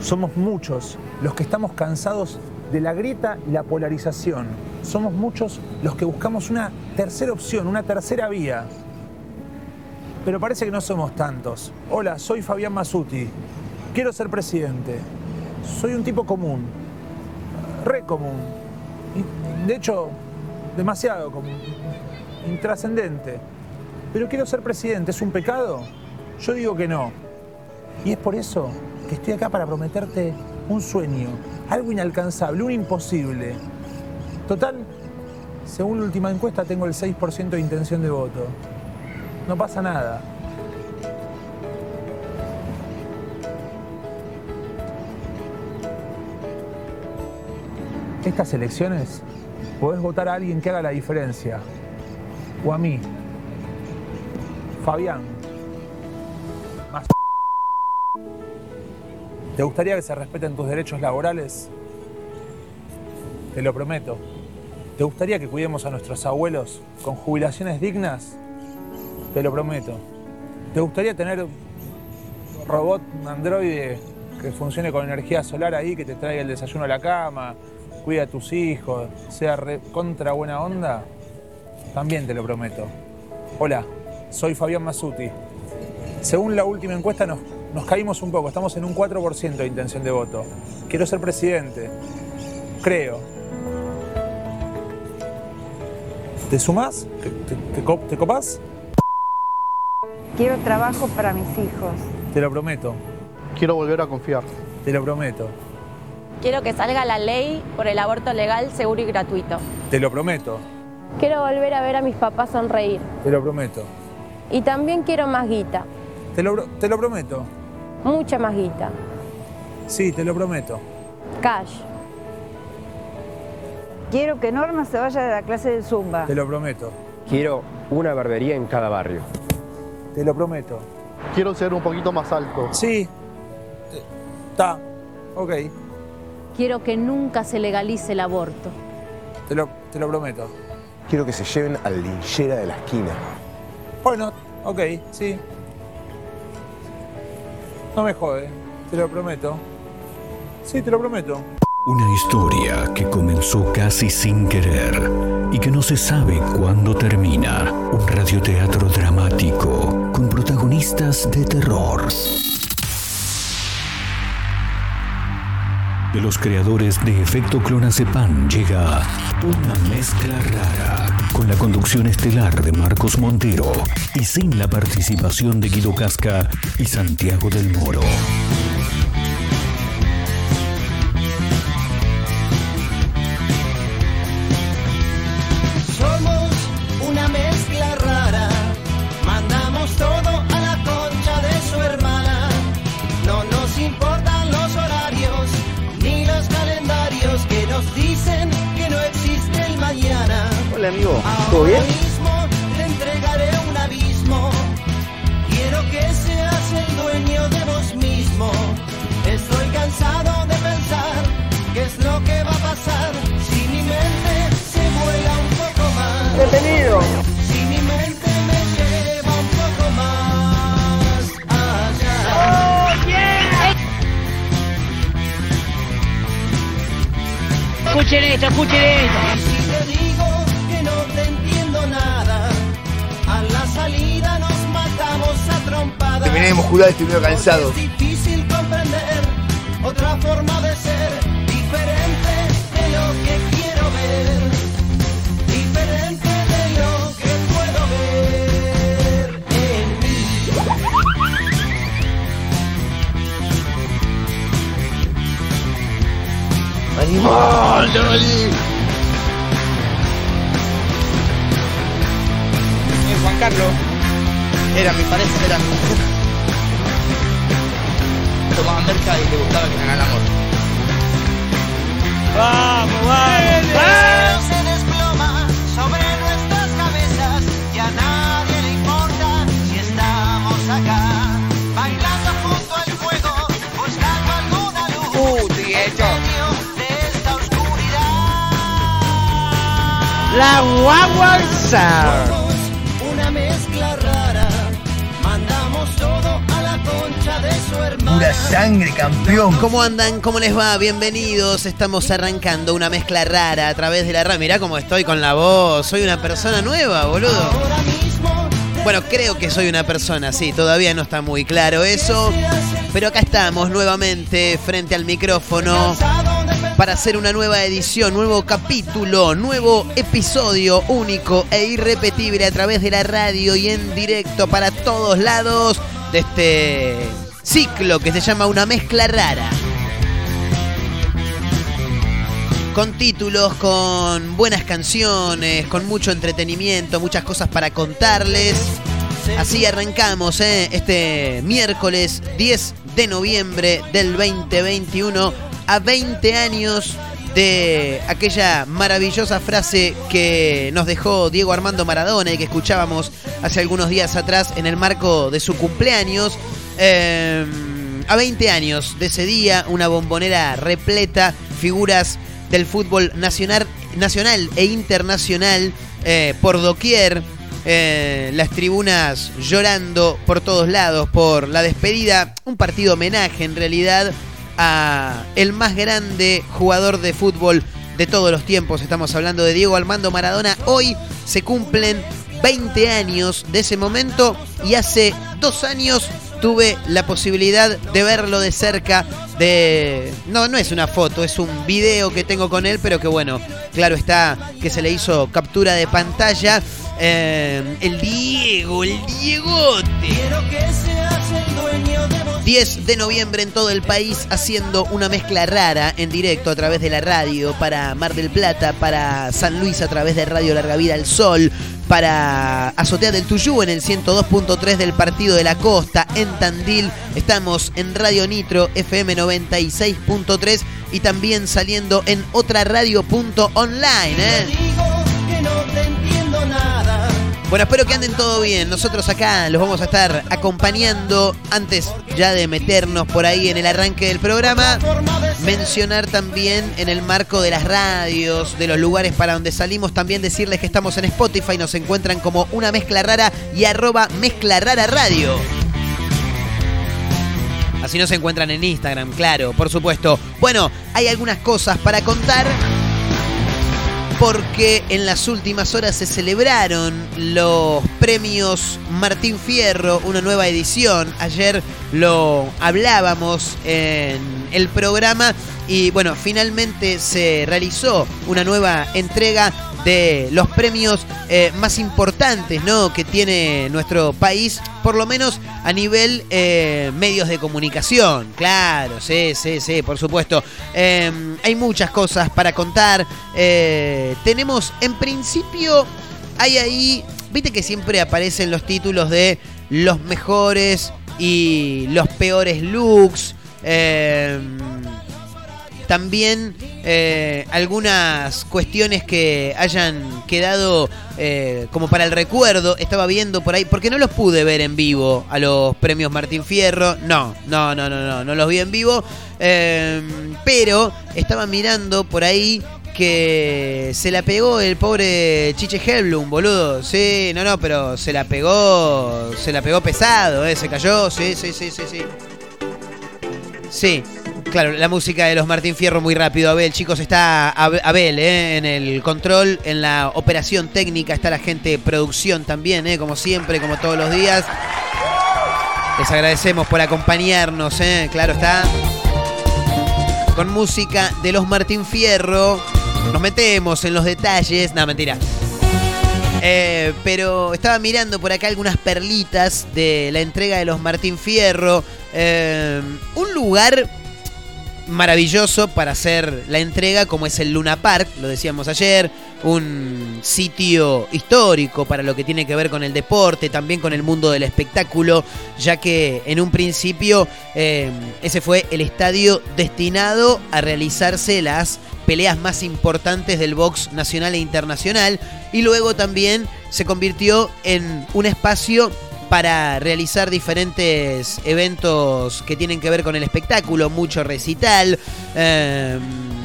Somos 0.00 0.36
muchos 0.36 0.98
los 1.22 1.34
que 1.34 1.42
estamos 1.42 1.72
cansados 1.72 2.38
de 2.70 2.80
la 2.80 2.92
grieta 2.92 3.38
y 3.48 3.52
la 3.52 3.62
polarización. 3.62 4.46
Somos 4.82 5.12
muchos 5.12 5.58
los 5.82 5.96
que 5.96 6.04
buscamos 6.04 6.50
una 6.50 6.70
tercera 6.96 7.32
opción, 7.32 7.66
una 7.66 7.82
tercera 7.82 8.28
vía. 8.28 8.66
Pero 10.24 10.38
parece 10.38 10.66
que 10.66 10.70
no 10.70 10.80
somos 10.80 11.14
tantos. 11.14 11.72
Hola, 11.90 12.18
soy 12.18 12.42
Fabián 12.42 12.74
Masuti. 12.74 13.28
Quiero 13.94 14.12
ser 14.12 14.28
presidente. 14.28 14.98
Soy 15.80 15.94
un 15.94 16.04
tipo 16.04 16.26
común. 16.26 16.66
Re 17.84 18.02
común. 18.02 18.36
De 19.66 19.76
hecho, 19.76 20.10
demasiado 20.76 21.30
común. 21.30 21.58
Intrascendente. 22.46 23.40
Pero 24.12 24.28
quiero 24.28 24.44
ser 24.44 24.60
presidente. 24.60 25.10
¿Es 25.10 25.22
un 25.22 25.30
pecado? 25.30 25.80
Yo 26.40 26.52
digo 26.52 26.76
que 26.76 26.86
no. 26.86 27.12
Y 28.04 28.12
es 28.12 28.18
por 28.18 28.34
eso 28.34 28.70
que 29.06 29.14
estoy 29.14 29.34
acá 29.34 29.48
para 29.48 29.66
prometerte 29.66 30.34
un 30.68 30.80
sueño, 30.80 31.28
algo 31.70 31.92
inalcanzable, 31.92 32.62
un 32.62 32.72
imposible. 32.72 33.54
Total, 34.48 34.76
según 35.64 36.00
la 36.00 36.06
última 36.06 36.30
encuesta 36.30 36.64
tengo 36.64 36.86
el 36.86 36.92
6% 36.92 37.50
de 37.50 37.60
intención 37.60 38.02
de 38.02 38.10
voto. 38.10 38.46
No 39.48 39.56
pasa 39.56 39.82
nada. 39.82 40.20
Estas 48.24 48.52
elecciones 48.54 49.22
podés 49.80 50.00
votar 50.00 50.28
a 50.28 50.34
alguien 50.34 50.60
que 50.60 50.70
haga 50.70 50.82
la 50.82 50.90
diferencia. 50.90 51.60
O 52.64 52.72
a 52.72 52.78
mí. 52.78 52.98
Fabián. 54.84 55.35
¿Te 59.56 59.62
gustaría 59.62 59.96
que 59.96 60.02
se 60.02 60.14
respeten 60.14 60.54
tus 60.54 60.68
derechos 60.68 61.00
laborales? 61.00 61.70
Te 63.54 63.62
lo 63.62 63.72
prometo. 63.72 64.18
¿Te 64.98 65.04
gustaría 65.04 65.38
que 65.38 65.48
cuidemos 65.48 65.86
a 65.86 65.90
nuestros 65.90 66.26
abuelos 66.26 66.82
con 67.02 67.14
jubilaciones 67.16 67.80
dignas? 67.80 68.36
Te 69.32 69.42
lo 69.42 69.50
prometo. 69.50 69.98
¿Te 70.74 70.80
gustaría 70.80 71.14
tener 71.14 71.42
un 71.42 71.50
robot 72.66 73.00
androide 73.26 73.98
que 74.42 74.52
funcione 74.52 74.92
con 74.92 75.06
energía 75.06 75.42
solar 75.42 75.74
ahí, 75.74 75.96
que 75.96 76.04
te 76.04 76.16
traiga 76.16 76.42
el 76.42 76.48
desayuno 76.48 76.84
a 76.84 76.88
la 76.88 76.98
cama, 76.98 77.54
cuida 78.04 78.24
a 78.24 78.26
tus 78.26 78.52
hijos, 78.52 79.08
sea 79.30 79.58
contra 79.90 80.32
buena 80.32 80.60
onda? 80.60 81.02
También 81.94 82.26
te 82.26 82.34
lo 82.34 82.44
prometo. 82.44 82.88
Hola, 83.58 83.86
soy 84.28 84.54
Fabián 84.54 84.82
Masuti. 84.82 85.30
Según 86.20 86.56
la 86.56 86.64
última 86.64 86.92
encuesta 86.92 87.24
nos, 87.24 87.38
nos 87.76 87.84
caímos 87.84 88.22
un 88.22 88.30
poco, 88.32 88.48
estamos 88.48 88.74
en 88.78 88.84
un 88.86 88.94
4% 88.94 89.56
de 89.56 89.66
intención 89.66 90.02
de 90.02 90.10
voto. 90.10 90.44
Quiero 90.88 91.04
ser 91.06 91.20
presidente. 91.20 91.90
Creo. 92.82 93.18
¿Te 96.50 96.58
sumás? 96.58 97.06
¿Te, 97.22 97.28
te- 97.28 97.54
te 97.74 97.84
co- 97.84 97.98
te 98.08 98.16
copás? 98.16 98.58
Quiero 100.38 100.56
trabajo 100.58 101.06
para 101.08 101.32
mis 101.34 101.46
hijos. 101.58 101.92
Te 102.32 102.40
lo 102.40 102.50
prometo. 102.50 102.94
Quiero 103.58 103.74
volver 103.74 104.00
a 104.00 104.06
confiar. 104.06 104.42
Te 104.84 104.92
lo 104.92 105.04
prometo. 105.04 105.48
Quiero 106.40 106.62
que 106.62 106.72
salga 106.72 107.04
la 107.04 107.18
ley 107.18 107.62
por 107.76 107.86
el 107.88 107.98
aborto 107.98 108.32
legal, 108.32 108.70
seguro 108.72 109.02
y 109.02 109.04
gratuito. 109.04 109.58
Te 109.90 110.00
lo 110.00 110.10
prometo. 110.10 110.58
Quiero 111.18 111.40
volver 111.42 111.74
a 111.74 111.82
ver 111.82 111.96
a 111.96 112.02
mis 112.02 112.14
papás 112.16 112.50
sonreír. 112.50 113.00
Te 113.22 113.30
lo 113.30 113.42
prometo. 113.42 113.82
Y 114.50 114.62
también 114.62 115.02
quiero 115.02 115.26
más 115.26 115.48
guita, 115.48 115.84
Te 116.34 116.42
lo, 116.42 116.54
pro- 116.54 116.66
te 116.78 116.88
lo 116.88 116.96
prometo. 116.98 117.42
Mucha 118.06 118.38
más 118.38 118.54
guita. 118.54 118.90
Sí, 119.86 120.12
te 120.12 120.24
lo 120.24 120.34
prometo. 120.34 120.78
Cash. 121.40 121.80
Quiero 124.10 124.38
que 124.38 124.52
Norma 124.52 124.84
se 124.84 124.98
vaya 124.98 125.22
de 125.22 125.30
la 125.30 125.42
clase 125.42 125.70
de 125.70 125.82
Zumba. 125.82 126.26
Te 126.26 126.34
lo 126.34 126.46
prometo. 126.46 126.92
Quiero 127.28 127.62
una 127.90 128.14
barbería 128.14 128.54
en 128.54 128.66
cada 128.66 128.88
barrio. 128.88 129.22
Te 130.14 130.24
lo 130.24 130.34
prometo. 130.34 130.78
Quiero 131.34 131.54
ser 131.54 131.74
un 131.74 131.82
poquito 131.82 132.12
más 132.12 132.30
alto. 132.30 132.68
Sí. 132.72 133.08
Está. 134.52 134.78
Ok. 135.34 135.52
Quiero 136.56 136.82
que 136.82 136.96
nunca 136.96 137.44
se 137.44 137.58
legalice 137.58 138.12
el 138.12 138.20
aborto. 138.20 138.70
Te 139.48 139.54
lo, 139.54 139.68
te 139.92 139.98
lo 139.98 140.08
prometo. 140.08 140.48
Quiero 141.10 141.26
que 141.26 141.32
se 141.32 141.44
lleven 141.44 141.76
al 141.84 142.02
linchera 142.02 142.56
de 142.56 142.66
la 142.66 142.76
esquina. 142.76 143.10
Bueno, 144.02 144.32
ok, 144.64 144.80
sí. 145.10 145.38
No 147.96 148.02
me 148.02 148.12
jode. 148.12 148.50
Te 148.90 148.96
lo 148.98 149.08
prometo. 149.08 149.56
Sí, 150.64 150.82
te 150.82 150.90
lo 150.90 150.98
prometo. 150.98 151.40
Una 151.86 152.14
historia 152.14 152.92
que 152.94 153.08
comenzó 153.08 153.72
casi 153.72 154.10
sin 154.10 154.46
querer 154.48 155.10
y 155.50 155.58
que 155.58 155.70
no 155.70 155.80
se 155.80 155.96
sabe 155.96 156.38
cuándo 156.58 156.94
termina. 156.94 157.72
Un 157.92 158.06
radioteatro 158.06 158.88
dramático 158.88 160.12
con 160.12 160.28
protagonistas 160.28 161.30
de 161.30 161.46
terror. 161.46 162.06
De 166.12 166.20
los 166.20 166.36
creadores 166.36 167.02
de 167.02 167.22
Efecto 167.22 167.62
Clonazepam 167.62 168.46
llega 168.48 169.00
una 169.42 169.88
mezcla 169.88 170.38
rara 170.38 171.15
con 171.36 171.48
la 171.48 171.56
conducción 171.56 172.06
estelar 172.06 172.62
de 172.62 172.72
Marcos 172.72 173.18
Montero 173.18 173.70
y 174.14 174.24
sin 174.24 174.58
la 174.58 174.68
participación 174.68 175.60
de 175.60 175.68
Guido 175.68 175.94
Casca 175.94 176.48
y 176.78 176.86
Santiago 176.86 177.50
del 177.50 177.70
Moro. 177.72 178.00
Eh, 258.18 258.50
Juan 263.22 263.38
Carlos. 263.38 263.72
Era, 264.76 264.92
me 264.92 265.02
parece, 265.04 265.46
era 265.46 265.58
mi 265.58 265.64
Tomaba 268.56 268.80
merca 268.82 269.18
y 269.18 269.30
le 269.30 269.36
gustaba 269.36 269.68
que 269.68 269.76
ganara 269.76 269.94
el 269.94 270.00
amor. 270.00 270.20
¡Vamos, 272.36 273.06
vamos! 273.06 274.55
La 290.36 290.60
guagua. 290.60 291.38
Somos 291.70 292.54
una 293.10 293.30
mezcla 293.30 293.96
rara 293.96 294.48
mandamos 295.22 295.96
todo 295.96 296.40
a 296.54 296.62
la 296.62 296.78
concha 296.84 297.40
de 297.40 297.52
su 297.70 297.82
hermana 297.82 298.18
Pura 298.18 298.34
sangre, 298.34 298.92
campeón. 298.92 299.56
¿Cómo 299.56 299.80
andan? 299.80 300.20
¿Cómo 300.20 300.38
les 300.38 300.54
va? 300.56 300.76
Bienvenidos. 300.76 301.64
Estamos 301.64 302.10
arrancando 302.10 302.74
una 302.74 302.90
mezcla 302.90 303.24
rara 303.24 303.68
a 303.68 303.74
través 303.74 304.06
de 304.06 304.12
la 304.12 304.24
radio. 304.24 304.38
Mirá 304.38 304.58
cómo 304.58 304.76
estoy 304.76 305.04
con 305.04 305.22
la 305.22 305.32
voz. 305.32 305.86
Soy 305.86 306.02
una 306.02 306.20
persona 306.20 306.60
nueva, 306.60 307.06
boludo. 307.06 307.50
Bueno, 308.84 309.02
creo 309.08 309.38
que 309.38 309.50
soy 309.50 309.68
una 309.68 309.84
persona, 309.84 310.32
sí, 310.32 310.52
todavía 310.52 310.92
no 310.94 311.02
está 311.02 311.22
muy 311.22 311.44
claro 311.44 311.82
eso. 311.82 312.32
Pero 312.92 313.08
acá 313.08 313.20
estamos 313.20 313.70
nuevamente 313.70 314.60
frente 314.64 314.94
al 314.94 315.04
micrófono 315.06 315.96
para 316.76 316.92
hacer 316.92 317.16
una 317.16 317.32
nueva 317.32 317.64
edición, 317.64 318.12
nuevo 318.12 318.44
capítulo, 318.44 319.34
nuevo 319.34 319.86
episodio 319.96 320.82
único 320.88 321.46
e 321.50 321.64
irrepetible 321.64 322.44
a 322.44 322.50
través 322.50 322.82
de 322.82 322.90
la 322.90 323.02
radio 323.02 323.56
y 323.56 323.68
en 323.68 323.94
directo 323.94 324.46
para 324.46 324.70
todos 324.70 325.18
lados 325.18 325.80
de 326.12 326.18
este 326.18 327.08
ciclo 327.42 327.98
que 327.98 328.12
se 328.12 328.20
llama 328.20 328.46
Una 328.46 328.66
mezcla 328.66 329.06
rara. 329.06 329.48
Con 332.74 332.92
títulos, 332.98 333.54
con 333.54 334.36
buenas 334.36 334.64
canciones, 334.64 335.66
con 335.66 335.86
mucho 335.86 336.10
entretenimiento, 336.10 337.00
muchas 337.00 337.24
cosas 337.24 337.48
para 337.48 337.70
contarles. 337.70 338.54
Así 339.38 339.64
arrancamos 339.64 340.40
¿eh? 340.40 340.68
este 340.70 341.40
miércoles 341.42 342.22
10 342.36 342.74
de 342.96 343.06
noviembre 343.06 343.82
del 343.92 344.12
2021 344.16 345.45
a 345.66 345.78
20 345.78 346.34
años 346.36 346.96
de 347.34 348.00
aquella 348.08 348.64
maravillosa 348.64 349.40
frase 349.40 349.94
que 350.08 350.70
nos 350.72 350.86
dejó 350.86 351.28
Diego 351.28 351.52
Armando 351.52 351.84
Maradona 351.84 352.32
y 352.32 352.38
que 352.38 352.44
escuchábamos 352.44 353.12
hace 353.42 353.60
algunos 353.60 353.90
días 353.90 354.16
atrás 354.16 354.54
en 354.56 354.66
el 354.66 354.76
marco 354.76 355.30
de 355.30 355.38
su 355.38 355.54
cumpleaños. 355.54 356.38
Eh, 356.78 357.44
a 358.08 358.16
20 358.16 358.50
años 358.50 358.98
de 358.98 359.06
ese 359.06 359.26
día, 359.26 359.66
una 359.68 359.88
bombonera 359.88 360.56
repleta, 360.56 361.34
figuras 361.60 362.18
del 362.50 362.64
fútbol 362.64 363.12
nacional, 363.16 363.66
nacional 363.96 364.48
e 364.56 364.64
internacional 364.64 365.72
eh, 366.04 366.34
por 366.40 366.60
doquier. 366.60 367.22
eh, 367.68 368.30
las 368.34 368.48
tribunas 368.50 369.32
llorando 369.40 370.16
por 370.24 370.40
todos 370.40 370.68
lados 370.68 371.08
por 371.08 371.48
la 371.48 371.62
despedida, 371.62 372.32
un 372.44 372.56
partido 372.56 372.94
homenaje 372.94 373.42
en 373.42 373.56
realidad 373.56 374.12
a 374.58 375.24
el 375.34 375.52
más 375.52 375.74
grande 375.74 376.42
jugador 376.52 377.00
de 377.00 377.12
fútbol 377.12 377.62
de 377.96 378.06
todos 378.06 378.30
los 378.30 378.44
tiempos. 378.44 378.82
Estamos 378.82 379.14
hablando 379.14 379.44
de 379.44 379.54
Diego 379.54 379.76
Armando 379.76 380.10
Maradona. 380.10 380.56
Hoy 380.66 380.96
se 381.24 381.42
cumplen 381.42 382.02
20 382.42 382.90
años 382.90 383.46
de 383.50 383.60
ese 383.60 383.76
momento 383.76 384.36
y 384.64 384.74
hace 384.74 385.14
dos 385.40 385.64
años 385.64 386.08
tuve 386.40 386.76
la 386.88 387.06
posibilidad 387.06 387.76
de 387.78 388.02
verlo 388.02 388.40
de 388.40 388.52
cerca. 388.52 389.04
De 389.38 390.12
no, 390.26 390.48
no 390.48 390.56
es 390.56 390.72
una 390.72 390.86
foto, 390.86 391.24
es 391.24 391.38
un 391.38 391.66
video 391.66 392.12
que 392.12 392.24
tengo 392.24 392.48
con 392.48 392.66
él, 392.66 392.78
pero 392.82 393.00
que 393.00 393.08
bueno, 393.08 393.40
claro 393.72 393.94
está 393.94 394.38
que 394.60 394.70
se 394.70 394.82
le 394.82 394.90
hizo 394.90 395.28
captura 395.30 395.74
de 395.74 395.86
pantalla. 395.86 396.62
Eh, 396.98 397.76
el 397.80 398.00
Diego, 398.00 398.84
el 398.84 399.04
Diegote. 399.06 399.86
10 402.46 402.86
de 402.86 402.96
noviembre 402.96 403.42
en 403.42 403.50
todo 403.50 403.70
el 403.70 403.82
país 403.82 404.28
haciendo 404.30 404.84
una 404.92 405.08
mezcla 405.08 405.46
rara 405.46 405.92
en 405.96 406.10
directo 406.10 406.48
a 406.48 406.54
través 406.54 406.80
de 406.80 406.88
la 406.88 407.00
radio 407.00 407.52
para 407.58 407.92
Mar 407.96 408.14
del 408.14 408.30
Plata, 408.30 408.72
para 408.72 409.32
San 409.32 409.58
Luis 409.58 409.82
a 409.82 409.88
través 409.88 410.14
de 410.14 410.26
Radio 410.26 410.54
Larga 410.54 410.76
Vida 410.76 410.94
al 410.94 411.06
Sol, 411.06 411.50
para 411.88 412.68
Azotea 412.68 413.10
del 413.10 413.24
Tuyú 413.24 413.62
en 413.62 413.68
el 413.68 413.82
102.3 413.82 414.76
del 414.76 414.92
Partido 414.92 415.34
de 415.34 415.42
la 415.42 415.56
Costa, 415.56 416.06
en 416.14 416.28
Tandil 416.38 416.88
estamos 417.16 417.72
en 417.74 417.96
Radio 417.96 418.28
Nitro 418.28 418.70
FM 418.76 419.16
96.3 419.16 420.60
y 420.92 421.00
también 421.00 421.48
saliendo 421.48 422.04
en 422.06 422.24
otra 422.30 422.62
radio.online. 422.62 424.16
¿eh? 424.18 424.95
Bueno, 427.48 427.62
espero 427.62 427.84
que 427.86 427.94
anden 427.94 428.12
todo 428.12 428.40
bien. 428.40 428.68
Nosotros 428.68 429.08
acá 429.08 429.48
los 429.50 429.62
vamos 429.62 429.80
a 429.80 429.84
estar 429.84 430.24
acompañando 430.30 431.34
antes 431.50 431.88
ya 432.16 432.32
de 432.32 432.48
meternos 432.48 433.06
por 433.06 433.24
ahí 433.24 433.48
en 433.48 433.56
el 433.56 433.66
arranque 433.66 434.08
del 434.08 434.18
programa. 434.18 434.80
Mencionar 435.44 436.08
también 436.08 436.72
en 436.76 436.88
el 436.88 437.02
marco 437.02 437.40
de 437.40 437.50
las 437.50 437.62
radios, 437.62 438.58
de 438.58 438.66
los 438.66 438.78
lugares 438.78 439.12
para 439.12 439.34
donde 439.34 439.52
salimos, 439.52 439.94
también 439.94 440.22
decirles 440.22 440.58
que 440.58 440.66
estamos 440.66 440.98
en 440.98 441.04
Spotify, 441.04 441.56
nos 441.56 441.74
encuentran 441.76 442.18
como 442.18 442.48
una 442.50 442.72
mezcla 442.72 443.04
rara 443.04 443.32
y 443.54 443.64
arroba 443.64 444.08
mezcla 444.20 444.58
rara 444.58 444.88
radio. 444.88 445.36
Así 447.84 447.96
nos 447.96 448.10
encuentran 448.10 448.50
en 448.50 448.64
Instagram, 448.64 449.12
claro, 449.12 449.52
por 449.52 449.70
supuesto. 449.70 450.18
Bueno, 450.40 450.68
hay 450.94 451.06
algunas 451.06 451.38
cosas 451.38 451.78
para 451.78 452.00
contar 452.00 452.44
porque 454.18 454.82
en 454.88 455.04
las 455.04 455.28
últimas 455.28 455.74
horas 455.74 455.96
se 455.96 456.06
celebraron 456.06 456.94
los 457.16 457.82
premios 458.00 458.78
Martín 458.90 459.38
Fierro, 459.38 460.00
una 460.04 460.22
nueva 460.22 460.48
edición. 460.48 461.12
Ayer 461.18 461.62
lo 461.92 462.48
hablábamos 462.60 463.56
en 463.64 464.20
el 464.52 464.68
programa 464.68 465.34
y 465.68 465.90
bueno, 465.90 466.14
finalmente 466.14 466.98
se 466.98 467.44
realizó 467.46 468.06
una 468.26 468.44
nueva 468.44 468.86
entrega 468.94 469.52
de 469.86 470.28
los 470.32 470.48
premios 470.48 471.06
eh, 471.28 471.52
más 471.60 471.78
importantes 471.78 472.62
¿no? 472.64 472.92
que 472.92 473.04
tiene 473.04 473.68
nuestro 473.70 474.12
país, 474.12 474.60
por 474.82 474.96
lo 474.96 475.06
menos 475.06 475.38
a 475.62 475.72
nivel 475.72 476.24
eh, 476.28 476.90
medios 476.96 477.28
de 477.28 477.38
comunicación. 477.38 478.26
Claro, 478.34 479.00
sí, 479.00 479.32
sí, 479.36 479.60
sí, 479.60 479.82
por 479.82 479.96
supuesto. 479.96 480.42
Eh, 480.74 481.36
hay 481.44 481.54
muchas 481.54 481.90
cosas 481.92 482.28
para 482.30 482.52
contar. 482.52 483.06
Eh, 483.36 484.16
tenemos, 484.24 484.72
en 484.80 484.94
principio, 484.94 485.86
hay 486.36 486.58
ahí, 486.58 487.04
viste 487.30 487.52
que 487.52 487.62
siempre 487.62 488.00
aparecen 488.00 488.50
los 488.50 488.66
títulos 488.66 489.08
de 489.08 489.38
los 489.70 490.00
mejores 490.00 490.92
y 491.16 491.86
los 491.90 492.08
peores 492.08 492.60
looks. 492.60 493.36
Eh, 493.62 494.40
también 495.86 496.54
eh, 496.84 497.46
algunas 497.50 498.44
cuestiones 498.44 499.04
que 499.04 499.54
hayan 499.58 500.24
quedado 500.26 500.88
eh, 501.18 501.66
como 501.70 501.88
para 501.88 502.04
el 502.04 502.12
recuerdo. 502.12 502.76
Estaba 502.76 503.06
viendo 503.06 503.42
por 503.42 503.54
ahí, 503.54 503.64
porque 503.64 503.90
no 503.90 503.98
los 503.98 504.10
pude 504.10 504.44
ver 504.44 504.60
en 504.60 504.76
vivo 504.76 505.24
a 505.30 505.38
los 505.38 505.76
premios 505.76 506.10
Martín 506.10 506.44
Fierro. 506.44 506.96
No, 506.96 507.34
no, 507.46 507.74
no, 507.74 507.88
no, 507.88 508.06
no, 508.06 508.24
no 508.24 508.34
los 508.34 508.48
vi 508.48 508.58
en 508.58 508.70
vivo. 508.70 509.04
Eh, 509.38 510.02
pero 510.44 510.92
estaba 511.14 511.46
mirando 511.46 512.04
por 512.04 512.24
ahí 512.24 512.62
que 512.96 513.90
se 513.94 514.10
la 514.10 514.22
pegó 514.22 514.58
el 514.60 514.76
pobre 514.76 515.52
Chiche 515.56 515.80
Helblum, 515.84 516.30
boludo. 516.30 516.82
Sí, 516.82 517.32
no, 517.34 517.44
no, 517.44 517.58
pero 517.58 517.96
se 517.96 518.12
la 518.12 518.24
pegó, 518.24 519.30
se 519.36 519.52
la 519.52 519.60
pegó 519.60 519.82
pesado, 519.82 520.46
¿eh? 520.46 520.56
se 520.56 520.68
cayó, 520.68 521.10
sí, 521.10 521.34
sí, 521.36 521.52
sí, 521.52 521.70
sí, 521.70 521.82
sí. 521.90 522.02
Sí, 523.68 524.02
claro, 524.50 524.72
la 524.72 524.88
música 524.88 525.26
de 525.26 525.34
los 525.34 525.46
Martín 525.46 525.74
Fierro 525.74 526.00
muy 526.00 526.14
rápido. 526.14 526.50
Abel, 526.50 526.72
chicos, 526.72 526.98
está 527.00 527.52
Ab- 527.54 527.80
Abel 527.82 528.18
¿eh? 528.18 528.56
en 528.56 528.64
el 528.64 529.02
control, 529.02 529.60
en 529.64 529.82
la 529.82 530.10
operación 530.14 530.68
técnica, 530.68 531.14
está 531.14 531.30
la 531.30 531.38
gente 531.38 531.70
de 531.70 531.78
producción 531.78 532.44
también, 532.44 532.86
¿eh? 532.86 532.98
como 532.98 533.16
siempre, 533.16 533.60
como 533.60 533.76
todos 533.78 533.96
los 533.96 534.10
días. 534.10 534.44
Les 535.98 536.10
agradecemos 536.10 536.66
por 536.66 536.80
acompañarnos, 536.80 537.80
¿eh? 537.80 538.08
claro 538.12 538.32
está. 538.34 538.64
Con 540.34 540.50
música 540.52 541.10
de 541.22 541.32
los 541.32 541.46
Martín 541.48 541.84
Fierro. 541.86 542.60
Nos 543.12 543.22
metemos 543.22 543.84
en 543.84 543.94
los 543.94 544.04
detalles. 544.04 544.74
No, 544.74 544.86
mentira. 544.86 545.16
Eh, 546.42 546.92
pero 547.02 547.54
estaba 547.54 547.78
mirando 547.78 548.18
por 548.20 548.30
acá 548.32 548.46
algunas 548.48 548.76
perlitas 548.76 549.66
de 549.74 550.10
la 550.12 550.20
entrega 550.20 550.58
de 550.58 550.66
los 550.66 550.78
Martín 550.80 551.16
Fierro. 551.16 551.82
Eh, 552.12 552.82
un 553.14 553.32
lugar 553.32 553.88
maravilloso 554.86 555.68
para 555.68 555.92
hacer 555.92 556.44
la 556.48 556.58
entrega 556.58 557.06
como 557.06 557.26
es 557.26 557.38
el 557.38 557.52
Luna 557.52 557.76
Park, 557.76 558.08
lo 558.20 558.28
decíamos 558.28 558.68
ayer, 558.68 559.10
un 559.42 560.20
sitio 560.22 561.08
histórico 561.12 561.84
para 561.84 562.02
lo 562.02 562.16
que 562.16 562.24
tiene 562.24 562.46
que 562.46 562.56
ver 562.56 562.70
con 562.70 562.82
el 562.82 562.92
deporte, 562.92 563.48
también 563.48 563.80
con 563.80 563.92
el 563.92 564.02
mundo 564.02 564.30
del 564.30 564.42
espectáculo, 564.42 565.24
ya 565.58 565.76
que 565.76 566.22
en 566.26 566.40
un 566.40 566.50
principio 566.50 567.28
eh, 567.54 567.90
ese 568.22 568.40
fue 568.40 568.66
el 568.70 568.80
estadio 568.80 569.42
destinado 569.56 570.40
a 570.50 570.60
realizarse 570.60 571.42
las 571.42 571.78
peleas 572.06 572.38
más 572.38 572.62
importantes 572.62 573.38
del 573.38 573.54
box 573.54 573.92
nacional 573.92 574.34
e 574.34 574.38
internacional 574.38 575.18
y 575.52 575.62
luego 575.62 575.94
también 575.96 576.46
se 576.70 576.84
convirtió 576.84 577.50
en 577.64 578.06
un 578.14 578.26
espacio 578.26 578.90
para 579.28 579.78
realizar 579.80 580.30
diferentes 580.30 581.40
eventos 581.44 582.42
que 582.42 582.56
tienen 582.56 582.80
que 582.80 582.90
ver 582.90 583.02
con 583.02 583.16
el 583.16 583.22
espectáculo, 583.22 583.90
mucho 583.90 584.22
recital, 584.24 584.98
eh, 585.34 585.98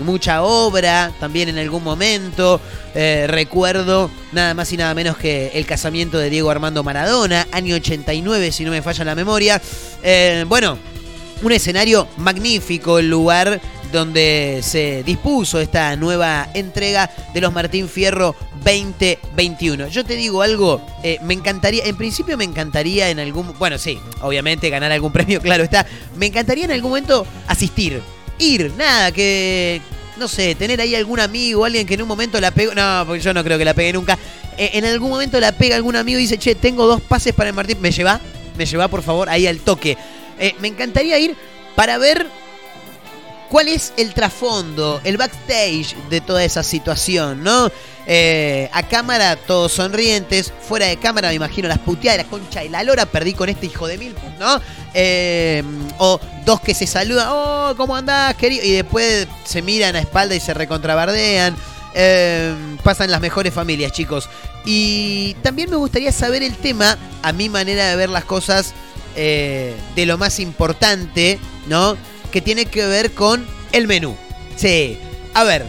mucha 0.03 0.41
obra 0.43 1.11
también 1.19 1.49
en 1.49 1.57
algún 1.57 1.83
momento. 1.83 2.59
Eh, 2.93 3.25
recuerdo 3.27 4.09
nada 4.31 4.53
más 4.53 4.71
y 4.73 4.77
nada 4.77 4.93
menos 4.93 5.17
que 5.17 5.51
el 5.53 5.65
casamiento 5.65 6.17
de 6.17 6.29
Diego 6.29 6.49
Armando 6.49 6.83
Maradona, 6.83 7.47
año 7.51 7.75
89 7.75 8.51
si 8.51 8.65
no 8.65 8.71
me 8.71 8.81
falla 8.81 9.05
la 9.05 9.15
memoria. 9.15 9.61
Eh, 10.03 10.45
bueno, 10.47 10.77
Un 11.43 11.51
escenario 11.51 12.07
magnífico, 12.17 12.99
el 12.99 13.09
lugar 13.09 13.59
donde 13.91 14.61
se 14.63 15.03
dispuso 15.03 15.59
esta 15.59 15.95
nueva 15.95 16.47
entrega 16.53 17.09
de 17.33 17.41
los 17.41 17.51
Martín 17.53 17.89
Fierro 17.89 18.35
2021. 18.63 19.87
Yo 19.87 20.05
te 20.05 20.15
digo 20.15 20.41
algo, 20.41 20.85
eh, 21.03 21.19
me 21.23 21.33
encantaría, 21.33 21.85
en 21.85 21.97
principio 21.97 22.37
me 22.37 22.43
encantaría 22.43 23.09
en 23.09 23.19
algún, 23.19 23.53
bueno, 23.57 23.77
sí, 23.77 23.99
obviamente 24.21 24.69
ganar 24.69 24.91
algún 24.91 25.11
premio, 25.13 25.41
claro 25.41 25.63
está, 25.63 25.85
me 26.15 26.27
encantaría 26.27 26.65
en 26.65 26.71
algún 26.71 26.91
momento 26.91 27.25
asistir, 27.47 28.01
ir, 28.39 28.71
nada, 28.77 29.11
que, 29.11 29.81
no 30.17 30.27
sé, 30.27 30.55
tener 30.55 30.79
ahí 30.81 30.95
algún 30.95 31.19
amigo, 31.19 31.65
alguien 31.65 31.85
que 31.85 31.95
en 31.95 32.01
un 32.01 32.07
momento 32.07 32.39
la 32.39 32.51
pegó, 32.51 32.73
no, 32.73 33.03
porque 33.05 33.21
yo 33.21 33.33
no 33.33 33.43
creo 33.43 33.57
que 33.57 33.65
la 33.65 33.73
pegue 33.73 33.93
nunca, 33.93 34.17
Eh, 34.57 34.71
en 34.73 34.85
algún 34.85 35.09
momento 35.09 35.39
la 35.39 35.53
pega 35.53 35.77
algún 35.77 35.95
amigo 35.95 36.19
y 36.19 36.23
dice, 36.23 36.37
che, 36.37 36.55
tengo 36.55 36.85
dos 36.85 37.01
pases 37.01 37.33
para 37.33 37.49
el 37.49 37.55
Martín, 37.55 37.77
¿me 37.81 37.89
lleva? 37.89 38.19
¿Me 38.57 38.65
lleva, 38.65 38.89
por 38.89 39.01
favor, 39.01 39.29
ahí 39.29 39.47
al 39.47 39.59
toque? 39.59 39.97
Eh, 40.39 40.53
me 40.59 40.67
encantaría 40.67 41.17
ir 41.17 41.35
para 41.75 41.97
ver 41.97 42.27
cuál 43.51 43.67
es 43.67 43.91
el 43.97 44.13
trasfondo, 44.13 45.01
el 45.03 45.17
backstage 45.17 45.95
de 46.09 46.21
toda 46.21 46.43
esa 46.43 46.63
situación, 46.63 47.43
¿no? 47.43 47.69
Eh, 48.07 48.69
a 48.71 48.81
cámara 48.83 49.35
todos 49.35 49.73
sonrientes, 49.73 50.53
fuera 50.67 50.87
de 50.87 50.97
cámara 50.97 51.27
me 51.29 51.35
imagino 51.35 51.67
las 51.67 51.79
puteadas, 51.79 52.23
la 52.23 52.29
concha 52.29 52.63
y 52.63 52.69
la 52.69 52.81
lora, 52.83 53.05
perdí 53.05 53.33
con 53.33 53.49
este 53.49 53.65
hijo 53.65 53.87
de 53.87 53.97
mil, 53.97 54.15
¿no? 54.39 54.61
Eh, 54.93 55.63
o 55.97 56.19
dos 56.45 56.61
que 56.61 56.73
se 56.73 56.87
saludan, 56.87 57.27
oh, 57.29 57.73
¿cómo 57.75 57.95
andás, 57.95 58.35
querido? 58.35 58.63
Y 58.63 58.71
después 58.71 59.27
se 59.43 59.61
miran 59.61 59.97
a 59.97 59.99
espalda 59.99 60.33
y 60.33 60.39
se 60.39 60.53
recontrabardean. 60.53 61.55
Eh, 61.93 62.55
pasan 62.83 63.11
las 63.11 63.19
mejores 63.19 63.53
familias, 63.53 63.91
chicos. 63.91 64.29
Y 64.63 65.35
también 65.41 65.69
me 65.69 65.75
gustaría 65.75 66.13
saber 66.13 66.41
el 66.41 66.55
tema, 66.55 66.97
a 67.21 67.33
mi 67.33 67.49
manera 67.49 67.89
de 67.89 67.97
ver 67.97 68.09
las 68.09 68.23
cosas, 68.23 68.73
eh, 69.17 69.75
de 69.93 70.05
lo 70.05 70.17
más 70.17 70.39
importante, 70.39 71.37
¿no? 71.67 71.97
Que 72.31 72.41
tiene 72.41 72.65
que 72.65 72.85
ver 72.85 73.11
con 73.11 73.45
el 73.71 73.87
menú. 73.87 74.15
Sí. 74.55 74.97
A 75.33 75.43
ver, 75.43 75.65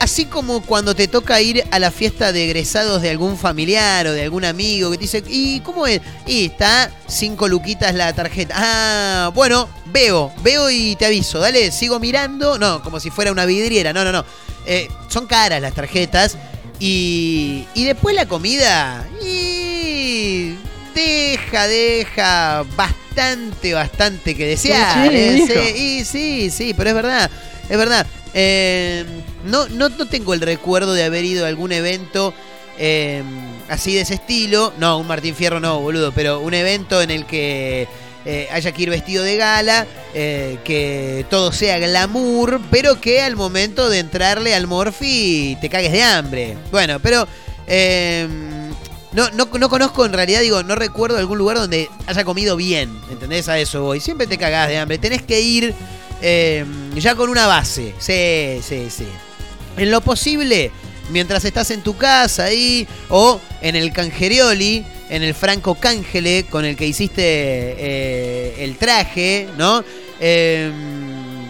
así 0.00 0.26
como 0.26 0.62
cuando 0.62 0.94
te 0.94 1.08
toca 1.08 1.40
ir 1.40 1.64
a 1.70 1.78
la 1.78 1.90
fiesta 1.90 2.32
de 2.32 2.44
egresados 2.44 3.02
de 3.02 3.10
algún 3.10 3.36
familiar 3.38 4.06
o 4.06 4.12
de 4.12 4.22
algún 4.22 4.44
amigo 4.44 4.90
que 4.90 4.96
te 4.96 5.02
dice, 5.02 5.22
¿y 5.26 5.60
cómo 5.60 5.86
es? 5.86 6.00
Y 6.26 6.46
está 6.46 6.90
cinco 7.06 7.48
luquitas 7.48 7.94
la 7.94 8.12
tarjeta. 8.12 8.54
Ah, 8.56 9.30
bueno, 9.34 9.68
veo, 9.86 10.32
veo 10.42 10.70
y 10.70 10.96
te 10.96 11.06
aviso. 11.06 11.38
Dale, 11.38 11.70
sigo 11.72 11.98
mirando. 11.98 12.58
No, 12.58 12.82
como 12.82 13.00
si 13.00 13.10
fuera 13.10 13.32
una 13.32 13.44
vidriera. 13.44 13.92
No, 13.92 14.04
no, 14.04 14.12
no. 14.12 14.24
Eh, 14.66 14.88
son 15.08 15.26
caras 15.26 15.60
las 15.60 15.74
tarjetas. 15.74 16.36
Y, 16.78 17.66
y 17.74 17.84
después 17.84 18.14
la 18.14 18.26
comida. 18.26 19.06
Y 19.24 20.54
deja, 20.94 21.66
deja 21.66 22.64
bastante, 23.16 23.74
bastante 23.74 24.34
que 24.34 24.46
desear. 24.46 25.08
Sí, 25.08 25.16
¿eh? 25.16 25.36
hijo. 25.36 25.46
Sí, 25.46 25.82
y 25.82 26.04
sí, 26.04 26.50
sí, 26.50 26.74
pero 26.74 26.90
es 26.90 26.96
verdad. 26.96 27.30
Es 27.68 27.78
verdad. 27.78 28.06
Eh, 28.34 29.04
no, 29.44 29.66
no, 29.68 29.88
no 29.88 30.06
tengo 30.06 30.34
el 30.34 30.40
recuerdo 30.40 30.92
de 30.92 31.04
haber 31.04 31.24
ido 31.24 31.46
a 31.46 31.48
algún 31.48 31.72
evento 31.72 32.34
eh, 32.78 33.22
así 33.68 33.94
de 33.94 34.02
ese 34.02 34.14
estilo. 34.14 34.72
No, 34.78 34.98
un 34.98 35.06
Martín 35.06 35.34
Fierro 35.34 35.60
no, 35.60 35.80
boludo, 35.80 36.12
pero 36.12 36.40
un 36.40 36.52
evento 36.52 37.00
en 37.00 37.10
el 37.10 37.24
que 37.24 37.88
eh, 38.26 38.48
haya 38.52 38.72
que 38.72 38.82
ir 38.82 38.90
vestido 38.90 39.24
de 39.24 39.36
gala, 39.36 39.86
eh, 40.12 40.58
que 40.64 41.24
todo 41.30 41.52
sea 41.52 41.78
glamour, 41.78 42.60
pero 42.70 43.00
que 43.00 43.22
al 43.22 43.36
momento 43.36 43.88
de 43.88 44.00
entrarle 44.00 44.54
al 44.54 44.66
Morphy 44.66 45.56
te 45.60 45.70
cagues 45.70 45.92
de 45.92 46.02
hambre. 46.02 46.58
Bueno, 46.70 47.00
pero 47.00 47.26
eh, 47.66 48.28
no, 49.16 49.30
no, 49.30 49.46
no 49.46 49.68
conozco 49.70 50.04
en 50.04 50.12
realidad, 50.12 50.42
digo, 50.42 50.62
no 50.62 50.74
recuerdo 50.74 51.16
algún 51.16 51.38
lugar 51.38 51.56
donde 51.56 51.88
haya 52.06 52.22
comido 52.22 52.54
bien, 52.54 52.94
¿entendés? 53.10 53.48
A 53.48 53.58
eso 53.58 53.82
voy. 53.82 53.98
Siempre 53.98 54.26
te 54.26 54.36
cagás 54.36 54.68
de 54.68 54.76
hambre. 54.76 54.98
Tenés 54.98 55.22
que 55.22 55.40
ir 55.40 55.74
eh, 56.20 56.66
ya 56.94 57.14
con 57.14 57.30
una 57.30 57.46
base. 57.46 57.94
Sí, 57.98 58.60
sí, 58.62 58.90
sí. 58.90 59.06
En 59.78 59.90
lo 59.90 60.02
posible, 60.02 60.70
mientras 61.08 61.46
estás 61.46 61.70
en 61.70 61.80
tu 61.80 61.96
casa 61.96 62.44
ahí, 62.44 62.86
o 63.08 63.40
en 63.62 63.74
el 63.74 63.90
Cangerioli, 63.90 64.84
en 65.08 65.22
el 65.22 65.32
Franco 65.32 65.76
Cángele, 65.76 66.44
con 66.50 66.66
el 66.66 66.76
que 66.76 66.86
hiciste 66.86 67.22
eh, 67.22 68.64
el 68.64 68.76
traje, 68.76 69.48
¿no? 69.56 69.82
Eh, 70.20 70.70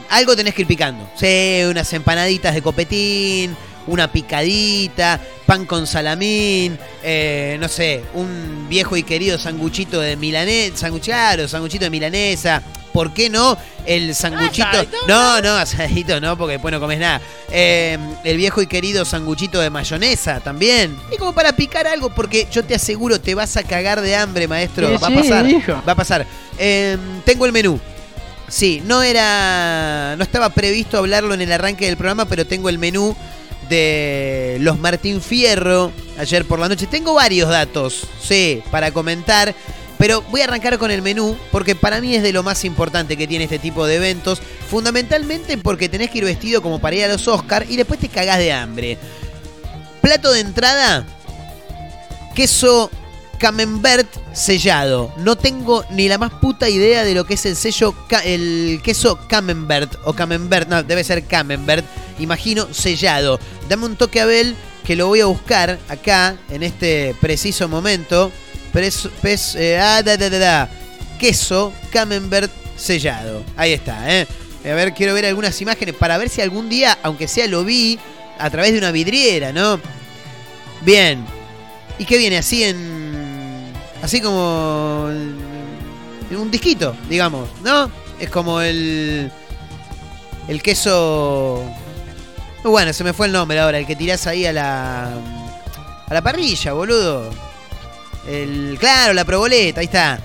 algo 0.08 0.36
tenés 0.36 0.54
que 0.54 0.62
ir 0.62 0.68
picando. 0.68 1.10
Sí, 1.16 1.62
unas 1.68 1.92
empanaditas 1.92 2.54
de 2.54 2.62
copetín, 2.62 3.56
una 3.88 4.10
picadita, 4.12 5.20
pan 5.46 5.64
con 5.64 5.86
salamín, 5.86 6.76
eh, 7.02 7.56
no 7.60 7.68
sé, 7.68 8.02
un 8.14 8.66
viejo 8.68 8.96
y 8.96 9.04
querido 9.04 9.38
sanguchito 9.38 10.00
de 10.00 10.16
milanesa, 10.16 10.76
sangucharo, 10.76 11.48
sanguchito 11.48 11.84
de 11.84 11.90
milanesa. 11.90 12.62
¿Por 12.92 13.12
qué 13.12 13.28
no 13.28 13.56
el 13.84 14.14
sanguchito? 14.14 14.66
No, 15.06 15.40
no, 15.42 15.56
asadito 15.56 16.18
no, 16.18 16.36
porque 16.36 16.52
después 16.52 16.72
no 16.72 16.80
comes 16.80 16.98
nada. 16.98 17.20
Eh, 17.50 17.98
el 18.24 18.38
viejo 18.38 18.62
y 18.62 18.66
querido 18.66 19.04
sanguchito 19.04 19.60
de 19.60 19.68
mayonesa 19.68 20.40
también. 20.40 20.96
Y 21.12 21.18
como 21.18 21.34
para 21.34 21.52
picar 21.54 21.86
algo, 21.86 22.08
porque 22.10 22.48
yo 22.50 22.64
te 22.64 22.74
aseguro, 22.74 23.20
te 23.20 23.34
vas 23.34 23.56
a 23.58 23.62
cagar 23.64 24.00
de 24.00 24.16
hambre, 24.16 24.48
maestro. 24.48 24.88
Sí, 24.88 24.96
va 25.02 25.08
a 25.08 25.14
pasar. 25.14 25.48
hijo. 25.48 25.82
Va 25.86 25.92
a 25.92 25.94
pasar. 25.94 26.26
Eh, 26.58 26.96
tengo 27.24 27.44
el 27.44 27.52
menú. 27.52 27.78
Sí, 28.48 28.82
no 28.84 29.02
era. 29.02 30.14
No 30.16 30.22
estaba 30.24 30.48
previsto 30.48 30.98
hablarlo 30.98 31.34
en 31.34 31.42
el 31.42 31.52
arranque 31.52 31.86
del 31.86 31.96
programa, 31.96 32.24
pero 32.24 32.46
tengo 32.46 32.70
el 32.70 32.78
menú 32.78 33.14
de 33.68 34.58
los 34.60 34.78
Martín 34.78 35.20
Fierro 35.20 35.92
ayer 36.18 36.44
por 36.44 36.58
la 36.58 36.68
noche. 36.68 36.86
Tengo 36.86 37.14
varios 37.14 37.48
datos, 37.48 38.06
sí, 38.22 38.62
para 38.70 38.90
comentar. 38.90 39.54
Pero 39.98 40.22
voy 40.30 40.42
a 40.42 40.44
arrancar 40.44 40.78
con 40.78 40.90
el 40.90 41.00
menú 41.00 41.36
porque 41.50 41.74
para 41.74 42.00
mí 42.00 42.14
es 42.14 42.22
de 42.22 42.32
lo 42.32 42.42
más 42.42 42.64
importante 42.64 43.16
que 43.16 43.26
tiene 43.26 43.44
este 43.44 43.58
tipo 43.58 43.86
de 43.86 43.96
eventos. 43.96 44.42
Fundamentalmente 44.68 45.56
porque 45.56 45.88
tenés 45.88 46.10
que 46.10 46.18
ir 46.18 46.24
vestido 46.24 46.60
como 46.60 46.78
para 46.80 46.96
ir 46.96 47.04
a 47.04 47.08
los 47.08 47.26
Oscar 47.28 47.64
y 47.68 47.76
después 47.76 47.98
te 47.98 48.08
cagás 48.08 48.38
de 48.38 48.52
hambre. 48.52 48.98
Plato 50.02 50.32
de 50.32 50.40
entrada, 50.40 51.06
queso 52.34 52.90
camembert 53.38 54.08
sellado. 54.32 55.12
No 55.18 55.36
tengo 55.36 55.84
ni 55.90 56.08
la 56.08 56.18
más 56.18 56.32
puta 56.32 56.68
idea 56.68 57.04
de 57.04 57.14
lo 57.14 57.24
que 57.24 57.34
es 57.34 57.46
el 57.46 57.56
sello, 57.56 57.94
el 58.24 58.80
queso 58.82 59.18
camembert 59.28 59.94
o 60.04 60.12
camembert, 60.12 60.68
no, 60.68 60.82
debe 60.82 61.04
ser 61.04 61.24
camembert, 61.24 61.84
imagino 62.18 62.72
sellado. 62.72 63.38
Dame 63.68 63.86
un 63.86 63.96
toque 63.96 64.20
Abel 64.20 64.54
que 64.84 64.96
lo 64.96 65.08
voy 65.08 65.20
a 65.20 65.26
buscar 65.26 65.78
acá 65.88 66.36
en 66.50 66.62
este 66.62 67.14
preciso 67.20 67.68
momento. 67.68 68.30
Pres- 68.72 69.10
pes- 69.22 69.54
eh, 69.56 69.78
ah, 69.78 70.02
da, 70.02 70.16
da, 70.16 70.28
da. 70.30 70.68
Queso 71.18 71.72
camembert 71.90 72.52
sellado. 72.76 73.42
Ahí 73.56 73.72
está, 73.72 74.12
¿eh? 74.14 74.26
A 74.64 74.74
ver, 74.74 74.92
quiero 74.94 75.14
ver 75.14 75.24
algunas 75.26 75.60
imágenes 75.62 75.94
para 75.94 76.18
ver 76.18 76.28
si 76.28 76.40
algún 76.40 76.68
día, 76.68 76.98
aunque 77.02 77.28
sea 77.28 77.46
lo 77.46 77.64
vi 77.64 77.98
a 78.38 78.50
través 78.50 78.72
de 78.72 78.78
una 78.78 78.90
vidriera, 78.90 79.52
¿no? 79.52 79.80
Bien. 80.82 81.24
¿Y 81.98 82.04
qué 82.04 82.18
viene? 82.18 82.36
Así 82.38 82.64
en. 82.64 82.95
Así 84.02 84.20
como. 84.20 85.08
Un 86.30 86.50
disquito, 86.50 86.94
digamos, 87.08 87.48
¿no? 87.62 87.90
Es 88.18 88.30
como 88.30 88.60
el. 88.60 89.30
El 90.48 90.62
queso. 90.62 91.62
Bueno, 92.62 92.92
se 92.92 93.04
me 93.04 93.12
fue 93.12 93.26
el 93.26 93.32
nombre 93.32 93.60
ahora, 93.60 93.78
el 93.78 93.86
que 93.86 93.96
tirás 93.96 94.26
ahí 94.26 94.46
a 94.46 94.52
la. 94.52 95.12
A 96.08 96.14
la 96.14 96.22
parrilla, 96.22 96.72
boludo. 96.72 97.30
El. 98.28 98.76
Claro, 98.78 99.12
la 99.12 99.24
proboleta, 99.24 99.80
ahí 99.80 99.86
está. 99.86 100.20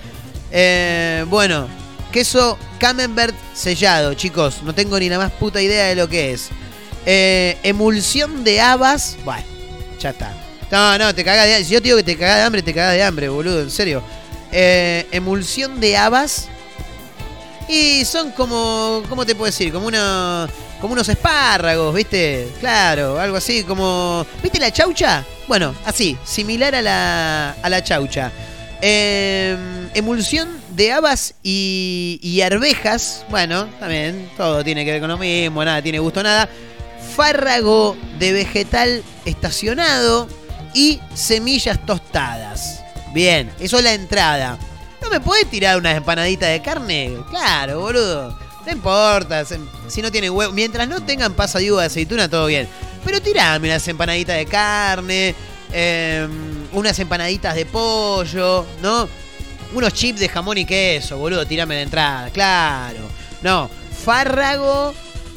Eh, 0.51 1.25
bueno, 1.30 1.68
queso 2.12 2.58
camembert 2.80 3.36
sellado, 3.54 4.13
chicos. 4.13 4.63
No 4.63 4.74
tengo 4.75 5.00
ni 5.00 5.10
la 5.10 5.18
más 5.18 5.32
puta 5.32 5.62
idea 5.62 5.88
de 5.88 5.96
lo 5.96 6.10
que 6.10 6.34
es. 6.34 6.50
Eh, 7.06 7.58
emulsión 7.63 8.44
de 8.44 8.62
habas. 8.62 9.18
Bueno, 9.24 9.46
ya 10.00 10.10
está. 10.10 10.34
No, 10.72 10.98
no, 10.98 11.13
te 11.13 11.24
cagás 11.24 11.46
de 11.46 11.54
hambre. 11.56 11.66
Si 11.66 11.74
yo 11.74 11.82
te 11.82 11.86
digo 11.86 11.98
que 11.98 12.04
te 12.04 12.18
cagás 12.18 12.38
de 12.38 12.44
hambre, 12.44 12.63
te 12.63 12.74
cagás 12.74 12.94
de 12.94 13.04
hambre, 13.04 13.28
boludo, 13.28 13.62
en 13.62 13.70
serio. 13.70 14.01
Eh, 14.51 15.06
emulsión 15.12 15.80
de 15.80 15.98
habas. 15.98 16.48
Y 17.68 18.06
son 18.06 18.32
como. 18.32 19.04
¿Cómo 19.10 19.25
te 19.25 19.36
puedo 19.36 19.46
decir? 19.48 19.72
Como 19.72 19.88
una. 19.88 20.48
Como 20.80 20.94
unos 20.94 21.10
espárragos, 21.10 21.94
¿viste? 21.94 22.50
Claro, 22.60 23.20
algo 23.20 23.38
así 23.38 23.63
como. 23.63 24.25
¿Viste 24.42 24.60
la 24.60 24.72
chaucha? 24.72 25.25
Bueno, 25.48 25.75
así, 25.86 26.18
similar 26.24 26.74
a 26.74 26.82
la, 26.82 27.51
a 27.62 27.70
la 27.70 27.84
chaucha. 27.84 28.32
Eh, 28.82 29.56
emulsión 29.94 30.50
de 30.72 30.92
habas 30.92 31.36
y, 31.44 32.20
y 32.24 32.42
arvejas. 32.42 33.25
Bueno, 33.30 33.68
también, 33.80 34.30
todo 34.38 34.63
tiene 34.63 34.86
que 34.86 34.94
ver 34.94 35.01
con 35.01 35.10
lo 35.10 35.18
mismo, 35.18 35.63
nada 35.63 35.82
tiene 35.82 36.00
gusto, 36.00 36.24
nada. 36.24 36.50
Fárrago 37.16 37.98
de 38.18 38.32
vegetal 38.32 39.04
estacionado 39.25 40.28
y 40.74 41.00
semillas 41.13 41.86
tostadas. 41.86 42.82
Bien, 43.13 43.51
eso 43.60 43.78
es 43.78 43.84
la 43.84 43.94
entrada. 43.94 44.58
¿No 45.01 45.10
me 45.10 45.20
podés 45.20 45.50
tirar 45.50 45.78
unas 45.78 45.98
empanaditas 45.98 46.50
de 46.50 46.62
carne? 46.62 47.18
Claro, 47.30 47.82
boludo. 47.82 48.38
No 48.66 48.72
importa, 48.72 49.44
si 49.88 50.01
no 50.01 50.12
tiene 50.12 50.30
huevo. 50.30 50.54
Mientras 50.54 50.88
no 50.88 51.04
tengan 51.04 51.34
pasa 51.34 51.60
de 51.60 51.84
aceituna, 51.84 52.30
todo 52.30 52.46
bien. 52.46 52.68
Pero 53.04 53.22
tirame 53.22 53.68
unas 53.68 53.88
empanaditas 53.88 54.38
de 54.38 54.46
carne, 54.46 55.36
eh, 55.74 56.28
unas 56.72 56.98
empanaditas 57.00 57.56
de 57.56 57.66
pollo, 57.66 58.66
¿no? 58.82 59.10
Unos 59.74 59.94
chips 59.94 60.20
de 60.20 60.30
jamón 60.30 60.58
y 60.58 60.66
queso, 60.66 61.18
boludo, 61.18 61.46
tirame 61.46 61.75
de 61.75 61.82
entrada, 61.82 62.30
claro. 62.30 63.10
No, 63.42 63.70
fárrago 64.04 64.94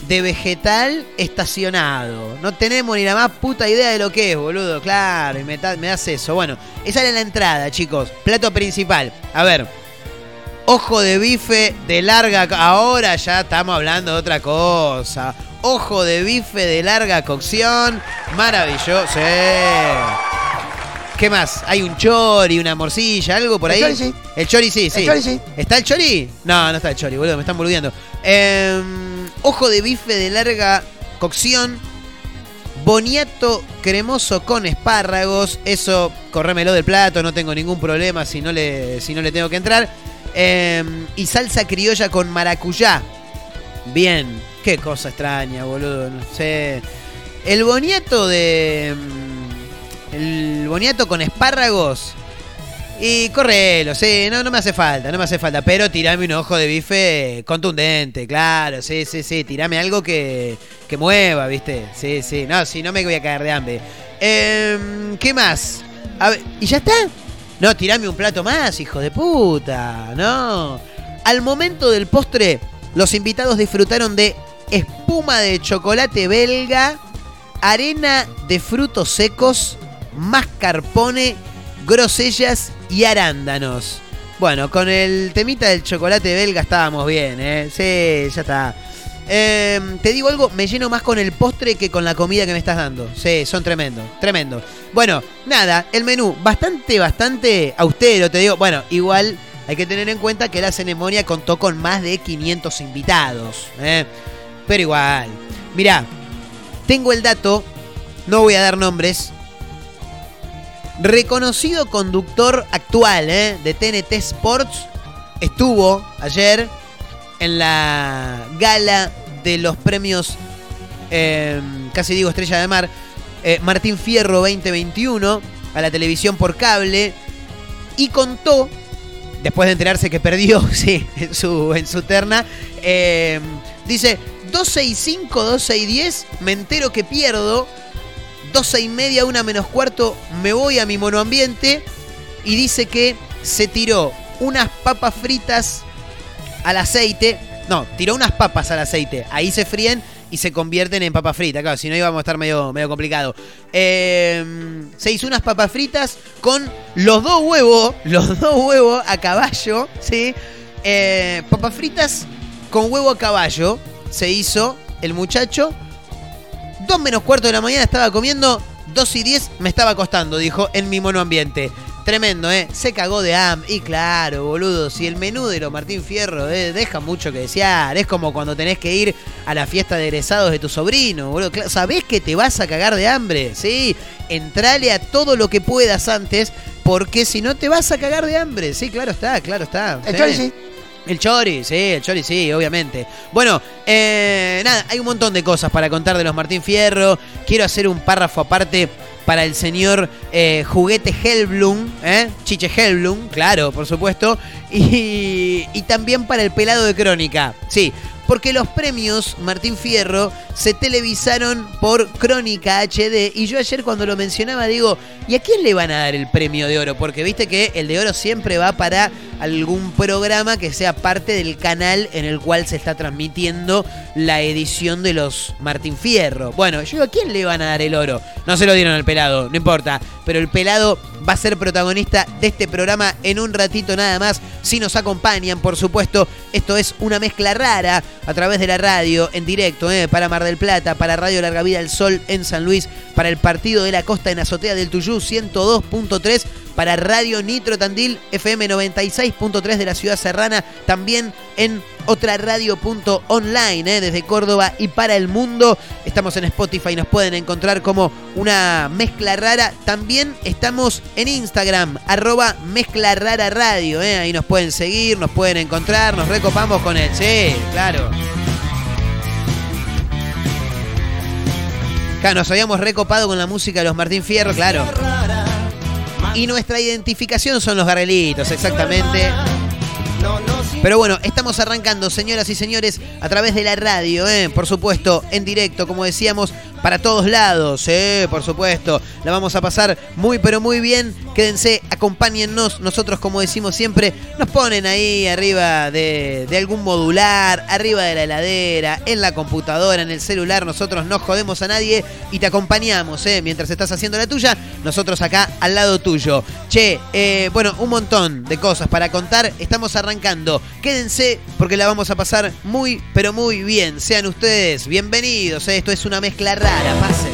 de 0.08 0.22
vegetal 0.22 1.06
estacionado. 1.16 2.36
No 2.42 2.52
tenemos 2.52 2.96
ni 2.96 3.04
la 3.04 3.14
más 3.14 3.30
puta 3.30 3.68
idea 3.68 3.90
de 3.90 3.98
lo 3.98 4.10
que 4.10 4.32
es, 4.32 4.36
boludo. 4.36 4.80
Claro, 4.80 5.38
y 5.38 5.44
me, 5.44 5.58
das 5.58 6.08
eso. 6.08 6.34
Bueno, 6.34 6.56
esa 6.84 7.02
era 7.02 7.12
la 7.12 7.20
entrada, 7.20 7.70
chicos. 7.70 8.10
Plato 8.24 8.50
principal. 8.52 9.12
A 9.32 9.44
ver. 9.44 9.66
Ojo 10.66 11.00
de 11.00 11.18
bife 11.18 11.74
de 11.86 12.00
larga... 12.00 12.48
Ahora 12.56 13.16
ya 13.16 13.40
estamos 13.40 13.74
hablando 13.74 14.12
de 14.12 14.18
otra 14.18 14.40
cosa. 14.40 15.34
Ojo 15.60 16.04
de 16.04 16.22
bife 16.22 16.66
de 16.66 16.82
larga 16.82 17.22
cocción. 17.22 18.00
Maravilloso. 18.36 19.06
Sí. 19.12 19.20
¿Qué 21.18 21.30
más? 21.30 21.62
¿Hay 21.66 21.82
un 21.82 21.96
chori, 21.96 22.58
una 22.58 22.74
morcilla, 22.74 23.36
algo 23.36 23.58
por 23.58 23.70
El 23.70 23.76
ahí? 23.76 23.94
chori 23.94 23.96
sí. 23.96 24.14
El 24.36 24.48
chori 24.48 24.70
sí, 24.70 24.90
sí. 24.90 25.00
El 25.00 25.06
chori 25.06 25.22
sí. 25.22 25.40
¿Está 25.56 25.76
el 25.78 25.84
chori? 25.84 26.28
No, 26.44 26.70
no 26.70 26.76
está 26.76 26.90
el 26.90 26.96
chori, 26.96 27.16
boludo, 27.16 27.36
me 27.36 27.42
están 27.42 27.56
boludeando. 27.56 27.92
Em, 28.22 29.13
ojo 29.44 29.68
de 29.68 29.80
bife 29.80 30.12
de 30.14 30.30
larga 30.30 30.82
cocción. 31.20 31.78
Boniato 32.84 33.62
cremoso 33.82 34.44
con 34.44 34.66
espárragos. 34.66 35.60
Eso, 35.64 36.12
corrémelo 36.32 36.72
del 36.72 36.82
plato, 36.84 37.22
no 37.22 37.32
tengo 37.32 37.54
ningún 37.54 37.78
problema 37.78 38.26
si 38.26 38.40
no 38.42 38.50
le, 38.50 39.00
si 39.00 39.14
no 39.14 39.22
le 39.22 39.30
tengo 39.30 39.48
que 39.48 39.56
entrar. 39.56 39.88
Em, 40.34 41.06
y 41.14 41.26
salsa 41.26 41.66
criolla 41.66 42.08
con 42.08 42.28
maracuyá. 42.30 43.00
Bien, 43.86 44.26
qué 44.64 44.78
cosa 44.78 45.10
extraña, 45.10 45.64
boludo. 45.64 46.10
No 46.10 46.22
sé. 46.36 46.82
El 47.46 47.62
boniato 47.64 48.26
de. 48.26 48.96
mm, 48.96 50.14
El 50.14 50.68
boniato 50.68 51.06
con 51.06 51.22
espárragos. 51.22 52.14
Y 53.00 53.28
correlo, 53.30 53.94
sí, 53.94 54.28
no, 54.30 54.44
no 54.44 54.50
me 54.50 54.58
hace 54.58 54.72
falta, 54.72 55.10
no 55.10 55.18
me 55.18 55.24
hace 55.24 55.38
falta. 55.38 55.62
Pero 55.62 55.90
tirame 55.90 56.24
un 56.26 56.32
ojo 56.32 56.56
de 56.56 56.66
bife 56.66 57.44
contundente, 57.46 58.26
claro, 58.26 58.80
sí, 58.82 59.04
sí, 59.04 59.22
sí. 59.22 59.44
Tirame 59.44 59.78
algo 59.78 60.02
que, 60.02 60.56
que 60.88 60.96
mueva, 60.96 61.46
¿viste? 61.48 61.86
Sí, 61.94 62.22
sí. 62.22 62.46
No, 62.48 62.64
si 62.64 62.82
no 62.82 62.92
me 62.92 63.04
voy 63.04 63.14
a 63.14 63.22
caer 63.22 63.42
de 63.42 63.50
hambre. 63.50 63.80
Em, 64.20 65.16
¿Qué 65.18 65.34
más? 65.34 65.84
¿y 66.60 66.66
ya 66.66 66.76
está? 66.78 66.92
No, 67.60 67.76
tirame 67.76 68.08
un 68.08 68.16
plato 68.16 68.44
más, 68.44 68.78
hijo 68.80 69.00
de 69.00 69.10
puta. 69.10 70.12
No. 70.16 70.80
Al 71.24 71.42
momento 71.42 71.90
del 71.90 72.06
postre, 72.06 72.60
los 72.94 73.12
invitados 73.14 73.58
disfrutaron 73.58 74.14
de 74.14 74.36
espuma 74.70 75.40
de 75.40 75.60
chocolate 75.60 76.28
belga, 76.28 76.98
arena 77.60 78.26
de 78.48 78.60
frutos 78.60 79.10
secos, 79.10 79.78
mascarpone, 80.16 81.34
grosellas 81.86 82.70
y 82.94 83.04
arándanos. 83.04 83.98
Bueno, 84.38 84.70
con 84.70 84.88
el 84.88 85.32
temita 85.34 85.68
del 85.68 85.82
chocolate 85.82 86.32
belga 86.32 86.60
estábamos 86.60 87.04
bien, 87.06 87.40
¿eh? 87.40 87.68
Sí, 87.68 88.32
ya 88.32 88.40
está. 88.42 88.74
Eh, 89.26 89.80
te 90.00 90.12
digo 90.12 90.28
algo, 90.28 90.48
me 90.50 90.68
lleno 90.68 90.88
más 90.88 91.02
con 91.02 91.18
el 91.18 91.32
postre 91.32 91.74
que 91.74 91.90
con 91.90 92.04
la 92.04 92.14
comida 92.14 92.46
que 92.46 92.52
me 92.52 92.58
estás 92.58 92.76
dando. 92.76 93.10
Sí, 93.16 93.46
son 93.46 93.64
tremendos, 93.64 94.04
tremendo. 94.20 94.62
Bueno, 94.92 95.22
nada, 95.46 95.86
el 95.92 96.04
menú 96.04 96.36
bastante, 96.40 97.00
bastante 97.00 97.74
austero, 97.76 98.30
te 98.30 98.38
digo. 98.38 98.56
Bueno, 98.56 98.84
igual 98.90 99.36
hay 99.66 99.74
que 99.74 99.86
tener 99.86 100.08
en 100.08 100.18
cuenta 100.18 100.48
que 100.48 100.60
la 100.60 100.70
ceremonia 100.70 101.26
contó 101.26 101.58
con 101.58 101.76
más 101.76 102.00
de 102.00 102.18
500 102.18 102.80
invitados. 102.80 103.66
¿eh? 103.80 104.04
Pero 104.68 104.82
igual, 104.82 105.28
mirá, 105.74 106.04
tengo 106.86 107.12
el 107.12 107.22
dato, 107.22 107.64
no 108.28 108.42
voy 108.42 108.54
a 108.54 108.62
dar 108.62 108.78
nombres. 108.78 109.32
Reconocido 111.00 111.86
conductor 111.86 112.64
actual 112.70 113.28
¿eh? 113.28 113.58
de 113.64 113.74
TNT 113.74 114.12
Sports 114.12 114.86
estuvo 115.40 116.06
ayer 116.20 116.68
en 117.40 117.58
la 117.58 118.46
gala 118.58 119.10
de 119.42 119.58
los 119.58 119.76
premios, 119.76 120.36
eh, 121.10 121.60
casi 121.92 122.14
digo 122.14 122.28
Estrella 122.30 122.60
de 122.60 122.68
Mar, 122.68 122.88
eh, 123.42 123.58
Martín 123.62 123.98
Fierro 123.98 124.38
2021 124.38 125.42
a 125.74 125.80
la 125.80 125.90
televisión 125.90 126.36
por 126.36 126.56
cable 126.56 127.12
y 127.96 128.08
contó, 128.08 128.68
después 129.42 129.66
de 129.66 129.72
enterarse 129.72 130.08
que 130.08 130.20
perdió 130.20 130.66
sí, 130.72 131.06
en, 131.16 131.34
su, 131.34 131.74
en 131.74 131.86
su 131.86 132.02
terna, 132.02 132.44
eh, 132.82 133.40
dice 133.86 134.18
12 134.50 134.84
y 134.84 134.94
5, 134.94 135.42
12 135.42 135.76
y 135.76 135.86
10, 135.86 136.26
me 136.40 136.52
entero 136.52 136.92
que 136.92 137.04
pierdo, 137.04 137.66
12 138.54 138.80
y 138.82 138.88
media, 138.88 139.24
una 139.24 139.42
menos 139.42 139.66
cuarto, 139.66 140.16
me 140.40 140.52
voy 140.52 140.78
a 140.78 140.86
mi 140.86 140.96
monoambiente 140.96 141.82
y 142.44 142.54
dice 142.54 142.86
que 142.86 143.16
se 143.42 143.66
tiró 143.66 144.12
unas 144.38 144.68
papas 144.84 145.12
fritas 145.12 145.82
al 146.62 146.76
aceite. 146.76 147.36
No, 147.68 147.84
tiró 147.98 148.14
unas 148.14 148.30
papas 148.30 148.70
al 148.70 148.78
aceite. 148.78 149.26
Ahí 149.32 149.50
se 149.50 149.64
fríen 149.64 150.00
y 150.30 150.36
se 150.36 150.52
convierten 150.52 151.02
en 151.02 151.12
papas 151.12 151.36
fritas. 151.36 151.62
Claro, 151.62 151.76
si 151.76 151.88
no 151.88 151.96
íbamos 151.96 152.18
a 152.18 152.20
estar 152.20 152.38
medio, 152.38 152.72
medio 152.72 152.88
complicado. 152.88 153.34
Eh, 153.72 154.84
se 154.98 155.10
hizo 155.10 155.26
unas 155.26 155.42
papas 155.42 155.72
fritas 155.72 156.16
con 156.40 156.70
los 156.94 157.24
dos 157.24 157.42
huevos, 157.42 157.96
los 158.04 158.38
dos 158.38 158.54
huevos 158.54 159.02
a 159.04 159.16
caballo, 159.18 159.88
¿sí? 159.98 160.32
Eh, 160.84 161.42
papas 161.50 161.74
fritas 161.74 162.24
con 162.70 162.92
huevo 162.92 163.10
a 163.10 163.18
caballo 163.18 163.80
se 164.10 164.30
hizo 164.30 164.76
el 165.02 165.12
muchacho. 165.12 165.74
Dos 166.86 167.00
menos 167.00 167.22
cuarto 167.22 167.46
de 167.46 167.52
la 167.52 167.60
mañana 167.60 167.84
estaba 167.84 168.10
comiendo, 168.10 168.60
dos 168.94 169.14
y 169.16 169.22
diez 169.22 169.50
me 169.58 169.68
estaba 169.68 169.90
acostando, 169.90 170.36
dijo, 170.38 170.68
en 170.72 170.88
mi 170.90 171.00
monoambiente. 171.00 171.70
Tremendo, 172.04 172.52
¿eh? 172.52 172.68
Se 172.70 172.92
cagó 172.92 173.22
de 173.22 173.34
hambre. 173.34 173.72
Y 173.72 173.80
claro, 173.80 174.44
boludo, 174.44 174.90
si 174.90 175.06
el 175.06 175.16
menú 175.16 175.46
de 175.46 175.58
los 175.58 175.72
Martín 175.72 176.04
Fierro 176.04 176.50
eh, 176.50 176.74
deja 176.74 177.00
mucho 177.00 177.32
que 177.32 177.38
desear. 177.38 177.96
Es 177.96 178.06
como 178.06 178.34
cuando 178.34 178.54
tenés 178.54 178.78
que 178.78 178.94
ir 178.94 179.14
a 179.46 179.54
la 179.54 179.66
fiesta 179.66 179.96
de 179.96 180.08
egresados 180.08 180.50
de 180.50 180.58
tu 180.58 180.68
sobrino, 180.68 181.30
boludo. 181.30 181.50
Sabés 181.70 182.04
que 182.04 182.20
te 182.20 182.36
vas 182.36 182.60
a 182.60 182.66
cagar 182.66 182.94
de 182.94 183.08
hambre, 183.08 183.54
¿sí? 183.54 183.96
Entrale 184.28 184.92
a 184.92 184.98
todo 184.98 185.36
lo 185.36 185.48
que 185.48 185.62
puedas 185.62 186.08
antes, 186.08 186.52
porque 186.82 187.24
si 187.24 187.40
no 187.40 187.56
te 187.56 187.70
vas 187.70 187.90
a 187.90 187.96
cagar 187.96 188.26
de 188.26 188.36
hambre. 188.36 188.74
Sí, 188.74 188.90
claro 188.90 189.12
está, 189.12 189.40
claro 189.40 189.64
está. 189.64 190.02
Chori 190.14 190.34
sí. 190.34 190.52
El 191.06 191.18
Chori, 191.18 191.64
sí, 191.64 191.74
el 191.74 192.02
Chori 192.02 192.22
sí, 192.22 192.52
obviamente. 192.52 193.06
Bueno, 193.32 193.60
eh, 193.84 194.62
nada, 194.64 194.86
hay 194.88 194.98
un 194.98 195.04
montón 195.04 195.34
de 195.34 195.42
cosas 195.44 195.70
para 195.70 195.90
contar 195.90 196.16
de 196.16 196.24
los 196.24 196.34
Martín 196.34 196.62
Fierro. 196.62 197.18
Quiero 197.46 197.64
hacer 197.64 197.86
un 197.88 198.00
párrafo 198.00 198.40
aparte 198.40 198.88
para 199.26 199.44
el 199.44 199.54
señor 199.54 200.08
eh, 200.32 200.64
Juguete 200.66 201.14
Hellblum, 201.22 201.86
¿eh? 202.02 202.30
Chiche 202.44 202.70
Hellblum, 202.74 203.28
claro, 203.28 203.72
por 203.72 203.86
supuesto. 203.86 204.38
Y, 204.70 205.66
y 205.72 205.82
también 205.82 206.26
para 206.26 206.42
el 206.42 206.50
pelado 206.50 206.84
de 206.84 206.94
Crónica, 206.94 207.54
sí. 207.68 207.92
Porque 208.26 208.54
los 208.54 208.66
premios 208.68 209.36
Martín 209.40 209.76
Fierro 209.76 210.32
se 210.54 210.72
televisaron 210.72 211.68
por 211.80 212.08
Crónica 212.12 212.80
HD. 212.80 213.30
Y 213.34 213.46
yo 213.46 213.58
ayer 213.58 213.84
cuando 213.84 214.06
lo 214.06 214.16
mencionaba 214.16 214.66
digo, 214.66 214.96
¿y 215.28 215.34
a 215.34 215.40
quién 215.40 215.62
le 215.62 215.74
van 215.74 215.90
a 215.90 215.98
dar 215.98 216.14
el 216.14 216.26
premio 216.28 216.66
de 216.66 216.78
oro? 216.78 216.94
Porque 216.94 217.24
viste 217.24 217.46
que 217.46 217.72
el 217.74 217.88
de 217.88 217.98
oro 217.98 218.12
siempre 218.12 218.58
va 218.58 218.72
para 218.72 219.10
algún 219.40 219.92
programa 219.92 220.56
que 220.56 220.72
sea 220.72 220.92
parte 220.92 221.32
del 221.32 221.56
canal 221.56 222.08
en 222.12 222.24
el 222.24 222.40
cual 222.40 222.66
se 222.66 222.76
está 222.76 222.94
transmitiendo 222.94 223.84
la 224.14 224.40
edición 224.42 225.02
de 225.02 225.12
los 225.12 225.54
Martín 225.60 225.96
Fierro. 225.96 226.52
Bueno, 226.52 226.82
yo 226.82 226.90
digo, 226.92 227.04
¿a 227.04 227.08
quién 227.08 227.32
le 227.32 227.44
van 227.44 227.62
a 227.62 227.66
dar 227.66 227.82
el 227.82 227.94
oro? 227.94 228.20
No 228.46 228.56
se 228.56 228.66
lo 228.66 228.74
dieron 228.74 228.94
al 228.94 229.04
pelado, 229.04 229.48
no 229.48 229.56
importa. 229.56 230.00
Pero 230.24 230.38
el 230.38 230.48
pelado 230.48 230.98
va 231.28 231.34
a 231.34 231.36
ser 231.36 231.58
protagonista 231.58 232.26
de 232.40 232.46
este 232.46 232.66
programa 232.68 233.14
en 233.22 233.38
un 233.38 233.52
ratito 233.52 233.96
nada 233.96 234.18
más. 234.18 234.40
Si 234.62 234.80
nos 234.80 234.96
acompañan, 234.96 235.60
por 235.60 235.76
supuesto, 235.76 236.26
esto 236.52 236.76
es 236.76 236.94
una 237.00 237.18
mezcla 237.18 237.52
rara 237.52 238.02
a 238.26 238.34
través 238.34 238.58
de 238.58 238.66
la 238.66 238.78
radio 238.78 239.28
en 239.32 239.44
directo 239.44 239.90
¿eh? 239.90 240.08
para 240.08 240.28
Mar 240.28 240.44
del 240.44 240.56
Plata, 240.56 240.94
para 240.94 241.16
Radio 241.16 241.42
Larga 241.42 241.62
Vida 241.62 241.78
del 241.78 241.90
Sol 241.90 242.22
en 242.28 242.44
San 242.44 242.64
Luis, 242.64 242.88
para 243.14 243.28
el 243.28 243.36
Partido 243.36 243.84
de 243.84 243.92
la 243.92 244.02
Costa 244.02 244.30
en 244.30 244.38
Azotea 244.38 244.74
del 244.74 244.88
Tuyú 244.88 245.13
102.3 245.16 246.44
para 246.74 246.96
Radio 246.96 247.42
Nitro 247.42 247.78
Tandil 247.78 248.18
FM 248.32 248.68
96.3 248.68 249.76
de 249.76 249.84
la 249.84 249.94
ciudad 249.94 250.16
serrana, 250.16 250.64
también 250.86 251.32
en 251.56 251.82
otra 252.06 252.36
radio.online 252.36 253.96
¿eh? 253.96 254.00
desde 254.00 254.22
Córdoba 254.22 254.72
y 254.78 254.88
para 254.88 255.16
el 255.16 255.28
mundo. 255.28 255.78
Estamos 256.04 256.36
en 256.36 256.44
Spotify, 256.44 256.96
nos 256.96 257.06
pueden 257.06 257.34
encontrar 257.34 257.82
como 257.82 258.12
una 258.34 258.90
mezcla 258.92 259.36
rara. 259.36 259.72
También 259.84 260.34
estamos 260.44 261.02
en 261.16 261.28
Instagram, 261.28 261.98
arroba 262.06 262.56
mezcla 262.66 263.14
rara 263.14 263.50
radio. 263.50 264.02
¿eh? 264.02 264.18
Ahí 264.18 264.32
nos 264.32 264.44
pueden 264.44 264.72
seguir, 264.72 265.18
nos 265.18 265.30
pueden 265.30 265.56
encontrar, 265.56 266.16
nos 266.16 266.28
recopamos 266.28 266.82
con 266.82 266.96
él. 266.96 267.10
Sí, 267.14 267.54
claro. 267.72 268.10
Claro, 272.24 272.40
nos 272.40 272.50
habíamos 272.50 272.80
recopado 272.80 273.28
con 273.28 273.36
la 273.36 273.46
música 273.46 273.80
de 273.80 273.84
los 273.84 273.94
Martín 273.94 274.22
Fierro, 274.22 274.54
claro. 274.54 274.86
Y 276.34 276.46
nuestra 276.46 276.80
identificación 276.80 277.60
son 277.60 277.76
los 277.76 277.86
garrelitos, 277.86 278.50
exactamente. 278.50 279.30
Pero 280.80 280.96
bueno, 280.96 281.18
estamos 281.22 281.60
arrancando, 281.60 282.08
señoras 282.08 282.48
y 282.48 282.54
señores, 282.54 282.98
a 283.20 283.28
través 283.28 283.54
de 283.54 283.62
la 283.62 283.76
radio, 283.76 284.26
¿eh? 284.26 284.48
por 284.48 284.66
supuesto, 284.66 285.22
en 285.32 285.44
directo, 285.44 285.86
como 285.86 286.02
decíamos, 286.02 286.54
para 286.84 286.98
todos 286.98 287.24
lados, 287.24 287.88
eh, 287.88 288.28
por 288.28 288.42
supuesto. 288.42 289.00
La 289.24 289.32
vamos 289.32 289.54
a 289.54 289.62
pasar 289.62 289.96
muy, 290.16 290.38
pero 290.38 290.60
muy 290.60 290.80
bien. 290.80 291.14
Quédense, 291.34 291.80
acompáñennos. 291.88 292.80
Nosotros, 292.80 293.20
como 293.20 293.40
decimos 293.40 293.74
siempre, 293.74 294.12
nos 294.38 294.50
ponen 294.50 294.84
ahí 294.84 295.26
arriba 295.26 295.90
de, 295.90 296.46
algún 296.54 296.84
modular, 296.84 297.64
arriba 297.70 298.02
de 298.02 298.14
la 298.14 298.24
heladera, 298.24 299.00
en 299.06 299.22
la 299.22 299.32
computadora, 299.32 300.02
en 300.02 300.10
el 300.10 300.20
celular. 300.20 300.66
Nosotros 300.66 301.06
no 301.06 301.18
jodemos 301.18 301.62
a 301.62 301.68
nadie 301.68 302.04
y 302.30 302.38
te 302.38 302.44
acompañamos, 302.44 303.24
eh, 303.24 303.40
mientras 303.40 303.70
estás 303.70 303.90
haciendo 303.90 304.18
la 304.18 304.26
tuya. 304.26 304.54
Nosotros 304.84 305.22
acá 305.22 305.48
al 305.60 305.74
lado 305.74 306.00
tuyo. 306.00 306.44
Che, 306.68 307.00
eh, 307.14 307.48
bueno, 307.54 307.74
un 307.78 307.88
montón 307.88 308.44
de 308.44 308.58
cosas 308.58 308.88
para 308.88 309.10
contar. 309.10 309.50
Estamos 309.58 309.96
arrancando. 309.96 310.60
Quédense 310.82 311.40
porque 311.56 311.78
la 311.78 311.86
vamos 311.86 312.10
a 312.10 312.14
pasar 312.14 312.52
muy, 312.62 313.02
pero 313.14 313.32
muy 313.32 313.62
bien. 313.62 314.02
Sean 314.02 314.26
ustedes 314.26 314.86
bienvenidos. 314.86 315.66
eh. 315.68 315.78
Esto 315.78 315.90
es 315.90 316.04
una 316.04 316.20
mezcla 316.20 316.54
rara. 316.54 316.73
Pasen. 317.00 317.32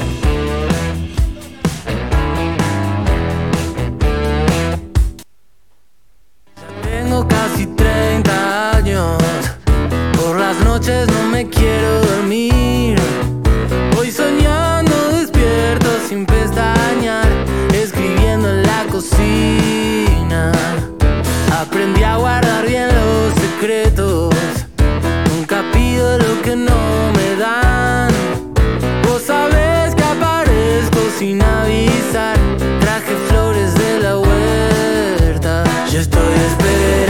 Tengo 6.82 7.26
casi 7.28 7.66
30 7.66 8.76
años. 8.76 9.18
Por 10.16 10.38
las 10.38 10.58
noches 10.64 11.06
no 11.08 11.28
me 11.30 11.48
quiero 11.48 12.00
dormir. 12.06 12.98
Voy 13.94 14.10
soñando 14.10 14.94
despierto 15.12 15.88
sin 16.08 16.26
pestañear. 16.26 17.28
Escribiendo 17.72 18.48
en 18.50 18.62
la 18.62 18.84
cocina. 18.90 20.52
Aprendí 21.60 22.02
a 22.02 22.16
guardar 22.16 22.66
bien 22.66 22.88
los 22.88 23.34
secretos. 23.34 24.34
Nunca 25.34 25.62
pido 25.72 26.18
lo 26.18 26.42
que 26.42 26.56
no 26.56 27.12
me 27.16 27.36
dan. 27.36 28.09
Sin 31.20 31.42
avisar. 31.42 32.38
Traje 32.80 33.14
flores 33.28 33.74
de 33.74 34.00
la 34.00 34.16
huerta. 34.16 35.64
Yo 35.92 36.00
estoy 36.00 36.32
esperando. 36.48 37.09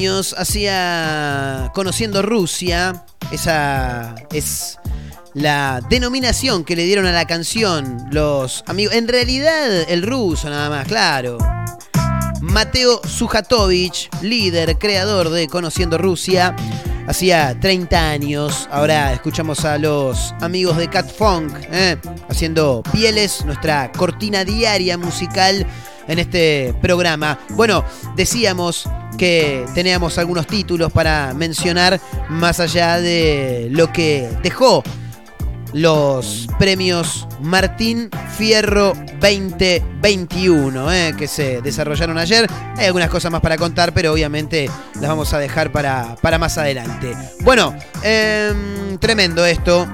Años 0.00 0.34
hacía 0.38 1.70
Conociendo 1.74 2.22
Rusia. 2.22 3.04
Esa 3.30 4.14
es 4.32 4.78
la 5.34 5.82
denominación 5.90 6.64
que 6.64 6.74
le 6.74 6.84
dieron 6.84 7.04
a 7.04 7.12
la 7.12 7.26
canción 7.26 8.08
los 8.10 8.64
amigos. 8.66 8.94
En 8.94 9.08
realidad, 9.08 9.70
el 9.90 10.02
ruso 10.02 10.48
nada 10.48 10.70
más, 10.70 10.88
claro. 10.88 11.36
Mateo 12.40 13.02
Sujatovich, 13.06 14.08
líder, 14.22 14.78
creador 14.78 15.28
de 15.28 15.48
Conociendo 15.48 15.98
Rusia. 15.98 16.56
Hacía 17.06 17.60
30 17.60 18.10
años. 18.10 18.68
Ahora 18.70 19.12
escuchamos 19.12 19.66
a 19.66 19.76
los 19.76 20.32
amigos 20.40 20.78
de 20.78 20.88
Cat 20.88 21.14
Funk 21.14 21.52
¿eh? 21.70 21.98
haciendo 22.30 22.82
Pieles, 22.90 23.44
nuestra 23.44 23.92
cortina 23.92 24.46
diaria 24.46 24.96
musical 24.96 25.66
en 26.08 26.18
este 26.18 26.74
programa. 26.80 27.38
Bueno, 27.50 27.84
decíamos 28.16 28.88
que 29.20 29.66
teníamos 29.74 30.16
algunos 30.16 30.46
títulos 30.46 30.90
para 30.90 31.34
mencionar 31.34 32.00
más 32.30 32.58
allá 32.58 32.98
de 33.02 33.68
lo 33.70 33.92
que 33.92 34.30
dejó 34.42 34.82
los 35.74 36.48
premios 36.58 37.28
Martín 37.42 38.08
Fierro 38.38 38.94
2021 39.20 40.90
eh, 40.90 41.14
que 41.18 41.28
se 41.28 41.60
desarrollaron 41.60 42.16
ayer. 42.16 42.46
Hay 42.78 42.86
algunas 42.86 43.10
cosas 43.10 43.30
más 43.30 43.42
para 43.42 43.58
contar, 43.58 43.92
pero 43.92 44.10
obviamente 44.10 44.70
las 44.94 45.10
vamos 45.10 45.34
a 45.34 45.38
dejar 45.38 45.70
para, 45.70 46.16
para 46.22 46.38
más 46.38 46.56
adelante. 46.56 47.14
Bueno, 47.42 47.76
em, 48.02 48.96
tremendo 48.96 49.44
esto 49.44 49.86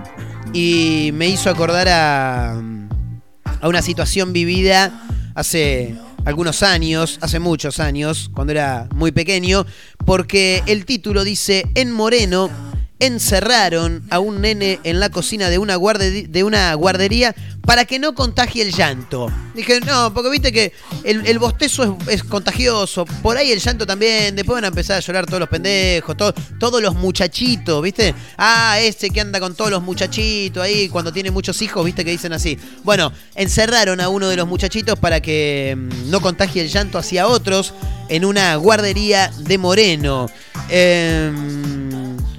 y 0.53 1.11
me 1.15 1.27
hizo 1.27 1.51
acordar 1.51 1.89
a, 1.89 2.53
a 2.53 3.69
una 3.69 3.83
situación 3.83 4.33
vivida 4.33 5.03
hace 5.35 5.97
algunos 6.27 6.65
años, 6.65 7.19
hace 7.23 7.39
muchos 7.39 7.79
años, 7.79 8.31
cuando 8.35 8.51
era 8.51 8.89
muy 8.95 9.13
pequeño, 9.13 9.65
porque 10.05 10.63
el 10.67 10.85
título 10.85 11.23
dice 11.23 11.65
En 11.77 11.93
Moreno 11.93 12.51
encerraron 12.99 14.03
a 14.11 14.19
un 14.21 14.41
nene 14.41 14.81
en 14.85 15.01
la 15.01 15.11
cocina 15.11 15.51
de 15.51 15.59
una, 15.59 15.77
guarde- 15.77 16.27
de 16.29 16.45
una 16.45 16.73
guardería 16.75 17.35
para 17.67 17.85
que 17.85 17.99
no 17.99 18.15
contagie 18.15 18.63
el 18.63 18.73
llanto. 18.73 19.31
Dije, 19.55 19.81
no, 19.81 20.15
porque 20.15 20.31
viste 20.31 20.53
que 20.53 20.73
el, 21.05 21.39
bostezo 21.39 21.99
es, 22.09 22.23
contagioso, 22.23 23.05
por 23.23 23.37
ahí 23.37 23.51
el 23.51 23.59
llanto 23.61 23.87
también, 23.87 24.37
después 24.37 24.55
van 24.57 24.65
a 24.65 24.69
empezar 24.69 24.97
a 24.97 25.01
llorar 25.01 25.27
todos 25.27 25.41
los 25.41 25.49
pendejos, 25.49 26.17
todo- 26.17 26.33
todos 26.61 26.81
los 26.81 26.95
muchachitos, 26.95 27.83
¿viste? 27.83 28.15
Ah, 28.39 28.79
ese 28.81 29.11
que 29.11 29.21
anda 29.21 29.41
con 29.41 29.55
todos 29.55 29.71
los 29.71 29.83
muchachitos 29.83 30.63
ahí 30.63 30.89
cuando 30.89 31.13
tiene 31.13 31.31
muchos 31.31 31.61
hijos, 31.63 31.85
¿viste? 31.85 32.05
Que 32.05 32.13
dicen 32.13 32.33
así. 32.33 32.57
Bueno, 32.85 33.13
encerraron 33.35 34.01
a 34.01 34.09
uno 34.09 34.29
de 34.29 34.37
los 34.37 34.47
muchachitos 34.47 34.99
para 34.99 35.21
que 35.21 35.77
mm, 35.77 36.11
no 36.11 36.21
contagie 36.21 36.63
el 36.63 36.69
llanto 36.69 36.99
hacia 36.99 37.27
otros 37.27 37.75
en 38.09 38.25
una 38.25 38.55
guardería 38.57 39.33
de 39.39 39.59
Moreno. 39.59 40.29
Em, 40.69 41.86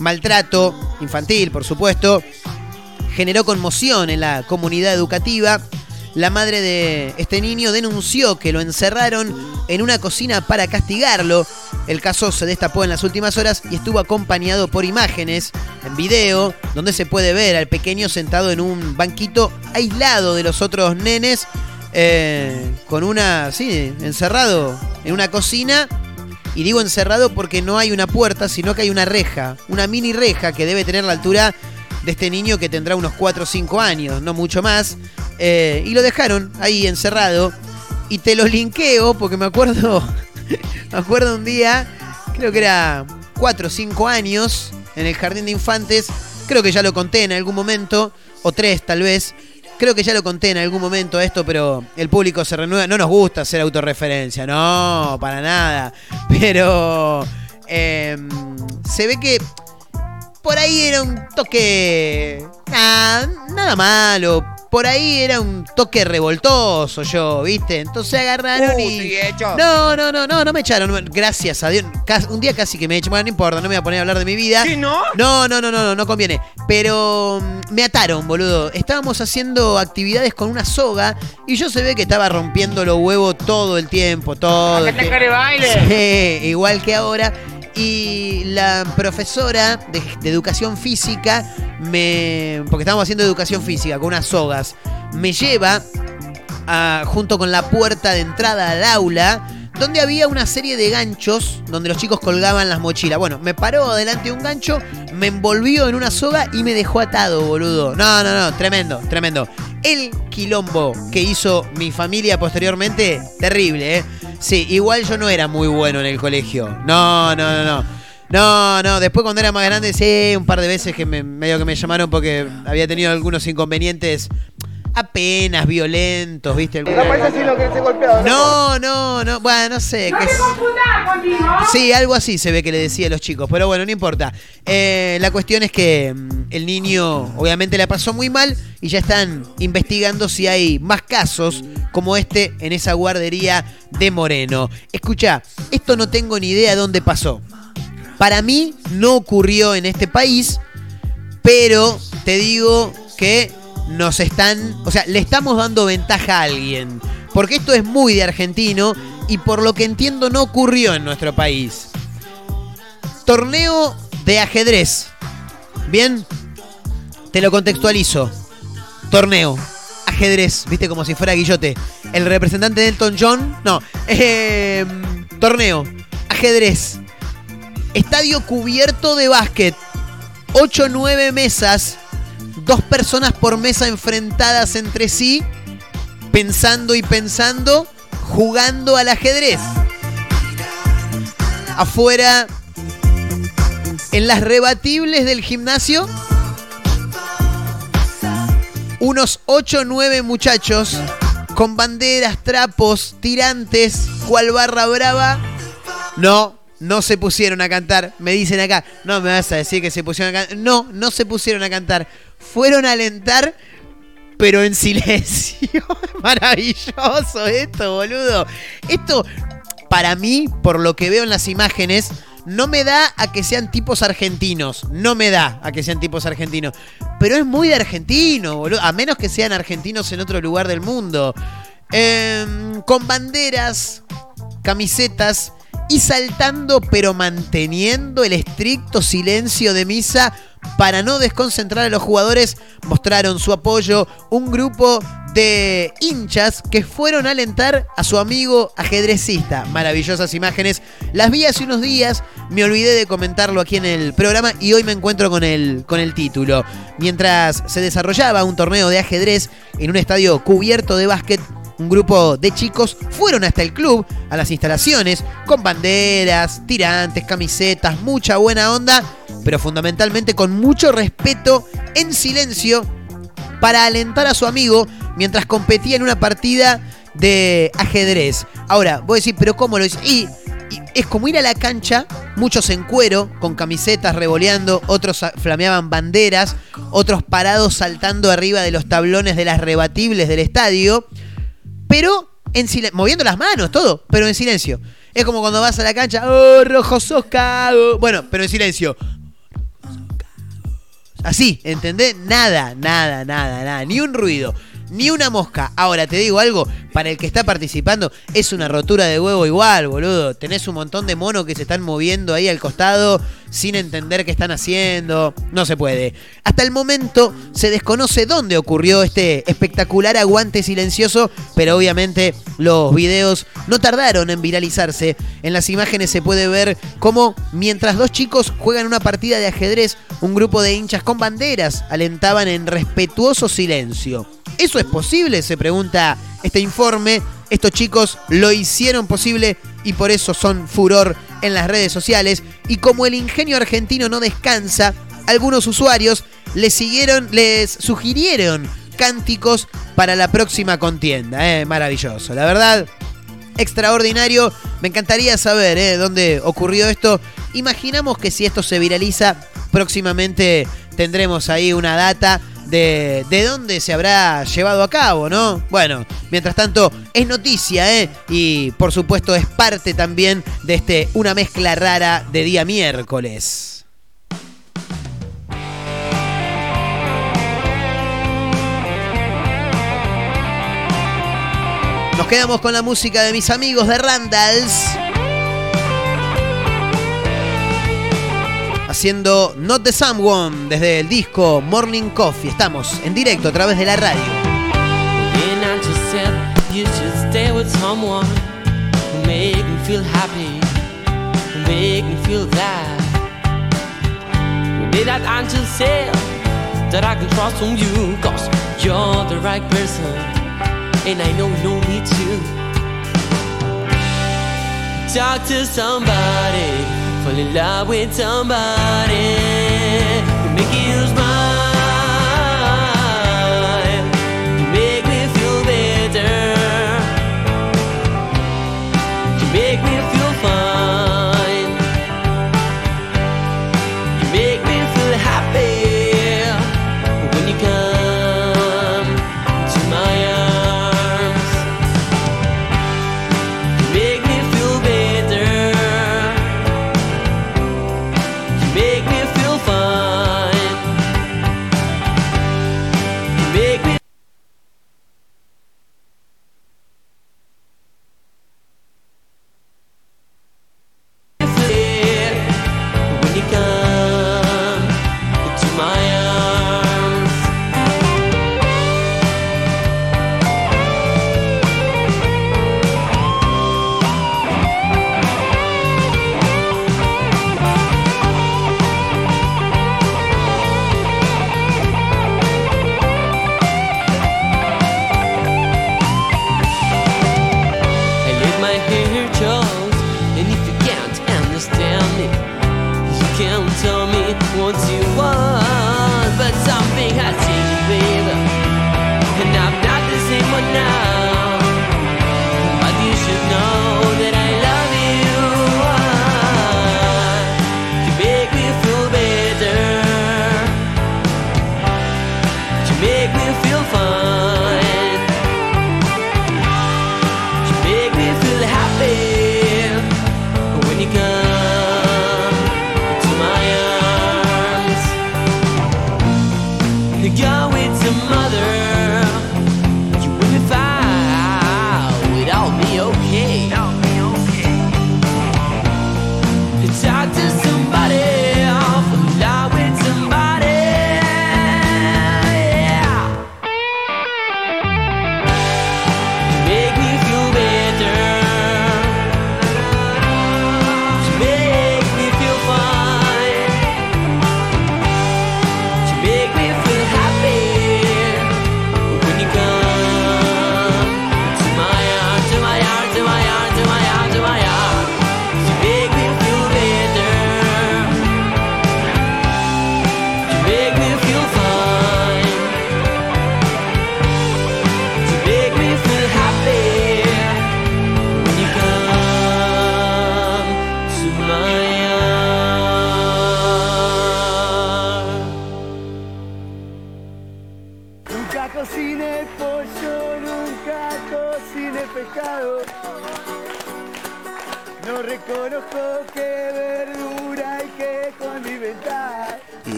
maltrato 0.00 0.74
infantil, 1.00 1.50
por 1.50 1.64
supuesto, 1.64 2.22
generó 3.14 3.44
conmoción 3.44 4.10
en 4.10 4.20
la 4.20 4.42
comunidad 4.42 4.94
educativa. 4.94 5.60
La 6.14 6.30
madre 6.30 6.60
de 6.60 7.14
este 7.18 7.40
niño 7.40 7.70
denunció 7.70 8.36
que 8.36 8.52
lo 8.52 8.60
encerraron 8.60 9.34
en 9.68 9.82
una 9.82 9.98
cocina 10.00 10.40
para 10.40 10.66
castigarlo. 10.66 11.46
El 11.86 12.00
caso 12.00 12.32
se 12.32 12.46
destapó 12.46 12.82
en 12.82 12.90
las 12.90 13.04
últimas 13.04 13.36
horas 13.36 13.62
y 13.70 13.76
estuvo 13.76 14.00
acompañado 14.00 14.68
por 14.68 14.84
imágenes 14.84 15.52
en 15.84 15.96
video 15.96 16.52
donde 16.74 16.92
se 16.92 17.06
puede 17.06 17.32
ver 17.32 17.56
al 17.56 17.68
pequeño 17.68 18.08
sentado 18.08 18.50
en 18.50 18.60
un 18.60 18.96
banquito 18.96 19.52
aislado 19.74 20.34
de 20.34 20.42
los 20.42 20.62
otros 20.62 20.96
nenes 20.96 21.46
eh, 21.92 22.72
con 22.88 23.04
una, 23.04 23.50
sí, 23.52 23.92
encerrado 24.00 24.78
en 25.04 25.12
una 25.12 25.30
cocina 25.30 25.88
y 26.54 26.62
digo 26.62 26.80
encerrado 26.80 27.32
porque 27.34 27.62
no 27.62 27.78
hay 27.78 27.92
una 27.92 28.06
puerta, 28.06 28.48
sino 28.48 28.74
que 28.74 28.82
hay 28.82 28.90
una 28.90 29.04
reja, 29.04 29.56
una 29.68 29.86
mini 29.86 30.12
reja 30.12 30.52
que 30.52 30.66
debe 30.66 30.84
tener 30.84 31.04
la 31.04 31.12
altura 31.12 31.54
de 32.04 32.12
este 32.12 32.30
niño 32.30 32.58
que 32.58 32.68
tendrá 32.68 32.96
unos 32.96 33.12
4 33.14 33.42
o 33.42 33.46
5 33.46 33.80
años, 33.80 34.22
no 34.22 34.34
mucho 34.34 34.62
más. 34.62 34.96
Eh, 35.38 35.82
y 35.86 35.94
lo 35.94 36.02
dejaron 36.02 36.52
ahí 36.60 36.86
encerrado. 36.86 37.52
Y 38.08 38.18
te 38.18 38.34
lo 38.34 38.46
linkeo 38.46 39.14
porque 39.14 39.36
me 39.36 39.44
acuerdo, 39.44 40.02
me 40.92 40.98
acuerdo 40.98 41.36
un 41.36 41.44
día, 41.44 41.86
creo 42.34 42.50
que 42.50 42.58
era 42.58 43.06
4 43.38 43.68
o 43.68 43.70
5 43.70 44.08
años, 44.08 44.72
en 44.96 45.06
el 45.06 45.14
jardín 45.14 45.44
de 45.44 45.52
infantes. 45.52 46.08
Creo 46.46 46.62
que 46.62 46.72
ya 46.72 46.82
lo 46.82 46.92
conté 46.92 47.22
en 47.22 47.32
algún 47.32 47.54
momento, 47.54 48.12
o 48.42 48.50
3 48.50 48.82
tal 48.84 49.02
vez. 49.02 49.34
Creo 49.80 49.94
que 49.94 50.02
ya 50.02 50.12
lo 50.12 50.22
conté 50.22 50.50
en 50.50 50.58
algún 50.58 50.78
momento 50.78 51.18
esto, 51.18 51.42
pero 51.42 51.82
el 51.96 52.10
público 52.10 52.44
se 52.44 52.54
renueva. 52.54 52.86
No 52.86 52.98
nos 52.98 53.08
gusta 53.08 53.40
hacer 53.40 53.62
autorreferencia, 53.62 54.46
no, 54.46 55.16
para 55.18 55.40
nada. 55.40 55.90
Pero 56.28 57.26
eh, 57.66 58.14
se 58.86 59.06
ve 59.06 59.18
que 59.18 59.38
por 60.42 60.58
ahí 60.58 60.82
era 60.82 61.02
un 61.02 61.18
toque. 61.34 62.46
Nada 62.70 63.74
malo. 63.74 64.44
Por 64.70 64.86
ahí 64.86 65.20
era 65.22 65.40
un 65.40 65.64
toque 65.74 66.04
revoltoso 66.04 67.02
yo, 67.02 67.42
¿viste? 67.42 67.80
Entonces 67.80 68.20
agarraron 68.20 68.78
y. 68.78 69.14
No, 69.58 69.96
no, 69.96 70.12
no, 70.12 70.26
no, 70.28 70.44
no 70.44 70.52
me 70.52 70.60
echaron. 70.60 71.04
Gracias 71.12 71.62
a 71.64 71.70
Dios. 71.70 71.84
Un 72.28 72.38
día 72.40 72.54
casi 72.54 72.78
que 72.78 72.86
me 72.86 72.96
echaron. 72.96 73.10
Bueno, 73.10 73.22
no 73.24 73.28
importa, 73.30 73.56
no 73.56 73.62
me 73.62 73.68
voy 73.68 73.76
a 73.76 73.82
poner 73.82 73.98
a 73.98 74.02
hablar 74.02 74.18
de 74.18 74.24
mi 74.24 74.36
vida. 74.36 74.64
no? 74.76 75.02
No, 75.16 75.48
no, 75.48 75.60
no, 75.60 75.72
no, 75.72 75.82
no, 75.82 75.94
no 75.96 76.06
conviene. 76.06 76.40
Pero 76.68 77.40
mm, 77.42 77.74
me 77.74 77.82
ataron, 77.82 78.28
boludo. 78.28 78.70
Estábamos 78.72 79.20
haciendo 79.20 79.76
actividades 79.78 80.34
con 80.34 80.48
una 80.50 80.64
soga 80.64 81.16
y 81.48 81.56
yo 81.56 81.68
se 81.68 81.82
ve 81.82 81.96
que 81.96 82.02
estaba 82.02 82.28
rompiendo 82.28 82.84
los 82.84 82.96
huevos 82.98 83.36
todo 83.38 83.76
el 83.76 83.88
tiempo, 83.88 84.36
todo. 84.36 84.78
el 84.78 84.84
¡Hacete 84.88 84.98
tiempo. 85.00 85.10
care 85.12 85.28
baile! 85.28 86.40
Sí, 86.40 86.46
igual 86.48 86.80
que 86.82 86.94
ahora. 86.94 87.32
Y 87.74 88.42
la 88.46 88.84
profesora 88.96 89.76
de, 89.76 90.02
educación 90.28 90.76
física 90.76 91.54
me. 91.80 92.62
Porque 92.68 92.82
estábamos 92.82 93.04
haciendo 93.04 93.24
educación 93.24 93.62
física 93.62 93.98
con 93.98 94.08
unas 94.08 94.26
sogas. 94.26 94.74
Me 95.14 95.32
lleva 95.32 95.82
a- 96.66 97.04
junto 97.06 97.38
con 97.38 97.50
la 97.50 97.62
puerta 97.70 98.12
de 98.12 98.20
entrada 98.20 98.70
al 98.72 98.84
aula. 98.84 99.46
Donde 99.78 100.00
había 100.02 100.28
una 100.28 100.44
serie 100.44 100.76
de 100.76 100.90
ganchos 100.90 101.62
donde 101.68 101.88
los 101.88 101.96
chicos 101.96 102.20
colgaban 102.20 102.68
las 102.68 102.80
mochilas. 102.80 103.18
Bueno, 103.18 103.38
me 103.38 103.54
paró 103.54 103.94
delante 103.94 104.24
de 104.24 104.32
un 104.32 104.42
gancho, 104.42 104.78
me 105.14 105.28
envolvió 105.28 105.88
en 105.88 105.94
una 105.94 106.10
soga 106.10 106.48
y 106.52 106.62
me 106.64 106.74
dejó 106.74 107.00
atado, 107.00 107.40
boludo. 107.46 107.96
No, 107.96 108.22
no, 108.22 108.34
no, 108.38 108.54
tremendo, 108.58 108.98
tremendo. 109.08 109.48
El 109.82 110.10
quilombo 110.28 110.92
que 111.10 111.22
hizo 111.22 111.66
mi 111.76 111.92
familia 111.92 112.38
posteriormente, 112.38 113.22
terrible, 113.38 113.98
¿eh? 113.98 114.04
Sí, 114.40 114.66
igual 114.70 115.04
yo 115.04 115.18
no 115.18 115.28
era 115.28 115.48
muy 115.48 115.68
bueno 115.68 116.00
en 116.00 116.06
el 116.06 116.18
colegio. 116.18 116.68
No, 116.86 117.36
no, 117.36 117.52
no, 117.52 117.64
no. 117.64 118.00
No, 118.30 118.80
no, 118.82 119.00
después 119.00 119.24
cuando 119.24 119.40
era 119.40 119.50
más 119.50 119.64
grande, 119.64 119.92
sí, 119.92 120.36
un 120.36 120.46
par 120.46 120.60
de 120.60 120.68
veces 120.68 120.94
que 120.94 121.04
me, 121.04 121.24
medio 121.24 121.58
que 121.58 121.64
me 121.64 121.74
llamaron 121.74 122.08
porque 122.08 122.46
había 122.64 122.86
tenido 122.86 123.10
algunos 123.10 123.44
inconvenientes 123.48 124.28
apenas 124.94 125.66
violentos, 125.66 126.56
¿viste? 126.56 126.82
No 126.82 126.90
parece 126.90 127.26
así 127.28 127.38
lo 127.44 127.56
que 127.56 127.68
se 127.72 127.80
golpeado. 127.80 128.22
No, 128.22 128.78
no, 128.78 129.24
no, 129.24 129.40
bueno, 129.40 129.74
no 129.76 129.80
sé. 129.80 130.12
qué 130.18 130.24
es- 130.24 130.30
Sí, 131.72 131.92
algo 131.92 132.14
así 132.14 132.38
se 132.38 132.50
ve 132.52 132.62
que 132.62 132.72
le 132.72 132.78
decía 132.78 133.06
a 133.06 133.10
los 133.10 133.20
chicos, 133.20 133.48
pero 133.50 133.66
bueno, 133.66 133.84
no 133.84 133.90
importa. 133.92 134.32
Eh, 134.66 135.18
la 135.20 135.30
cuestión 135.30 135.62
es 135.62 135.70
que 135.72 136.12
mm, 136.14 136.46
el 136.50 136.66
niño 136.66 137.34
obviamente 137.36 137.78
la 137.78 137.86
pasó 137.86 138.12
muy 138.12 138.30
mal 138.30 138.56
y 138.80 138.88
ya 138.88 138.98
están 139.00 139.44
investigando 139.58 140.28
si 140.28 140.46
hay 140.46 140.78
más 140.78 141.02
casos 141.02 141.62
como 141.92 142.16
este 142.16 142.54
en 142.60 142.72
esa 142.72 142.94
guardería 142.94 143.64
de 143.90 144.10
Moreno. 144.10 144.70
Escucha, 144.92 145.42
esto 145.70 145.96
no 145.96 146.08
tengo 146.08 146.38
ni 146.38 146.50
idea 146.50 146.74
dónde 146.76 147.00
pasó. 147.02 147.40
Para 148.18 148.42
mí 148.42 148.74
no 148.92 149.14
ocurrió 149.16 149.74
en 149.74 149.86
este 149.86 150.06
país, 150.08 150.60
pero 151.42 151.98
te 152.24 152.36
digo 152.38 152.92
que 153.16 153.50
nos 153.90 154.20
están, 154.20 154.76
o 154.84 154.90
sea, 154.90 155.04
le 155.06 155.18
estamos 155.18 155.56
dando 155.56 155.84
ventaja 155.84 156.38
a 156.38 156.42
alguien. 156.42 157.00
Porque 157.32 157.56
esto 157.56 157.72
es 157.72 157.84
muy 157.84 158.14
de 158.14 158.24
argentino 158.24 158.94
y 159.28 159.38
por 159.38 159.62
lo 159.62 159.72
que 159.72 159.84
entiendo 159.84 160.30
no 160.30 160.42
ocurrió 160.42 160.94
en 160.94 161.04
nuestro 161.04 161.34
país. 161.34 161.88
Torneo 163.24 163.94
de 164.24 164.40
ajedrez. 164.40 165.06
Bien, 165.88 166.24
te 167.32 167.40
lo 167.40 167.50
contextualizo. 167.50 168.30
Torneo, 169.10 169.58
ajedrez, 170.06 170.64
viste 170.68 170.88
como 170.88 171.04
si 171.04 171.14
fuera 171.14 171.34
Guillote. 171.34 171.74
El 172.12 172.26
representante 172.26 172.80
de 172.80 172.88
Elton 172.88 173.16
John, 173.18 173.56
no. 173.64 173.80
Eh, 174.08 174.84
torneo, 175.38 175.84
ajedrez. 176.28 176.98
Estadio 177.94 178.44
cubierto 178.46 179.14
de 179.14 179.28
básquet. 179.28 179.76
8 180.52 180.84
o 180.84 180.88
9 180.88 181.32
mesas. 181.32 181.98
Dos 182.70 182.82
personas 182.82 183.32
por 183.32 183.56
mesa 183.58 183.88
enfrentadas 183.88 184.76
entre 184.76 185.08
sí. 185.08 185.42
Pensando 186.30 186.94
y 186.94 187.02
pensando. 187.02 187.84
Jugando 188.28 188.96
al 188.96 189.08
ajedrez. 189.08 189.58
Afuera. 191.76 192.46
En 194.12 194.28
las 194.28 194.40
rebatibles 194.40 195.24
del 195.24 195.42
gimnasio. 195.42 196.08
Unos 199.00 199.40
8 199.46 199.80
o 199.80 199.84
9 199.84 200.22
muchachos. 200.22 200.96
Con 201.56 201.74
banderas, 201.74 202.38
trapos, 202.44 203.16
tirantes. 203.18 204.06
Cual 204.28 204.52
barra 204.52 204.86
brava. 204.86 205.40
No, 206.16 206.56
no 206.78 207.02
se 207.02 207.18
pusieron 207.18 207.62
a 207.62 207.68
cantar. 207.68 208.14
Me 208.20 208.30
dicen 208.30 208.60
acá, 208.60 208.84
no 209.02 209.20
me 209.20 209.30
vas 209.30 209.50
a 209.50 209.56
decir 209.56 209.82
que 209.82 209.90
se 209.90 210.04
pusieron 210.04 210.36
a 210.36 210.38
cantar. 210.38 210.56
No, 210.56 210.88
no 210.92 211.10
se 211.10 211.26
pusieron 211.26 211.64
a 211.64 211.68
cantar. 211.68 212.06
Fueron 212.40 212.84
a 212.86 212.92
alentar, 212.92 213.54
pero 214.36 214.64
en 214.64 214.74
silencio. 214.74 215.84
Maravilloso 216.22 217.46
esto, 217.46 217.94
boludo. 217.94 218.46
Esto, 218.88 219.24
para 219.88 220.16
mí, 220.16 220.46
por 220.62 220.80
lo 220.80 220.96
que 220.96 221.10
veo 221.10 221.22
en 221.22 221.30
las 221.30 221.46
imágenes, 221.46 222.10
no 222.46 222.66
me 222.66 222.82
da 222.82 223.12
a 223.16 223.30
que 223.30 223.44
sean 223.44 223.70
tipos 223.70 224.02
argentinos. 224.02 224.84
No 224.90 225.14
me 225.14 225.30
da 225.30 225.60
a 225.62 225.70
que 225.70 225.82
sean 225.82 226.00
tipos 226.00 226.26
argentinos. 226.26 226.74
Pero 227.20 227.36
es 227.36 227.46
muy 227.46 227.68
de 227.68 227.74
argentino, 227.74 228.56
boludo. 228.56 228.80
A 228.80 228.92
menos 228.92 229.16
que 229.16 229.28
sean 229.28 229.52
argentinos 229.52 230.10
en 230.12 230.20
otro 230.20 230.40
lugar 230.40 230.66
del 230.66 230.80
mundo. 230.80 231.34
Em, 231.92 232.80
con 232.82 233.06
banderas, 233.06 234.02
camisetas 234.62 235.52
y 235.88 235.98
saltando 235.98 236.80
pero 236.80 237.14
manteniendo 237.14 238.22
el 238.22 238.32
estricto 238.32 239.02
silencio 239.02 239.74
de 239.74 239.84
misa 239.84 240.32
para 240.76 241.02
no 241.02 241.18
desconcentrar 241.18 241.86
a 241.86 241.90
los 241.90 242.02
jugadores, 242.02 242.56
mostraron 242.86 243.38
su 243.38 243.52
apoyo 243.52 244.06
un 244.30 244.50
grupo 244.50 245.00
de 245.34 245.92
hinchas 246.00 246.62
que 246.70 246.82
fueron 246.82 247.26
a 247.26 247.30
alentar 247.30 247.86
a 247.96 248.04
su 248.04 248.18
amigo 248.18 248.72
ajedrecista. 248.76 249.64
Maravillosas 249.66 250.34
imágenes. 250.34 250.82
Las 251.12 251.30
vi 251.30 251.44
hace 251.44 251.64
unos 251.64 251.80
días, 251.80 252.22
me 252.50 252.64
olvidé 252.64 252.94
de 252.94 253.06
comentarlo 253.06 253.60
aquí 253.60 253.76
en 253.76 253.84
el 253.84 254.12
programa 254.12 254.52
y 254.58 254.72
hoy 254.72 254.82
me 254.82 254.92
encuentro 254.92 255.30
con 255.30 255.44
el, 255.44 255.84
con 255.86 256.00
el 256.00 256.14
título. 256.14 256.64
Mientras 256.98 257.62
se 257.66 257.80
desarrollaba 257.80 258.44
un 258.44 258.56
torneo 258.56 258.88
de 258.88 258.98
ajedrez 258.98 259.50
en 259.78 259.90
un 259.90 259.96
estadio 259.96 260.42
cubierto 260.42 260.96
de 260.96 261.06
básquet, 261.06 261.40
un 261.80 261.88
grupo 261.88 262.36
de 262.36 262.52
chicos 262.52 262.96
fueron 263.10 263.42
hasta 263.42 263.62
el 263.62 263.72
club, 263.72 264.04
a 264.28 264.36
las 264.36 264.50
instalaciones, 264.50 265.24
con 265.46 265.62
banderas, 265.62 266.60
tirantes, 266.66 267.24
camisetas, 267.24 268.00
mucha 268.02 268.36
buena 268.36 268.72
onda, 268.72 269.02
pero 269.44 269.58
fundamentalmente 269.58 270.34
con 270.34 270.52
mucho 270.52 270.92
respeto, 270.92 271.66
en 271.94 272.12
silencio, 272.12 272.84
para 273.60 273.86
alentar 273.86 274.26
a 274.26 274.34
su 274.34 274.46
amigo 274.46 274.86
mientras 275.16 275.46
competía 275.46 275.96
en 275.96 276.02
una 276.02 276.20
partida 276.20 276.80
de 277.14 277.72
ajedrez. 277.78 278.46
Ahora, 278.68 279.00
voy 279.00 279.16
a 279.16 279.20
decir, 279.20 279.34
pero 279.38 279.56
¿cómo 279.56 279.78
lo 279.78 279.84
hizo? 279.84 279.98
Y, 280.04 280.28
y 280.70 280.80
es 280.94 281.06
como 281.06 281.28
ir 281.28 281.38
a 281.38 281.42
la 281.42 281.54
cancha, 281.54 282.06
muchos 282.36 282.68
en 282.68 282.84
cuero, 282.84 283.30
con 283.40 283.54
camisetas 283.54 284.14
revoleando, 284.14 284.82
otros 284.86 285.24
flameaban 285.38 285.88
banderas, 285.88 286.56
otros 286.90 287.22
parados 287.22 287.74
saltando 287.74 288.30
arriba 288.30 288.60
de 288.60 288.70
los 288.70 288.86
tablones 288.86 289.36
de 289.36 289.46
las 289.46 289.60
rebatibles 289.60 290.28
del 290.28 290.40
estadio 290.40 291.06
pero 291.90 292.30
en 292.52 292.68
silencio, 292.68 292.96
moviendo 292.96 293.24
las 293.24 293.36
manos, 293.36 293.72
todo, 293.72 294.04
pero 294.08 294.28
en 294.28 294.34
silencio. 294.34 294.80
Es 295.12 295.24
como 295.24 295.40
cuando 295.40 295.60
vas 295.60 295.76
a 295.80 295.82
la 295.82 295.92
cancha, 295.92 296.22
oh, 296.24 296.62
rojo 296.62 297.00
sos 297.00 297.24
cago. 297.24 297.98
Bueno, 297.98 298.26
pero 298.30 298.44
en 298.44 298.48
silencio. 298.48 298.96
Así, 301.24 301.60
¿entendés? 301.64 302.14
Nada, 302.16 302.76
nada, 302.76 303.24
nada, 303.24 303.64
nada, 303.64 303.84
ni 303.84 304.00
un 304.00 304.14
ruido 304.14 304.54
ni 304.90 305.10
una 305.10 305.30
mosca. 305.30 305.72
Ahora, 305.76 306.06
te 306.06 306.16
digo 306.16 306.38
algo, 306.38 306.68
para 306.92 307.10
el 307.10 307.16
que 307.16 307.26
está 307.26 307.44
participando 307.44 308.12
es 308.34 308.52
una 308.52 308.68
rotura 308.68 309.06
de 309.06 309.20
huevo 309.20 309.46
igual, 309.46 309.88
boludo. 309.88 310.34
Tenés 310.34 310.68
un 310.68 310.74
montón 310.74 311.06
de 311.06 311.16
monos 311.16 311.46
que 311.46 311.54
se 311.54 311.62
están 311.62 311.80
moviendo 311.80 312.34
ahí 312.34 312.48
al 312.48 312.58
costado 312.58 313.20
sin 313.50 313.74
entender 313.74 314.24
qué 314.24 314.30
están 314.30 314.50
haciendo. 314.50 315.34
No 315.52 315.66
se 315.66 315.76
puede. 315.76 316.14
Hasta 316.44 316.62
el 316.62 316.70
momento 316.70 317.34
se 317.52 317.70
desconoce 317.70 318.26
dónde 318.26 318.56
ocurrió 318.56 319.02
este 319.02 319.48
espectacular 319.50 320.16
aguante 320.16 320.62
silencioso, 320.62 321.30
pero 321.54 321.76
obviamente 321.76 322.34
los 322.58 322.94
videos 322.94 323.46
no 323.66 323.78
tardaron 323.78 324.30
en 324.30 324.40
viralizarse. 324.40 325.16
En 325.42 325.52
las 325.52 325.68
imágenes 325.68 326.10
se 326.10 326.22
puede 326.22 326.48
ver 326.48 326.78
cómo 326.98 327.34
mientras 327.52 327.96
dos 327.96 328.12
chicos 328.12 328.52
juegan 328.58 328.86
una 328.86 329.00
partida 329.00 329.38
de 329.38 329.48
ajedrez, 329.48 329.96
un 330.20 330.34
grupo 330.34 330.62
de 330.62 330.74
hinchas 330.74 331.02
con 331.02 331.18
banderas 331.18 331.84
alentaban 331.90 332.48
en 332.48 332.66
respetuoso 332.66 333.48
silencio. 333.48 334.26
¿Eso 334.58 334.78
es 334.78 334.84
posible? 334.84 335.42
Se 335.42 335.56
pregunta 335.56 336.16
este 336.42 336.60
informe. 336.60 337.22
Estos 337.48 337.72
chicos 337.72 338.18
lo 338.28 338.52
hicieron 338.52 339.06
posible 339.06 339.56
y 339.82 339.94
por 339.94 340.10
eso 340.10 340.34
son 340.34 340.68
furor 340.68 341.16
en 341.42 341.54
las 341.54 341.68
redes 341.68 341.92
sociales. 341.92 342.42
Y 342.68 342.76
como 342.76 343.06
el 343.06 343.14
ingenio 343.14 343.56
argentino 343.56 344.08
no 344.08 344.20
descansa, 344.20 344.94
algunos 345.26 345.66
usuarios 345.66 346.24
les 346.54 346.74
siguieron, 346.74 347.28
les 347.30 347.70
sugirieron 347.70 348.68
cánticos 348.96 349.68
para 349.94 350.16
la 350.16 350.30
próxima 350.30 350.78
contienda. 350.78 351.48
¿eh? 351.48 351.64
Maravilloso, 351.64 352.34
la 352.34 352.44
verdad. 352.44 352.86
Extraordinario. 353.56 354.52
Me 354.80 354.88
encantaría 354.88 355.36
saber 355.36 355.78
¿eh? 355.78 355.96
dónde 355.96 356.40
ocurrió 356.44 356.88
esto. 356.88 357.20
Imaginamos 357.52 358.18
que 358.18 358.30
si 358.30 358.46
esto 358.46 358.62
se 358.62 358.78
viraliza, 358.78 359.36
próximamente 359.70 360.66
tendremos 360.96 361.48
ahí 361.48 361.72
una 361.72 361.96
data 361.96 362.40
de, 362.70 363.26
de 363.28 363.44
dónde 363.44 363.80
se 363.80 363.92
habrá 363.92 364.44
llevado 364.44 364.82
a 364.82 364.88
cabo, 364.88 365.28
¿no? 365.28 365.62
Bueno, 365.70 366.06
mientras 366.30 366.54
tanto, 366.54 366.92
es 367.12 367.26
noticia, 367.26 368.00
¿eh? 368.00 368.08
Y 368.28 368.70
por 368.72 368.92
supuesto 368.92 369.34
es 369.34 369.46
parte 369.46 369.94
también 369.94 370.44
de 370.62 370.74
este 370.74 371.08
Una 371.14 371.34
mezcla 371.34 371.74
rara 371.74 372.24
de 372.32 372.44
día 372.44 372.64
miércoles. 372.64 373.84
Nos 382.16 382.28
quedamos 382.28 382.60
con 382.60 382.72
la 382.72 382.82
música 382.82 383.22
de 383.22 383.32
mis 383.32 383.50
amigos 383.50 383.88
de 383.88 383.98
Randalls. 383.98 385.09
Haciendo 388.90 389.54
Not 389.56 389.84
the 389.84 389.92
Someone 389.92 390.68
desde 390.68 390.98
el 391.00 391.08
disco 391.08 391.60
Morning 391.60 392.10
Coffee. 392.10 392.48
Estamos 392.48 393.00
en 393.04 393.14
directo 393.14 393.48
a 393.48 393.52
través 393.52 393.78
de 393.78 393.86
la 393.86 393.94
radio. 393.94 394.20
You 404.92 405.04
that 405.06 405.22
angel 405.22 405.64
say 405.64 406.10
that 406.90 407.04
I 407.04 407.14
can 407.14 407.28
trust 407.30 407.62
on 407.62 407.76
you? 407.76 408.18
Cause 408.20 408.50
you're 408.84 409.24
the 409.28 409.38
right 409.40 409.62
person, 409.70 410.04
and 411.06 411.22
I 411.22 411.30
know 411.38 411.48
no 411.62 411.78
need 411.88 412.04
to. 412.04 412.38
Talk 415.14 415.46
to 415.46 415.64
somebody 415.64 416.99
fall 417.30 417.38
in 417.38 417.54
love 417.54 417.88
with 417.88 418.12
somebody 418.12 419.10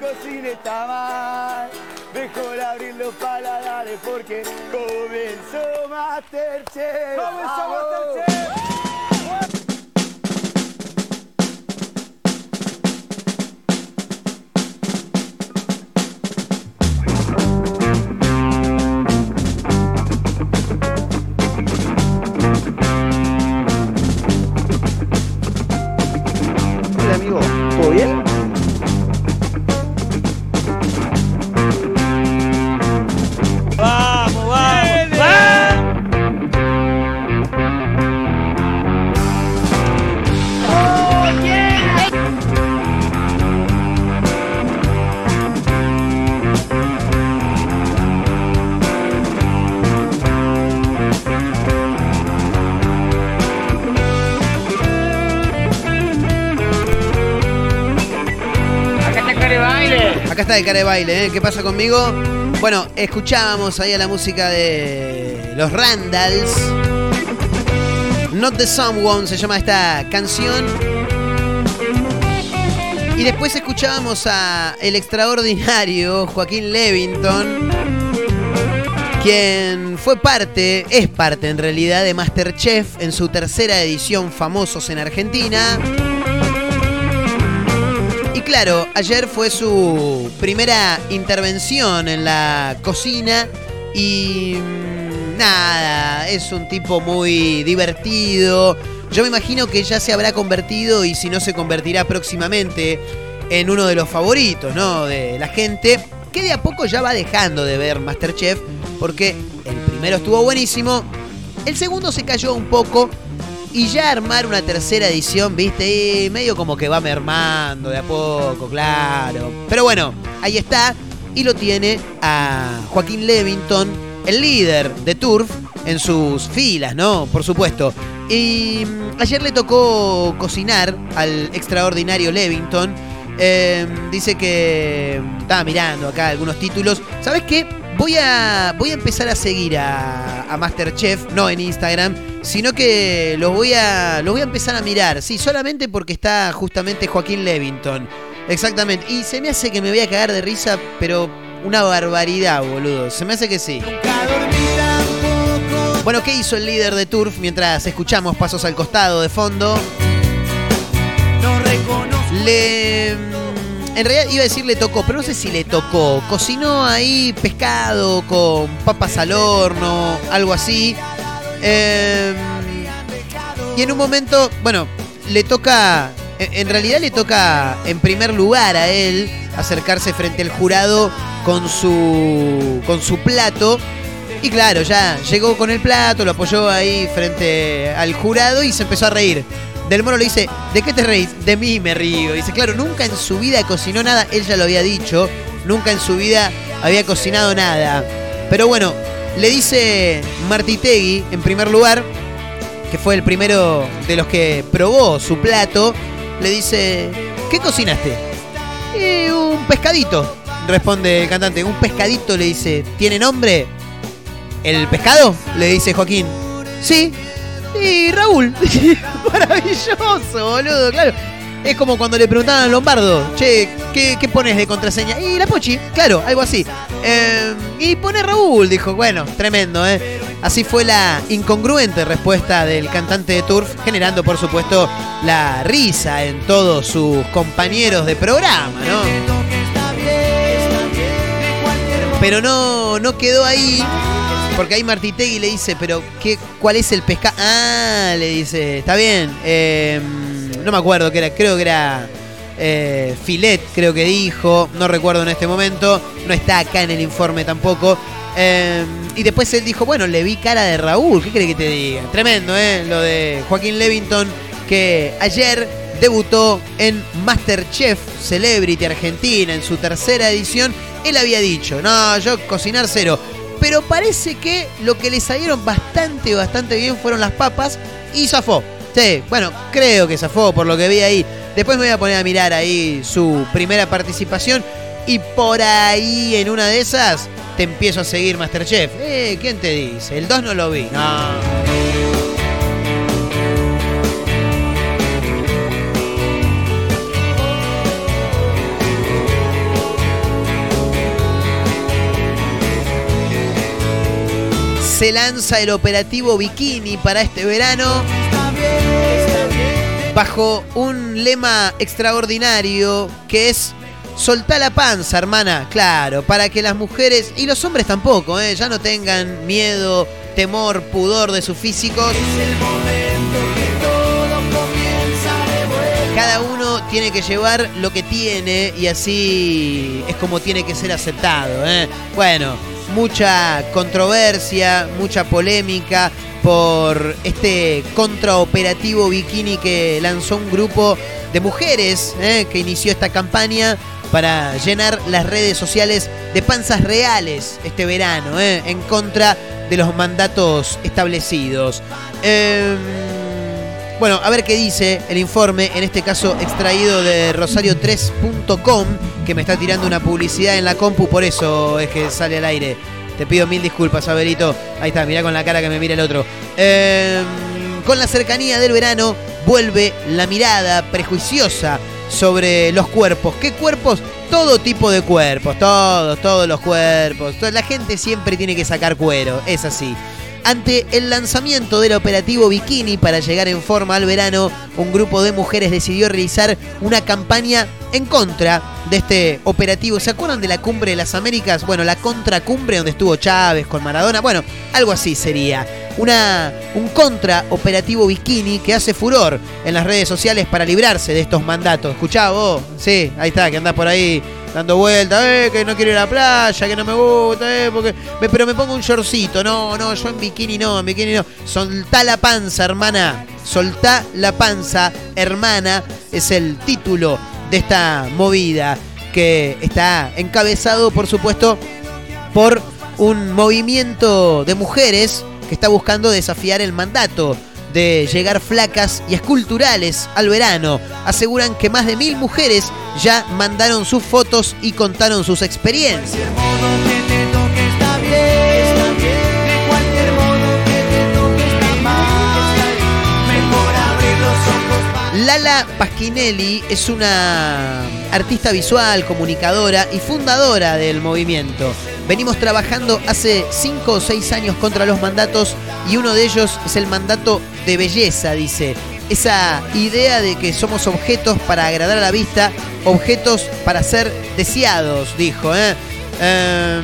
cocine 0.00 0.52
está 0.52 0.86
mal. 0.86 1.70
Mejor 2.14 2.60
abrir 2.60 2.94
los 2.96 3.14
paladares 3.14 3.98
porque 4.04 4.42
comenzó 4.72 5.88
Masterchef. 5.88 7.16
¡Comenzó. 7.16 7.68
Masterchef! 7.68 8.29
De 60.60 60.84
baile, 60.84 61.24
¿eh? 61.24 61.30
¿Qué 61.32 61.40
pasa 61.40 61.62
conmigo? 61.62 61.96
Bueno, 62.60 62.86
escuchábamos 62.94 63.80
ahí 63.80 63.94
a 63.94 63.98
la 63.98 64.06
música 64.06 64.50
de 64.50 65.54
los 65.56 65.72
Randalls. 65.72 66.54
Not 68.30 68.58
the 68.58 68.66
Someone 68.66 69.26
se 69.26 69.38
llama 69.38 69.56
esta 69.56 70.06
canción. 70.10 70.66
Y 73.16 73.24
después 73.24 73.56
escuchábamos 73.56 74.26
a 74.26 74.76
el 74.82 74.96
extraordinario 74.96 76.26
Joaquín 76.26 76.70
Levington, 76.72 77.70
quien 79.22 79.96
fue 79.96 80.18
parte, 80.20 80.84
es 80.90 81.08
parte 81.08 81.48
en 81.48 81.56
realidad 81.56 82.04
de 82.04 82.12
Masterchef 82.12 83.00
en 83.00 83.12
su 83.12 83.28
tercera 83.28 83.80
edición 83.80 84.30
Famosos 84.30 84.90
en 84.90 84.98
Argentina. 84.98 85.78
Claro, 88.50 88.88
ayer 88.94 89.28
fue 89.28 89.48
su 89.48 90.28
primera 90.40 90.98
intervención 91.08 92.08
en 92.08 92.24
la 92.24 92.76
cocina 92.82 93.46
y 93.94 94.56
mm, 94.56 95.38
nada, 95.38 96.28
es 96.28 96.50
un 96.50 96.68
tipo 96.68 97.00
muy 97.00 97.62
divertido. 97.62 98.76
Yo 99.12 99.22
me 99.22 99.28
imagino 99.28 99.68
que 99.68 99.84
ya 99.84 100.00
se 100.00 100.12
habrá 100.12 100.32
convertido 100.32 101.04
y 101.04 101.14
si 101.14 101.30
no 101.30 101.38
se 101.38 101.54
convertirá 101.54 102.02
próximamente 102.08 102.98
en 103.50 103.70
uno 103.70 103.86
de 103.86 103.94
los 103.94 104.08
favoritos, 104.08 104.74
¿no? 104.74 105.06
De 105.06 105.38
la 105.38 105.46
gente 105.46 106.00
que 106.32 106.42
de 106.42 106.52
a 106.52 106.60
poco 106.60 106.86
ya 106.86 107.02
va 107.02 107.14
dejando 107.14 107.64
de 107.64 107.78
ver 107.78 108.00
Masterchef 108.00 108.58
porque 108.98 109.36
el 109.64 109.76
primero 109.76 110.16
estuvo 110.16 110.42
buenísimo, 110.42 111.04
el 111.66 111.76
segundo 111.76 112.10
se 112.10 112.24
cayó 112.24 112.54
un 112.54 112.64
poco 112.64 113.10
y 113.72 113.88
ya 113.88 114.10
armar 114.10 114.46
una 114.46 114.62
tercera 114.62 115.08
edición, 115.08 115.54
viste, 115.54 116.24
y 116.24 116.30
medio 116.30 116.56
como 116.56 116.76
que 116.76 116.88
va 116.88 117.00
mermando 117.00 117.88
de 117.90 117.98
a 117.98 118.02
poco, 118.02 118.68
claro. 118.68 119.50
Pero 119.68 119.84
bueno, 119.84 120.12
ahí 120.42 120.56
está. 120.56 120.94
Y 121.34 121.44
lo 121.44 121.54
tiene 121.54 122.00
a 122.20 122.80
Joaquín 122.88 123.26
Levington, 123.26 123.88
el 124.26 124.40
líder 124.40 124.92
de 124.96 125.14
Turf, 125.14 125.50
en 125.84 125.98
sus 125.98 126.48
filas, 126.48 126.94
¿no? 126.94 127.26
Por 127.32 127.44
supuesto. 127.44 127.94
Y 128.28 128.84
mm, 128.84 129.20
ayer 129.20 129.42
le 129.42 129.52
tocó 129.52 130.34
cocinar 130.38 130.96
al 131.14 131.50
extraordinario 131.52 132.32
Levington. 132.32 132.92
Eh, 133.38 133.86
dice 134.10 134.34
que 134.34 135.20
mm, 135.22 135.42
estaba 135.42 135.64
mirando 135.64 136.08
acá 136.08 136.28
algunos 136.28 136.58
títulos. 136.58 137.00
¿Sabes 137.22 137.42
qué? 137.44 137.79
Voy 138.00 138.16
a, 138.16 138.74
voy 138.78 138.92
a 138.92 138.94
empezar 138.94 139.28
a 139.28 139.36
seguir 139.36 139.76
a, 139.76 140.50
a 140.50 140.56
Masterchef, 140.56 141.30
no 141.34 141.50
en 141.50 141.60
Instagram, 141.60 142.14
sino 142.40 142.72
que 142.72 143.36
los 143.38 143.52
voy, 143.52 143.74
a, 143.74 144.22
los 144.22 144.32
voy 144.32 144.40
a 144.40 144.44
empezar 144.44 144.74
a 144.74 144.80
mirar. 144.80 145.20
Sí, 145.20 145.36
solamente 145.36 145.86
porque 145.86 146.14
está 146.14 146.50
justamente 146.54 147.06
Joaquín 147.06 147.44
Levington. 147.44 148.08
Exactamente. 148.48 149.04
Y 149.12 149.22
se 149.22 149.42
me 149.42 149.50
hace 149.50 149.70
que 149.70 149.82
me 149.82 149.90
voy 149.90 150.00
a 150.00 150.08
cagar 150.08 150.32
de 150.32 150.40
risa, 150.40 150.78
pero 150.98 151.28
una 151.62 151.82
barbaridad, 151.82 152.62
boludo. 152.62 153.10
Se 153.10 153.26
me 153.26 153.34
hace 153.34 153.50
que 153.50 153.58
sí. 153.58 153.82
Bueno, 156.02 156.22
¿qué 156.22 156.34
hizo 156.34 156.56
el 156.56 156.64
líder 156.64 156.94
de 156.94 157.04
Turf 157.04 157.36
mientras 157.36 157.86
escuchamos 157.86 158.34
pasos 158.34 158.64
al 158.64 158.74
costado 158.74 159.20
de 159.20 159.28
fondo? 159.28 159.78
Le. 162.44 163.39
En 163.96 164.04
realidad 164.04 164.32
iba 164.32 164.40
a 164.40 164.44
decir 164.44 164.64
le 164.64 164.76
tocó, 164.76 165.02
pero 165.04 165.18
no 165.18 165.24
sé 165.24 165.34
si 165.34 165.50
le 165.50 165.64
tocó. 165.64 166.22
Cocinó 166.28 166.84
ahí 166.84 167.34
pescado 167.40 168.22
con 168.26 168.68
papas 168.84 169.18
al 169.18 169.32
horno, 169.32 170.16
algo 170.30 170.52
así. 170.52 170.96
Eh, 171.62 172.34
y 173.76 173.82
en 173.82 173.92
un 173.92 173.98
momento, 173.98 174.50
bueno, 174.62 174.86
le 175.28 175.44
toca. 175.44 176.10
En 176.38 176.68
realidad 176.70 177.00
le 177.00 177.10
toca 177.10 177.76
en 177.84 177.98
primer 177.98 178.32
lugar 178.32 178.74
a 178.74 178.88
él 178.88 179.30
acercarse 179.58 180.14
frente 180.14 180.40
al 180.42 180.50
jurado 180.50 181.10
con 181.44 181.68
su. 181.68 182.80
con 182.86 183.02
su 183.02 183.18
plato. 183.18 183.78
Y 184.42 184.48
claro, 184.48 184.80
ya 184.82 185.18
llegó 185.30 185.58
con 185.58 185.70
el 185.70 185.80
plato, 185.80 186.24
lo 186.24 186.30
apoyó 186.30 186.70
ahí 186.70 187.06
frente 187.14 187.92
al 187.94 188.14
jurado 188.14 188.62
y 188.62 188.72
se 188.72 188.84
empezó 188.84 189.06
a 189.06 189.10
reír. 189.10 189.44
Del 189.90 190.04
Moro 190.04 190.16
le 190.16 190.22
dice, 190.24 190.48
¿de 190.72 190.82
qué 190.82 190.92
te 190.92 191.02
reís? 191.02 191.28
De 191.44 191.56
mí 191.56 191.80
me 191.80 191.94
río. 191.94 192.32
Dice, 192.32 192.52
claro, 192.52 192.74
nunca 192.74 193.04
en 193.04 193.16
su 193.16 193.40
vida 193.40 193.66
cocinó 193.66 194.04
nada, 194.04 194.24
él 194.30 194.46
ya 194.46 194.56
lo 194.56 194.62
había 194.62 194.82
dicho, 194.82 195.28
nunca 195.64 195.90
en 195.90 195.98
su 195.98 196.16
vida 196.16 196.52
había 196.80 197.04
cocinado 197.04 197.56
nada. 197.56 198.04
Pero 198.48 198.68
bueno, 198.68 198.94
le 199.36 199.50
dice 199.50 200.20
Martitegui, 200.48 201.24
en 201.32 201.42
primer 201.42 201.68
lugar, 201.72 202.04
que 202.92 202.98
fue 202.98 203.16
el 203.16 203.24
primero 203.24 203.84
de 204.06 204.14
los 204.14 204.28
que 204.28 204.64
probó 204.70 205.18
su 205.18 205.38
plato, 205.38 205.92
le 206.40 206.50
dice, 206.50 207.10
¿qué 207.50 207.58
cocinaste? 207.58 208.14
"Y 208.94 209.28
un 209.28 209.66
pescadito, 209.66 210.36
responde 210.68 211.24
el 211.24 211.28
cantante. 211.28 211.64
Un 211.64 211.74
pescadito 211.74 212.36
le 212.36 212.44
dice, 212.44 212.84
¿tiene 212.96 213.18
nombre? 213.18 213.66
¿El 214.62 214.86
pescado? 214.86 215.34
Le 215.56 215.66
dice 215.66 215.92
Joaquín. 215.94 216.26
Sí. 216.80 217.12
Y 217.78 218.10
Raúl. 218.12 218.54
Maravilloso, 219.32 220.50
boludo, 220.50 220.90
claro. 220.90 221.12
Es 221.64 221.76
como 221.76 221.98
cuando 221.98 222.16
le 222.16 222.26
preguntaban 222.26 222.64
a 222.64 222.66
Lombardo, 222.68 223.34
che, 223.36 223.68
¿qué, 223.92 224.16
pones 224.32 224.56
de 224.56 224.66
contraseña? 224.66 225.20
Y 225.20 225.38
la 225.38 225.46
Pochi, 225.46 225.78
claro, 225.92 226.22
algo 226.26 226.40
así. 226.40 226.66
Eh, 227.04 227.54
y 227.78 227.96
pone 227.96 228.22
Raúl, 228.22 228.68
dijo, 228.68 228.94
bueno, 228.94 229.26
tremendo, 229.36 229.86
¿eh? 229.86 230.20
Así 230.40 230.64
fue 230.64 230.84
la 230.84 231.20
incongruente 231.28 232.06
respuesta 232.06 232.64
del 232.64 232.88
cantante 232.88 233.34
de 233.34 233.42
Turf, 233.42 233.74
generando, 233.84 234.24
por 234.24 234.38
supuesto, 234.38 234.88
la 235.24 235.62
risa 235.62 236.24
en 236.24 236.40
todos 236.46 236.86
sus 236.86 237.26
compañeros 237.26 238.06
de 238.06 238.16
programa, 238.16 238.72
¿no? 238.86 239.02
Pero 242.20 242.40
no, 242.40 242.98
no 242.98 243.18
quedó 243.18 243.44
ahí. 243.44 243.82
Porque 244.60 244.74
ahí 244.74 244.84
Martitegui 244.84 245.38
le 245.38 245.46
dice, 245.46 245.74
pero 245.80 246.02
¿qué, 246.22 246.38
¿cuál 246.60 246.76
es 246.76 246.92
el 246.92 247.00
pescado? 247.00 247.34
Ah, 247.38 248.14
le 248.18 248.28
dice, 248.28 248.80
está 248.80 248.94
bien. 248.94 249.34
eh, 249.42 249.98
no 250.62 250.70
me 250.70 250.76
acuerdo 250.76 251.10
qué 251.10 251.16
era, 251.16 251.30
creo 251.30 251.56
que 251.56 251.62
era 251.62 252.06
eh, 252.58 253.16
filet, 253.24 253.62
creo 253.74 253.94
que 253.94 254.04
dijo. 254.04 254.68
No 254.74 254.86
recuerdo 254.86 255.22
en 255.22 255.28
este 255.28 255.46
momento. 255.46 255.98
No 256.26 256.34
está 256.34 256.58
acá 256.58 256.82
en 256.82 256.90
el 256.90 257.00
informe 257.00 257.42
tampoco. 257.42 257.96
Eh, 258.36 258.84
y 259.16 259.22
después 259.22 259.52
él 259.54 259.64
dijo, 259.64 259.86
bueno, 259.86 260.06
le 260.06 260.22
vi 260.22 260.36
cara 260.36 260.64
de 260.64 260.76
Raúl. 260.76 261.24
¿Qué 261.24 261.30
cree 261.30 261.46
que 261.46 261.54
te 261.54 261.66
diga? 261.66 262.02
Tremendo, 262.12 262.54
¿eh? 262.54 262.84
Lo 262.86 263.00
de 263.00 263.42
Joaquín 263.48 263.78
Levington, 263.78 264.28
que 264.68 265.14
ayer 265.20 265.66
debutó 266.02 266.60
en 266.76 267.02
Masterchef 267.24 267.98
Celebrity 268.22 268.84
Argentina 268.84 269.54
en 269.54 269.62
su 269.62 269.78
tercera 269.78 270.28
edición. 270.28 270.74
Él 271.02 271.16
había 271.16 271.40
dicho, 271.40 271.80
no, 271.80 272.18
yo 272.18 272.38
cocinar 272.46 272.86
cero. 272.88 273.18
Pero 273.60 273.82
parece 273.82 274.36
que 274.36 274.66
lo 274.82 274.96
que 274.98 275.10
le 275.10 275.20
salieron 275.20 275.64
bastante, 275.64 276.34
bastante 276.34 276.76
bien 276.76 276.96
fueron 276.96 277.20
las 277.20 277.32
papas 277.32 277.78
y 278.14 278.26
zafó. 278.26 278.62
Sí, 278.94 279.22
bueno, 279.28 279.52
creo 279.70 280.08
que 280.08 280.18
zafó 280.18 280.52
por 280.52 280.66
lo 280.66 280.76
que 280.76 280.88
vi 280.88 281.00
ahí. 281.00 281.24
Después 281.54 281.78
me 281.78 281.84
voy 281.84 281.92
a 281.92 281.98
poner 281.98 282.16
a 282.16 282.24
mirar 282.24 282.52
ahí 282.52 283.02
su 283.04 283.46
primera 283.52 283.88
participación. 283.88 284.64
y 285.06 285.18
por 285.18 285.60
ahí 285.60 286.36
en 286.36 286.50
una 286.50 286.66
de 286.66 286.80
esas 286.80 287.28
te 287.56 287.64
empiezo 287.64 288.00
a 288.00 288.04
seguir 288.04 288.38
Masterchef. 288.38 288.90
Eh, 289.00 289.38
¿quién 289.40 289.58
te 289.58 289.70
dice? 289.70 290.16
El 290.18 290.28
2 290.28 290.42
no 290.42 290.54
lo 290.54 290.70
vi. 290.70 290.88
No. 290.92 291.89
Se 305.00 305.12
lanza 305.12 305.58
el 305.60 305.70
operativo 305.70 306.36
Bikini 306.36 306.98
para 306.98 307.22
este 307.22 307.46
verano 307.46 308.04
bajo 310.14 310.62
un 310.74 311.24
lema 311.24 311.72
extraordinario 311.78 313.08
que 313.26 313.48
es 313.48 313.72
soltá 314.14 314.58
la 314.58 314.68
panza, 314.68 315.16
hermana. 315.16 315.66
Claro, 315.70 316.20
para 316.20 316.50
que 316.50 316.60
las 316.60 316.76
mujeres 316.76 317.32
y 317.38 317.46
los 317.46 317.64
hombres 317.64 317.86
tampoco, 317.86 318.38
¿eh? 318.38 318.54
ya 318.54 318.68
no 318.68 318.78
tengan 318.78 319.46
miedo, 319.46 320.06
temor, 320.36 320.82
pudor 320.82 321.32
de 321.32 321.40
sus 321.40 321.56
físicos. 321.56 322.14
Cada 326.14 326.42
uno 326.42 326.86
tiene 326.90 327.10
que 327.10 327.22
llevar 327.22 327.70
lo 327.78 327.90
que 327.90 328.02
tiene 328.02 328.74
y 328.76 328.86
así 328.86 330.04
es 330.08 330.16
como 330.16 330.40
tiene 330.40 330.62
que 330.62 330.74
ser 330.74 330.92
aceptado. 330.92 331.66
¿eh? 331.66 331.88
Bueno, 332.14 332.54
mucha 332.94 333.62
controversia, 333.72 334.88
mucha 334.98 335.24
polémica 335.24 336.10
por 336.42 337.14
este 337.24 337.84
contraoperativo 337.94 339.08
bikini 339.08 339.58
que 339.58 340.00
lanzó 340.00 340.36
un 340.36 340.50
grupo 340.50 340.96
de 341.32 341.40
mujeres 341.40 342.14
¿eh? 342.20 342.46
que 342.50 342.58
inició 342.58 342.92
esta 342.92 343.10
campaña 343.10 343.76
para 344.10 344.56
llenar 344.56 344.98
las 345.08 345.26
redes 345.26 345.56
sociales 345.56 346.10
de 346.34 346.42
panzas 346.42 346.82
reales 346.82 347.60
este 347.64 347.86
verano, 347.86 348.40
¿eh? 348.40 348.62
en 348.66 348.80
contra 348.82 349.36
de 349.68 349.76
los 349.76 349.94
mandatos 349.94 350.78
establecidos. 350.82 351.82
Eh, 352.22 352.76
bueno, 354.00 354.18
a 354.24 354.30
ver 354.30 354.44
qué 354.44 354.56
dice 354.56 355.02
el 355.10 355.18
informe, 355.18 355.70
en 355.74 355.84
este 355.84 356.00
caso 356.00 356.34
extraído 356.40 357.02
de 357.02 357.34
rosario3.com, 357.34 358.86
que 359.26 359.34
me 359.34 359.42
está 359.42 359.58
tirando 359.58 359.86
una 359.86 360.00
publicidad 360.00 360.56
en 360.56 360.64
la 360.64 360.74
compu, 360.74 361.06
por 361.06 361.22
eso 361.22 361.78
es 361.78 361.90
que 361.90 362.10
sale 362.10 362.38
al 362.38 362.46
aire. 362.46 362.78
Te 363.18 363.26
pido 363.26 363.46
mil 363.46 363.60
disculpas, 363.60 364.08
Averito. 364.08 364.56
Ahí 364.80 364.88
está, 364.88 365.04
mirá 365.04 365.22
con 365.22 365.34
la 365.34 365.44
cara 365.44 365.60
que 365.60 365.68
me 365.68 365.78
mira 365.78 365.92
el 365.92 366.00
otro. 366.00 366.24
Eh, 366.56 367.22
con 367.84 367.98
la 367.98 368.06
cercanía 368.06 368.58
del 368.58 368.72
verano 368.72 369.14
vuelve 369.44 369.92
la 370.08 370.26
mirada 370.26 370.80
prejuiciosa 370.90 371.78
sobre 372.08 372.72
los 372.72 372.88
cuerpos. 372.88 373.34
¿Qué 373.38 373.52
cuerpos? 373.52 374.00
Todo 374.30 374.58
tipo 374.58 374.90
de 374.90 375.02
cuerpos, 375.02 375.58
todos, 375.58 376.18
todos 376.22 376.48
los 376.48 376.60
cuerpos. 376.60 377.34
La 377.52 377.62
gente 377.62 377.98
siempre 377.98 378.38
tiene 378.38 378.56
que 378.56 378.64
sacar 378.64 378.96
cuero, 378.96 379.42
es 379.44 379.66
así. 379.66 379.94
Ante 380.44 380.86
el 380.92 381.10
lanzamiento 381.10 381.80
del 381.80 381.92
operativo 381.92 382.48
Bikini 382.48 382.96
para 382.96 383.20
llegar 383.20 383.48
en 383.48 383.62
forma 383.62 383.96
al 383.96 384.06
verano, 384.06 384.50
un 384.76 384.92
grupo 384.92 385.22
de 385.22 385.32
mujeres 385.32 385.70
decidió 385.70 386.08
realizar 386.08 386.56
una 386.80 387.02
campaña 387.02 387.66
en 387.92 388.06
contra 388.06 388.62
de 388.88 388.96
este 388.96 389.40
operativo. 389.44 390.00
¿Se 390.00 390.10
acuerdan 390.10 390.40
de 390.40 390.48
la 390.48 390.58
cumbre 390.58 390.92
de 390.92 390.96
las 390.96 391.14
Américas? 391.14 391.66
Bueno, 391.66 391.84
la 391.84 391.96
contracumbre 391.96 392.78
donde 392.78 392.92
estuvo 392.92 393.16
Chávez 393.16 393.66
con 393.66 393.82
Maradona. 393.82 394.20
Bueno, 394.20 394.42
algo 394.72 394.92
así 394.92 395.14
sería. 395.14 395.66
Una, 395.98 396.52
un 396.74 396.88
contra 396.88 397.44
operativo 397.50 398.06
Bikini 398.06 398.60
que 398.60 398.72
hace 398.72 398.94
furor 398.94 399.38
en 399.64 399.74
las 399.74 399.84
redes 399.84 400.08
sociales 400.08 400.46
para 400.46 400.64
librarse 400.64 401.12
de 401.12 401.20
estos 401.20 401.42
mandatos. 401.42 401.92
¿Escuchá 401.92 402.30
vos? 402.30 402.62
Sí, 402.78 403.12
ahí 403.18 403.28
está, 403.28 403.50
que 403.50 403.58
andás 403.58 403.74
por 403.74 403.86
ahí 403.86 404.22
dando 404.54 404.76
vueltas, 404.76 405.22
eh, 405.24 405.50
que 405.52 405.64
no 405.64 405.76
quiero 405.76 405.92
ir 405.92 405.96
a 405.96 406.00
la 406.02 406.08
playa, 406.08 406.68
que 406.68 406.76
no 406.76 406.84
me 406.84 406.92
gusta, 406.92 407.66
eh, 407.66 407.70
porque 407.70 407.94
pero 408.30 408.46
me 408.46 408.54
pongo 408.54 408.74
un 408.74 408.80
shortcito, 408.80 409.42
no, 409.44 409.76
no, 409.78 409.94
yo 409.94 410.08
en 410.08 410.18
bikini 410.18 410.58
no, 410.58 410.80
en 410.80 410.86
bikini 410.86 411.14
no. 411.14 411.24
Soltá 411.44 412.04
la 412.04 412.16
panza, 412.16 412.64
hermana. 412.64 413.26
Soltá 413.44 414.04
la 414.14 414.32
panza, 414.32 414.92
hermana, 415.16 415.82
es 416.12 416.30
el 416.30 416.58
título 416.58 417.18
de 417.50 417.58
esta 417.58 418.06
movida 418.16 418.76
que 419.12 419.58
está 419.60 420.12
encabezado, 420.16 420.90
por 420.90 421.06
supuesto, 421.06 421.58
por 422.34 422.62
un 422.98 423.32
movimiento 423.32 424.44
de 424.44 424.54
mujeres 424.54 425.24
que 425.48 425.54
está 425.54 425.68
buscando 425.68 426.10
desafiar 426.10 426.60
el 426.60 426.72
mandato 426.72 427.36
de 427.72 428.08
llegar 428.12 428.40
flacas 428.40 429.02
y 429.08 429.14
esculturales 429.14 430.08
al 430.14 430.28
verano. 430.28 430.80
Aseguran 431.04 431.54
que 431.56 431.70
más 431.70 431.86
de 431.86 431.96
mil 431.96 432.16
mujeres 432.16 432.64
ya 433.02 433.24
mandaron 433.36 433.84
sus 433.84 434.02
fotos 434.02 434.56
y 434.62 434.72
contaron 434.72 435.24
sus 435.24 435.42
experiencias. 435.42 436.28
Lala 445.42 445.66
Pasquinelli 445.78 446.62
es 446.68 446.88
una 446.90 447.82
artista 448.12 448.52
visual, 448.52 449.06
comunicadora 449.06 449.86
y 449.90 449.98
fundadora 449.98 450.76
del 450.76 451.00
movimiento. 451.00 451.72
Venimos 452.06 452.36
trabajando 452.36 453.00
hace 453.06 453.46
5 453.50 453.92
o 453.92 454.00
6 454.00 454.32
años 454.32 454.56
contra 454.56 454.84
los 454.84 455.00
mandatos 455.00 455.54
y 455.88 455.96
uno 455.96 456.12
de 456.12 456.24
ellos 456.24 456.58
es 456.66 456.76
el 456.76 456.86
mandato 456.86 457.40
de 457.64 457.76
belleza, 457.78 458.32
dice. 458.32 458.76
Esa 459.08 459.62
idea 459.74 460.20
de 460.20 460.36
que 460.36 460.52
somos 460.52 460.86
objetos 460.86 461.38
para 461.46 461.66
agradar 461.66 461.98
a 461.98 462.02
la 462.02 462.10
vista, 462.10 462.52
objetos 462.84 463.42
para 463.64 463.82
ser 463.82 464.12
deseados, 464.36 465.16
dijo. 465.16 465.54
¿eh? 465.56 465.74
Eh, 466.20 466.82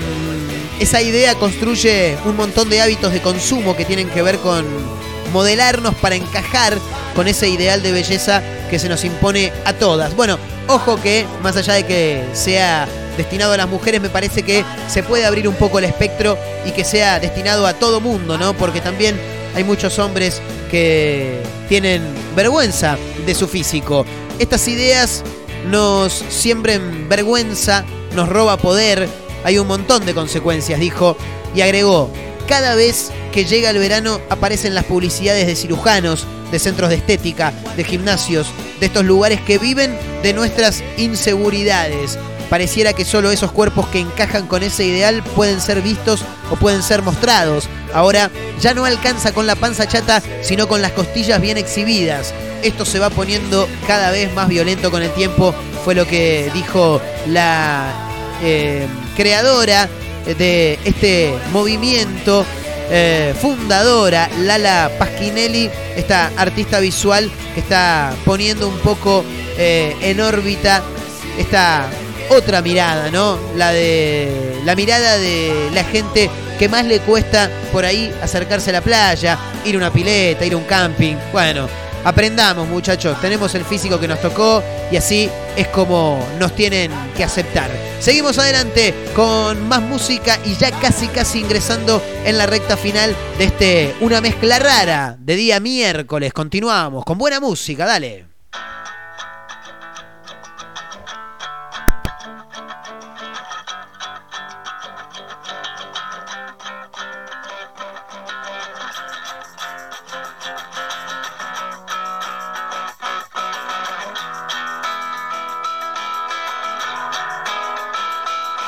esa 0.80 1.02
idea 1.02 1.34
construye 1.34 2.16
un 2.24 2.36
montón 2.36 2.70
de 2.70 2.80
hábitos 2.80 3.12
de 3.12 3.20
consumo 3.20 3.76
que 3.76 3.84
tienen 3.84 4.08
que 4.08 4.22
ver 4.22 4.38
con 4.38 4.95
modelarnos 5.32 5.94
para 5.96 6.16
encajar 6.16 6.78
con 7.14 7.28
ese 7.28 7.48
ideal 7.48 7.82
de 7.82 7.92
belleza 7.92 8.42
que 8.70 8.78
se 8.78 8.88
nos 8.88 9.04
impone 9.04 9.52
a 9.64 9.72
todas. 9.72 10.14
Bueno, 10.16 10.38
ojo 10.68 11.00
que 11.00 11.26
más 11.42 11.56
allá 11.56 11.74
de 11.74 11.84
que 11.84 12.24
sea 12.32 12.86
destinado 13.16 13.52
a 13.52 13.56
las 13.56 13.68
mujeres, 13.68 14.00
me 14.00 14.10
parece 14.10 14.42
que 14.42 14.64
se 14.88 15.02
puede 15.02 15.24
abrir 15.24 15.48
un 15.48 15.54
poco 15.54 15.78
el 15.78 15.86
espectro 15.86 16.36
y 16.64 16.72
que 16.72 16.84
sea 16.84 17.18
destinado 17.18 17.66
a 17.66 17.74
todo 17.74 18.00
mundo, 18.00 18.36
¿no? 18.36 18.54
Porque 18.54 18.80
también 18.80 19.18
hay 19.54 19.64
muchos 19.64 19.98
hombres 19.98 20.42
que 20.70 21.40
tienen 21.68 22.02
vergüenza 22.34 22.98
de 23.24 23.34
su 23.34 23.48
físico. 23.48 24.04
Estas 24.38 24.68
ideas 24.68 25.22
nos 25.70 26.12
siembren 26.28 27.08
vergüenza, 27.08 27.84
nos 28.14 28.28
roba 28.28 28.58
poder, 28.58 29.08
hay 29.44 29.58
un 29.58 29.66
montón 29.66 30.04
de 30.04 30.14
consecuencias, 30.14 30.78
dijo, 30.78 31.16
y 31.54 31.62
agregó, 31.62 32.10
cada 32.46 32.74
vez 32.74 33.10
que 33.36 33.44
llega 33.44 33.68
el 33.68 33.78
verano 33.78 34.18
aparecen 34.30 34.74
las 34.74 34.86
publicidades 34.86 35.46
de 35.46 35.54
cirujanos, 35.54 36.26
de 36.50 36.58
centros 36.58 36.88
de 36.88 36.96
estética, 36.96 37.52
de 37.76 37.84
gimnasios, 37.84 38.46
de 38.80 38.86
estos 38.86 39.04
lugares 39.04 39.42
que 39.42 39.58
viven 39.58 39.94
de 40.22 40.32
nuestras 40.32 40.82
inseguridades. 40.96 42.18
Pareciera 42.48 42.94
que 42.94 43.04
solo 43.04 43.30
esos 43.30 43.52
cuerpos 43.52 43.88
que 43.88 44.00
encajan 44.00 44.46
con 44.46 44.62
ese 44.62 44.86
ideal 44.86 45.22
pueden 45.34 45.60
ser 45.60 45.82
vistos 45.82 46.24
o 46.50 46.56
pueden 46.56 46.82
ser 46.82 47.02
mostrados. 47.02 47.68
Ahora 47.92 48.30
ya 48.58 48.72
no 48.72 48.86
alcanza 48.86 49.34
con 49.34 49.46
la 49.46 49.54
panza 49.54 49.86
chata, 49.86 50.22
sino 50.40 50.66
con 50.66 50.80
las 50.80 50.92
costillas 50.92 51.38
bien 51.38 51.58
exhibidas. 51.58 52.32
Esto 52.62 52.86
se 52.86 52.98
va 52.98 53.10
poniendo 53.10 53.68
cada 53.86 54.12
vez 54.12 54.32
más 54.32 54.48
violento 54.48 54.90
con 54.90 55.02
el 55.02 55.10
tiempo, 55.10 55.54
fue 55.84 55.94
lo 55.94 56.06
que 56.06 56.50
dijo 56.54 57.02
la 57.26 57.92
eh, 58.42 58.86
creadora 59.14 59.90
de 60.38 60.78
este 60.86 61.34
movimiento, 61.52 62.46
eh, 62.90 63.34
fundadora 63.40 64.28
Lala 64.40 64.90
Pasquinelli, 64.98 65.70
esta 65.96 66.30
artista 66.36 66.80
visual 66.80 67.30
que 67.54 67.60
está 67.60 68.14
poniendo 68.24 68.68
un 68.68 68.78
poco 68.78 69.24
eh, 69.58 69.96
en 70.00 70.20
órbita 70.20 70.82
esta 71.38 71.88
otra 72.30 72.62
mirada, 72.62 73.10
¿no? 73.10 73.38
La 73.56 73.72
de 73.72 74.60
la 74.64 74.74
mirada 74.74 75.18
de 75.18 75.70
la 75.72 75.84
gente 75.84 76.30
que 76.58 76.68
más 76.68 76.84
le 76.84 77.00
cuesta 77.00 77.50
por 77.72 77.84
ahí 77.84 78.12
acercarse 78.22 78.70
a 78.70 78.74
la 78.74 78.80
playa, 78.80 79.38
ir 79.64 79.74
a 79.74 79.78
una 79.78 79.92
pileta, 79.92 80.44
ir 80.44 80.54
a 80.54 80.56
un 80.56 80.64
camping. 80.64 81.16
Bueno, 81.32 81.68
aprendamos, 82.06 82.68
muchachos. 82.68 83.20
Tenemos 83.20 83.54
el 83.56 83.64
físico 83.64 83.98
que 83.98 84.06
nos 84.06 84.20
tocó 84.20 84.62
y 84.92 84.96
así 84.96 85.28
es 85.56 85.66
como 85.68 86.24
nos 86.38 86.54
tienen 86.54 86.92
que 87.16 87.24
aceptar. 87.24 87.68
Seguimos 87.98 88.38
adelante 88.38 88.94
con 89.14 89.66
más 89.68 89.82
música 89.82 90.38
y 90.44 90.54
ya 90.54 90.70
casi 90.70 91.08
casi 91.08 91.40
ingresando 91.40 92.00
en 92.24 92.38
la 92.38 92.46
recta 92.46 92.76
final 92.76 93.14
de 93.38 93.44
este 93.44 93.94
una 94.00 94.20
mezcla 94.20 94.58
rara 94.60 95.16
de 95.18 95.34
día 95.34 95.58
miércoles. 95.58 96.32
Continuamos 96.32 97.04
con 97.04 97.18
buena 97.18 97.40
música, 97.40 97.84
dale. 97.84 98.35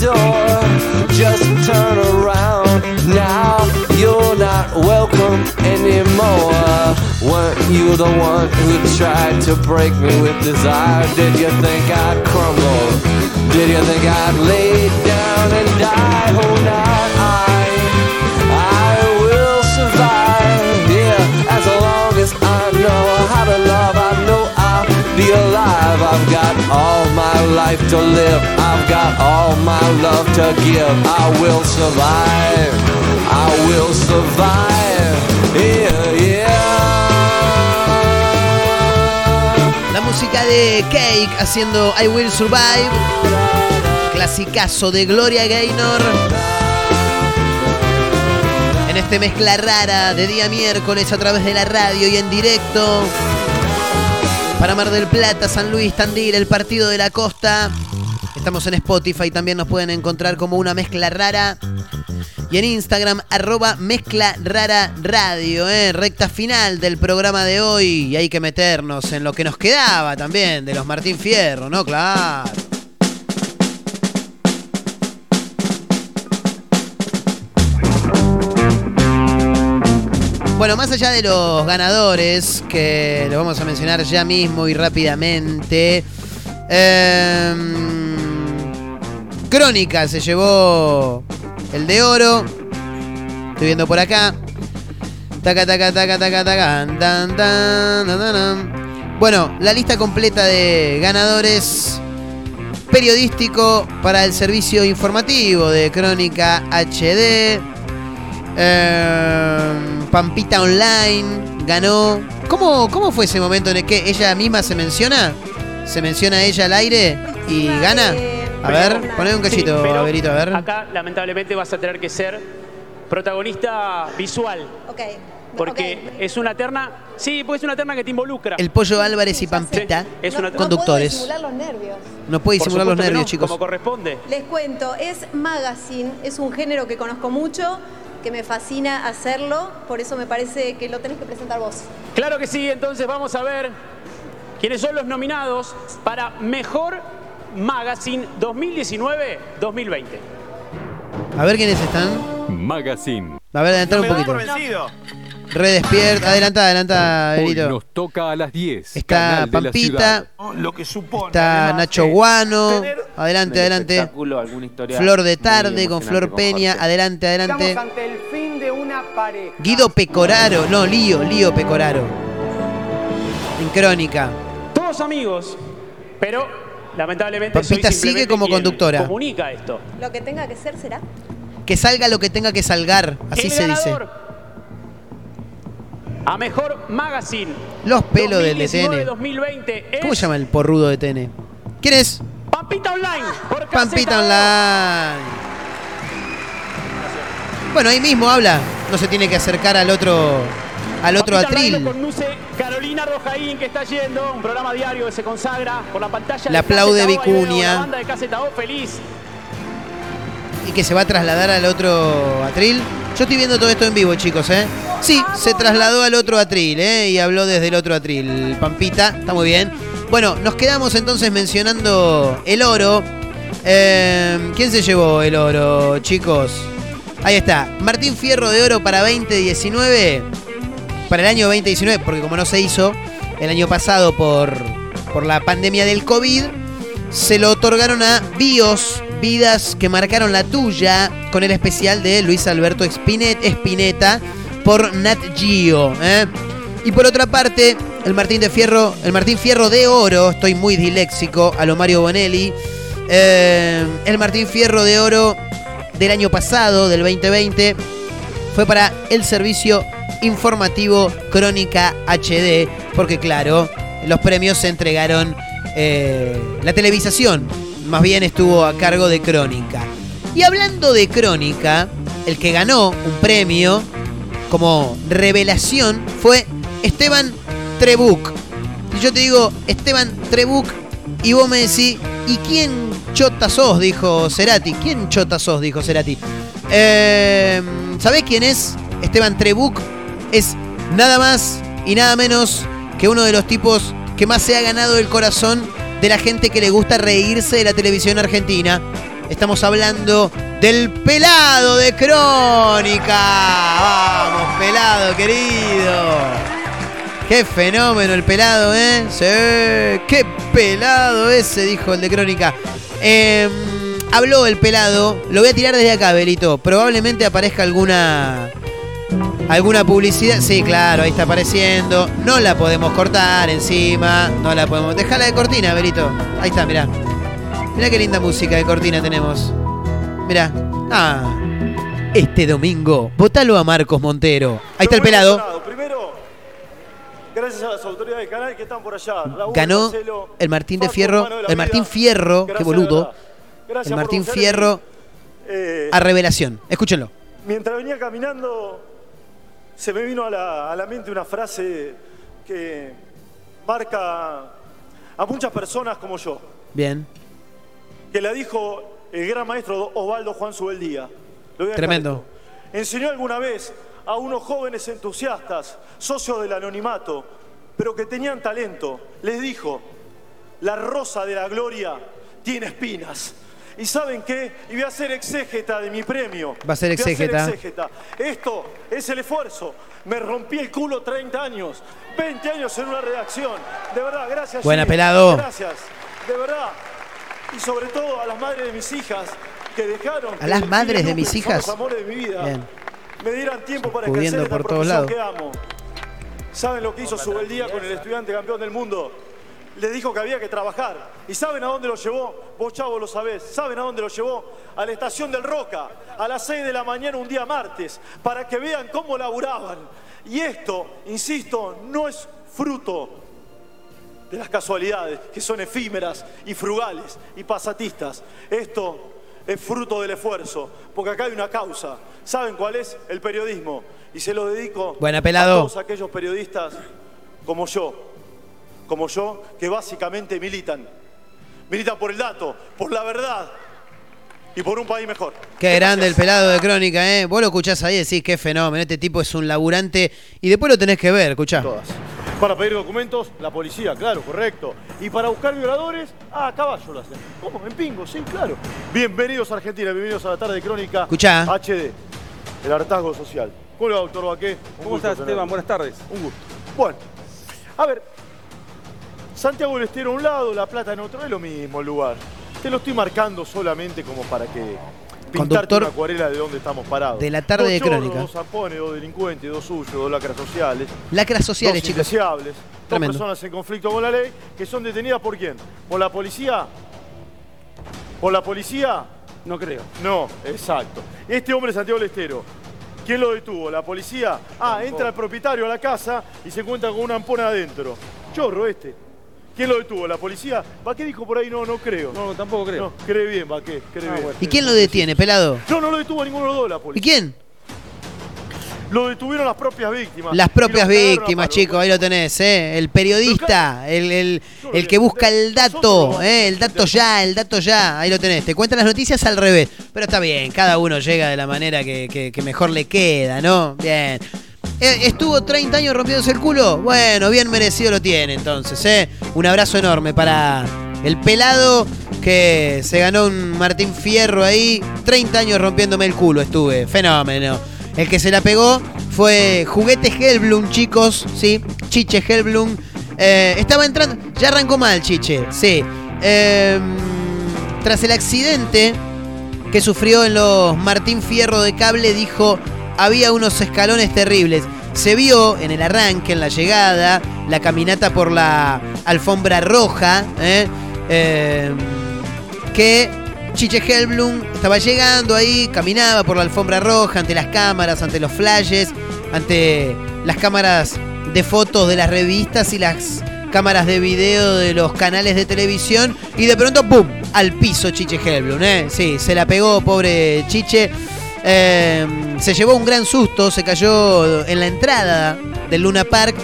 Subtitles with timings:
[0.00, 0.62] door.
[1.12, 2.82] Just turn around.
[3.08, 3.64] Now
[3.96, 6.52] you're not welcome anymore.
[7.22, 11.06] Weren't you the one who tried to break me with desire?
[11.14, 12.86] Did you think I'd crumble?
[13.52, 16.30] Did you think I'd lay down and die?
[16.42, 17.64] Oh, not I.
[18.50, 20.90] I will survive.
[20.90, 24.86] Yeah, as long as I know how to love, I know I'll
[25.16, 26.00] be alive.
[26.02, 26.93] I've got all
[27.46, 28.42] life to live.
[28.58, 30.96] I've got all my love to give.
[31.06, 32.74] I will survive.
[33.30, 35.16] I will survive.
[35.54, 36.54] Yeah, yeah.
[39.92, 42.90] La música de Cake haciendo I Will Survive.
[44.12, 46.00] Clasicazo de Gloria Gaynor.
[48.88, 53.04] En este mezcla rara de día miércoles a través de la radio y en directo.
[54.64, 57.70] Para Mar del Plata, San Luis, Tandil, el Partido de la Costa.
[58.34, 61.58] Estamos en Spotify, también nos pueden encontrar como una mezcla rara.
[62.50, 65.92] Y en Instagram, arroba mezcla rara radio, ¿eh?
[65.92, 68.06] recta final del programa de hoy.
[68.06, 71.84] Y hay que meternos en lo que nos quedaba también de los Martín Fierro, ¿no?
[71.84, 72.50] Claro.
[80.64, 86.02] Bueno, más allá de los ganadores, que lo vamos a mencionar ya mismo y rápidamente.
[86.70, 88.16] em,
[89.50, 91.22] Crónica se llevó
[91.70, 92.46] el de oro.
[93.52, 94.34] Estoy viendo por acá.
[95.42, 96.86] Taca, taca, taca, taca, taca.
[96.98, 99.18] tan, tan, tan.
[99.20, 102.00] Bueno, la lista completa de ganadores
[102.90, 107.60] periodístico para el servicio informativo de Crónica HD.
[108.56, 112.20] Eh, Pampita Online ganó.
[112.46, 115.32] ¿Cómo, ¿Cómo fue ese momento en el que ella misma se menciona?
[115.86, 118.14] ¿Se menciona ella al aire y gana?
[118.62, 119.88] A ver, poné un cachito, Sí,
[120.28, 120.54] a ver.
[120.54, 122.40] Acá, lamentablemente, vas a tener que ser
[123.10, 124.64] protagonista visual.
[124.88, 125.00] Ok.
[125.56, 128.54] Porque es una terna, sí, pues es una terna que te involucra.
[128.56, 131.10] El Pollo Álvarez y Pampita, Es una conductores.
[131.10, 131.96] disimular los nervios.
[132.28, 133.48] No puede disimular los nervios, no, chicos.
[133.50, 134.18] Como corresponde.
[134.30, 137.80] Les cuento, es magazine, es un género que conozco mucho,
[138.24, 141.82] que me fascina hacerlo, por eso me parece que lo tenés que presentar vos.
[142.14, 143.70] Claro que sí, entonces vamos a ver
[144.60, 147.02] quiénes son los nominados para Mejor
[147.54, 150.04] Magazine 2019-2020.
[151.38, 152.08] A ver quiénes están.
[152.48, 153.38] Magazine.
[153.52, 154.86] A ver, adelantar un poquito.
[155.52, 156.30] Re despierta.
[156.30, 157.68] Adelanta, adelanta, Hoy Benito.
[157.68, 158.96] nos toca a las 10.
[158.96, 160.26] Está Canal de la Pampita.
[160.56, 161.26] Lo que supone.
[161.26, 162.82] Está Nacho Guano.
[163.16, 164.10] Adelante, adelante.
[164.96, 166.76] Flor de tarde con Flor con Peña.
[166.80, 167.68] Adelante, adelante.
[167.70, 169.54] Estamos ante el fin de una pareja.
[169.58, 170.66] Guido Pecoraro.
[170.68, 172.02] No, Lío, Lío Pecoraro.
[173.60, 174.30] En crónica.
[174.74, 175.56] Todos amigos,
[176.18, 176.46] pero
[176.96, 179.02] lamentablemente Pampita soy sigue como conductora.
[179.02, 179.80] Comunica esto.
[180.00, 181.00] Lo que tenga que ser será.
[181.64, 183.16] Que salga lo que tenga que salgar.
[183.30, 183.94] Así El se dice.
[186.26, 187.52] A Mejor Magazine
[187.84, 189.04] Los pelos del DTN.
[189.04, 191.30] 2020 es ¿Cómo se llama el porrudo de TN?
[191.80, 192.20] ¿Quién es?
[192.50, 193.24] Pampita Online.
[193.48, 195.22] Por Pampita Online.
[197.72, 198.60] Bueno, ahí mismo habla.
[198.90, 200.38] No se tiene que acercar al otro
[201.02, 201.84] al otro Pampita Online atril.
[201.84, 206.08] lo conduce Carolina Rojaín, que está yendo, un programa diario que se consagra por la
[206.08, 206.50] pantalla.
[206.50, 207.74] De aplaude Vicuña.
[207.74, 209.00] La banda de Caseta O, feliz.
[210.68, 212.80] Y que se va a trasladar al otro atril.
[213.16, 214.66] Yo estoy viendo todo esto en vivo, chicos, ¿eh?
[215.00, 217.10] Sí, se trasladó al otro atril, ¿eh?
[217.10, 218.56] Y habló desde el otro atril.
[218.58, 219.70] Pampita, está muy bien.
[220.10, 223.02] Bueno, nos quedamos entonces mencionando el oro.
[223.64, 226.52] Eh, ¿Quién se llevó el oro, chicos?
[227.22, 227.68] Ahí está.
[227.80, 230.22] Martín Fierro de Oro para 2019.
[231.08, 232.92] Para el año 2019, porque como no se hizo
[233.40, 234.58] el año pasado por,
[235.12, 236.44] por la pandemia del COVID,
[237.10, 242.46] se lo otorgaron a Bios, vidas que marcaron la tuya, con el especial de Luis
[242.46, 244.20] Alberto Espinet, Espineta
[244.64, 245.94] por Nat Geo.
[246.02, 246.26] ¿eh?
[246.84, 250.76] Y por otra parte, el Martín de Fierro, el Martín Fierro de Oro, estoy muy
[250.76, 252.52] disléxico, a lo Mario Bonelli.
[253.08, 255.36] Eh, el Martín Fierro de Oro
[255.98, 257.76] del año pasado, del 2020,
[258.54, 259.84] fue para el servicio
[260.22, 263.68] informativo Crónica HD, porque claro,
[264.06, 265.34] los premios se entregaron,
[265.76, 267.46] eh, la televisación
[267.94, 269.84] más bien estuvo a cargo de Crónica.
[270.34, 271.88] Y hablando de Crónica,
[272.26, 273.84] el que ganó un premio
[274.50, 276.44] como revelación fue
[276.82, 277.32] Esteban
[277.78, 278.32] Trebuc.
[278.96, 280.66] Y yo te digo, Esteban Trebuc,
[281.22, 282.72] y vos me decís, ¿y quién
[283.12, 283.78] chota sos?
[283.78, 284.72] Dijo Cerati.
[284.72, 285.60] ¿Quién chota sos?
[285.60, 286.18] Dijo Cerati.
[286.72, 287.62] Eh,
[288.00, 288.74] ¿Sabés quién es?
[289.02, 289.78] Esteban Trebuc
[290.32, 290.56] es
[290.96, 292.62] nada más y nada menos
[292.98, 295.62] que uno de los tipos que más se ha ganado el corazón
[296.00, 298.80] de la gente que le gusta reírse de la televisión argentina.
[299.30, 300.30] Estamos hablando
[300.60, 303.18] del pelado de Crónica.
[303.80, 306.44] Vamos, pelado querido.
[307.28, 309.06] Qué fenómeno el pelado, ¿eh?
[309.08, 312.54] Sí, qué pelado ese, dijo el de Crónica.
[313.00, 313.48] Eh,
[314.12, 315.22] habló el pelado.
[315.30, 316.58] Lo voy a tirar desde acá, Belito.
[316.58, 318.50] Probablemente aparezca alguna.
[319.48, 320.40] Alguna publicidad.
[320.40, 322.08] Sí, claro, ahí está apareciendo.
[322.24, 324.28] No la podemos cortar encima.
[324.42, 324.96] No la podemos.
[324.96, 326.10] Dejala de cortina, Belito.
[326.40, 326.86] Ahí está, mirá.
[327.76, 329.52] Mirá qué linda música de cortina tenemos.
[330.26, 330.50] Mirá.
[330.90, 331.40] Ah.
[332.14, 334.60] Este domingo, votalo a Marcos Montero.
[334.78, 335.62] Ahí está el pelado.
[335.66, 336.12] Primero,
[337.34, 339.24] gracias a las autoridades del canal que están por allá.
[339.52, 339.92] Ganó
[340.38, 341.28] el Martín de Fierro.
[341.48, 341.84] El Martín.
[341.84, 343.12] Fierro, qué boludo.
[343.84, 344.80] El Martín Fierro.
[345.48, 346.60] Eh, a revelación.
[346.68, 347.10] Escúchenlo.
[347.46, 348.80] Mientras venía caminando,
[349.76, 351.94] se me vino a la, a la mente una frase
[352.46, 352.92] que
[353.66, 354.52] marca
[355.16, 356.40] a muchas personas como yo,
[356.72, 357.06] Bien.
[358.12, 361.02] que la dijo el gran maestro Osvaldo Juan Subeldía.
[361.02, 361.08] Lo
[361.58, 362.24] voy a dejar Tremendo.
[362.72, 363.72] Enseñó alguna vez
[364.06, 367.24] a unos jóvenes entusiastas, socios del anonimato,
[367.76, 369.00] pero que tenían talento.
[369.22, 369.80] Les dijo,
[370.60, 371.94] la rosa de la gloria
[372.42, 373.34] tiene espinas.
[373.76, 374.52] ¿Y saben qué?
[374.70, 376.56] Y voy a ser exégeta de mi premio.
[376.68, 377.44] Va a ser Voy exégeta.
[377.48, 377.90] exégeta.
[378.18, 379.74] Esto es el esfuerzo.
[380.04, 381.82] Me rompí el culo 30 años,
[382.16, 383.52] 20 años en una redacción.
[383.94, 384.62] De verdad, gracias.
[384.62, 384.92] Buena, Gini.
[384.92, 385.36] pelado.
[385.36, 385.72] Gracias.
[386.28, 386.68] De verdad.
[387.56, 389.26] Y sobre todo a las madres de mis hijas
[389.74, 391.66] que dejaron A que las madres de mis hijas.
[391.66, 392.64] los amores de mi vida, Bien.
[393.24, 395.34] me dieran tiempo para Pudiendo ejercer esta por todos profesión lados.
[395.34, 395.52] que amo.
[396.52, 399.10] ¿Saben lo que hizo Subeldía con el estudiante campeón del mundo?
[399.80, 400.96] Le dijo que había que trabajar.
[401.26, 402.34] ¿Y saben a dónde lo llevó?
[402.58, 403.42] Vos, chavo, lo sabés.
[403.42, 404.44] ¿Saben a dónde lo llevó?
[404.76, 408.46] A la estación del Roca, a las 6 de la mañana un día martes, para
[408.46, 409.78] que vean cómo laburaban.
[410.26, 413.10] Y esto, insisto, no es fruto
[414.30, 418.22] de las casualidades, que son efímeras y frugales y pasatistas.
[418.50, 419.12] Esto
[419.46, 421.98] es fruto del esfuerzo, porque acá hay una causa.
[422.24, 422.96] ¿Saben cuál es?
[423.08, 423.82] El periodismo.
[424.14, 426.74] Y se lo dedico Buena, a todos aquellos periodistas
[427.44, 428.13] como yo,
[428.86, 430.86] como yo, que básicamente militan.
[431.70, 433.50] Militan por el dato, por la verdad
[434.56, 435.32] y por un país mejor.
[435.58, 437.26] Qué grande el pelado de crónica, ¿eh?
[437.26, 438.82] Vos lo escuchás ahí y decís, qué fenómeno.
[438.82, 441.62] Este tipo es un laburante y después lo tenés que ver, escuchá.
[441.62, 441.88] Todas.
[442.40, 444.74] Para pedir documentos, la policía, claro, correcto.
[445.00, 447.16] Y para buscar violadores, ah, a caballo lo hacen.
[447.40, 447.64] ¿Cómo?
[447.66, 448.56] En pingo, sí, claro.
[448.92, 451.02] Bienvenidos a Argentina, bienvenidos a la tarde de crónica.
[451.04, 451.44] Escuchá.
[451.44, 451.90] HD,
[452.64, 453.50] el hartazgo social.
[453.78, 454.56] ¿Cómo le va, doctor Baqué?
[454.78, 455.18] Un ¿Cómo estás.
[455.18, 455.48] Esteban?
[455.48, 455.94] Buenas tardes.
[456.10, 456.38] Un gusto.
[456.76, 456.96] Bueno,
[457.76, 458.02] a ver,
[459.34, 462.16] Santiago del Estero a un lado, La Plata en otro, es lo mismo el lugar.
[462.62, 464.76] Te lo estoy marcando solamente como para que
[465.30, 467.18] pintarte una acuarela de dónde estamos parados.
[467.20, 468.20] de la tarde Dos de chorros, Crónica.
[468.20, 470.88] Dos zampones, dos delincuentes, dos suyos, dos lacras sociales.
[471.10, 472.10] Lacras sociales, dos chicos.
[472.44, 472.54] dos
[472.88, 473.12] Tremendo.
[473.12, 475.56] personas en conflicto con la ley que son detenidas por quién?
[475.88, 476.66] ¿Por la policía?
[478.20, 479.04] ¿Por la policía?
[479.44, 479.82] No creo.
[480.02, 481.02] No, exacto.
[481.28, 482.44] Este hombre Santiago del Estero,
[483.04, 483.70] ¿quién lo detuvo?
[483.70, 484.38] ¿La policía?
[484.60, 487.96] Ah, entra el propietario a la casa y se encuentra con una ampona adentro.
[488.32, 488.94] Chorro este.
[489.56, 490.08] ¿Quién lo detuvo?
[490.08, 490.64] ¿La policía?
[490.86, 491.48] ¿Va qué dijo por ahí?
[491.48, 492.12] No, no creo.
[492.12, 492.82] No, tampoco creo.
[492.98, 494.26] No, cree bien, va qué, cree bien.
[494.40, 495.60] ¿Y quién lo detiene, pelado?
[495.68, 497.02] No, no lo detuvo a ninguno de los dos la ¿Y policía.
[497.12, 497.34] quién?
[498.90, 500.36] Lo detuvieron las propias víctimas.
[500.36, 502.78] Las Y propias víctimas, chicos, ahí lo tenés, ¿eh?
[502.78, 504.42] El periodista, el, el,
[504.72, 506.46] el que busca el dato, ¿eh?
[506.48, 508.44] El dato ya, el dato ya, ahí lo tenés.
[508.44, 511.82] Te cuentan las noticias al revés, pero está bien, cada uno llega de la manera
[511.82, 513.74] que, que- que mejor le queda, ¿no?
[513.76, 514.20] Bien.
[514.80, 516.78] Eh, ¿Estuvo 30 años rompiéndose el culo?
[516.78, 519.08] Bueno, bien merecido lo tiene entonces, ¿eh?
[519.34, 520.64] Un abrazo enorme para
[521.04, 521.86] el pelado
[522.22, 524.82] que se ganó un Martín Fierro ahí.
[525.04, 527.58] 30 años rompiéndome el culo estuve, fenómeno.
[527.96, 531.62] El que se la pegó fue Juguete Hellblum, chicos, ¿sí?
[531.88, 532.76] Chiche Hellblum.
[533.16, 535.84] Eh, estaba entrando, ya arrancó mal, Chiche, sí.
[536.20, 536.80] Eh,
[537.84, 538.92] tras el accidente
[539.70, 542.58] que sufrió en los Martín Fierro de Cable, dijo,
[542.96, 544.64] había unos escalones terribles.
[544.92, 550.68] Se vio en el arranque, en la llegada, la caminata por la alfombra roja, ¿eh?
[551.08, 551.72] Eh,
[552.72, 553.10] que
[553.54, 558.32] Chiche Hellblum estaba llegando ahí, caminaba por la alfombra roja, ante las cámaras, ante los
[558.32, 558.90] flashes,
[559.32, 560.94] ante las cámaras
[561.32, 563.22] de fotos de las revistas y las
[563.52, 567.06] cámaras de video de los canales de televisión y de pronto ¡pum!
[567.32, 568.86] al piso Chiche Hellblum, ¿eh?
[568.88, 570.90] Sí, se la pegó, pobre Chiche.
[571.46, 572.06] Eh,
[572.38, 575.38] se llevó un gran susto, se cayó en la entrada
[575.68, 576.34] del Luna Park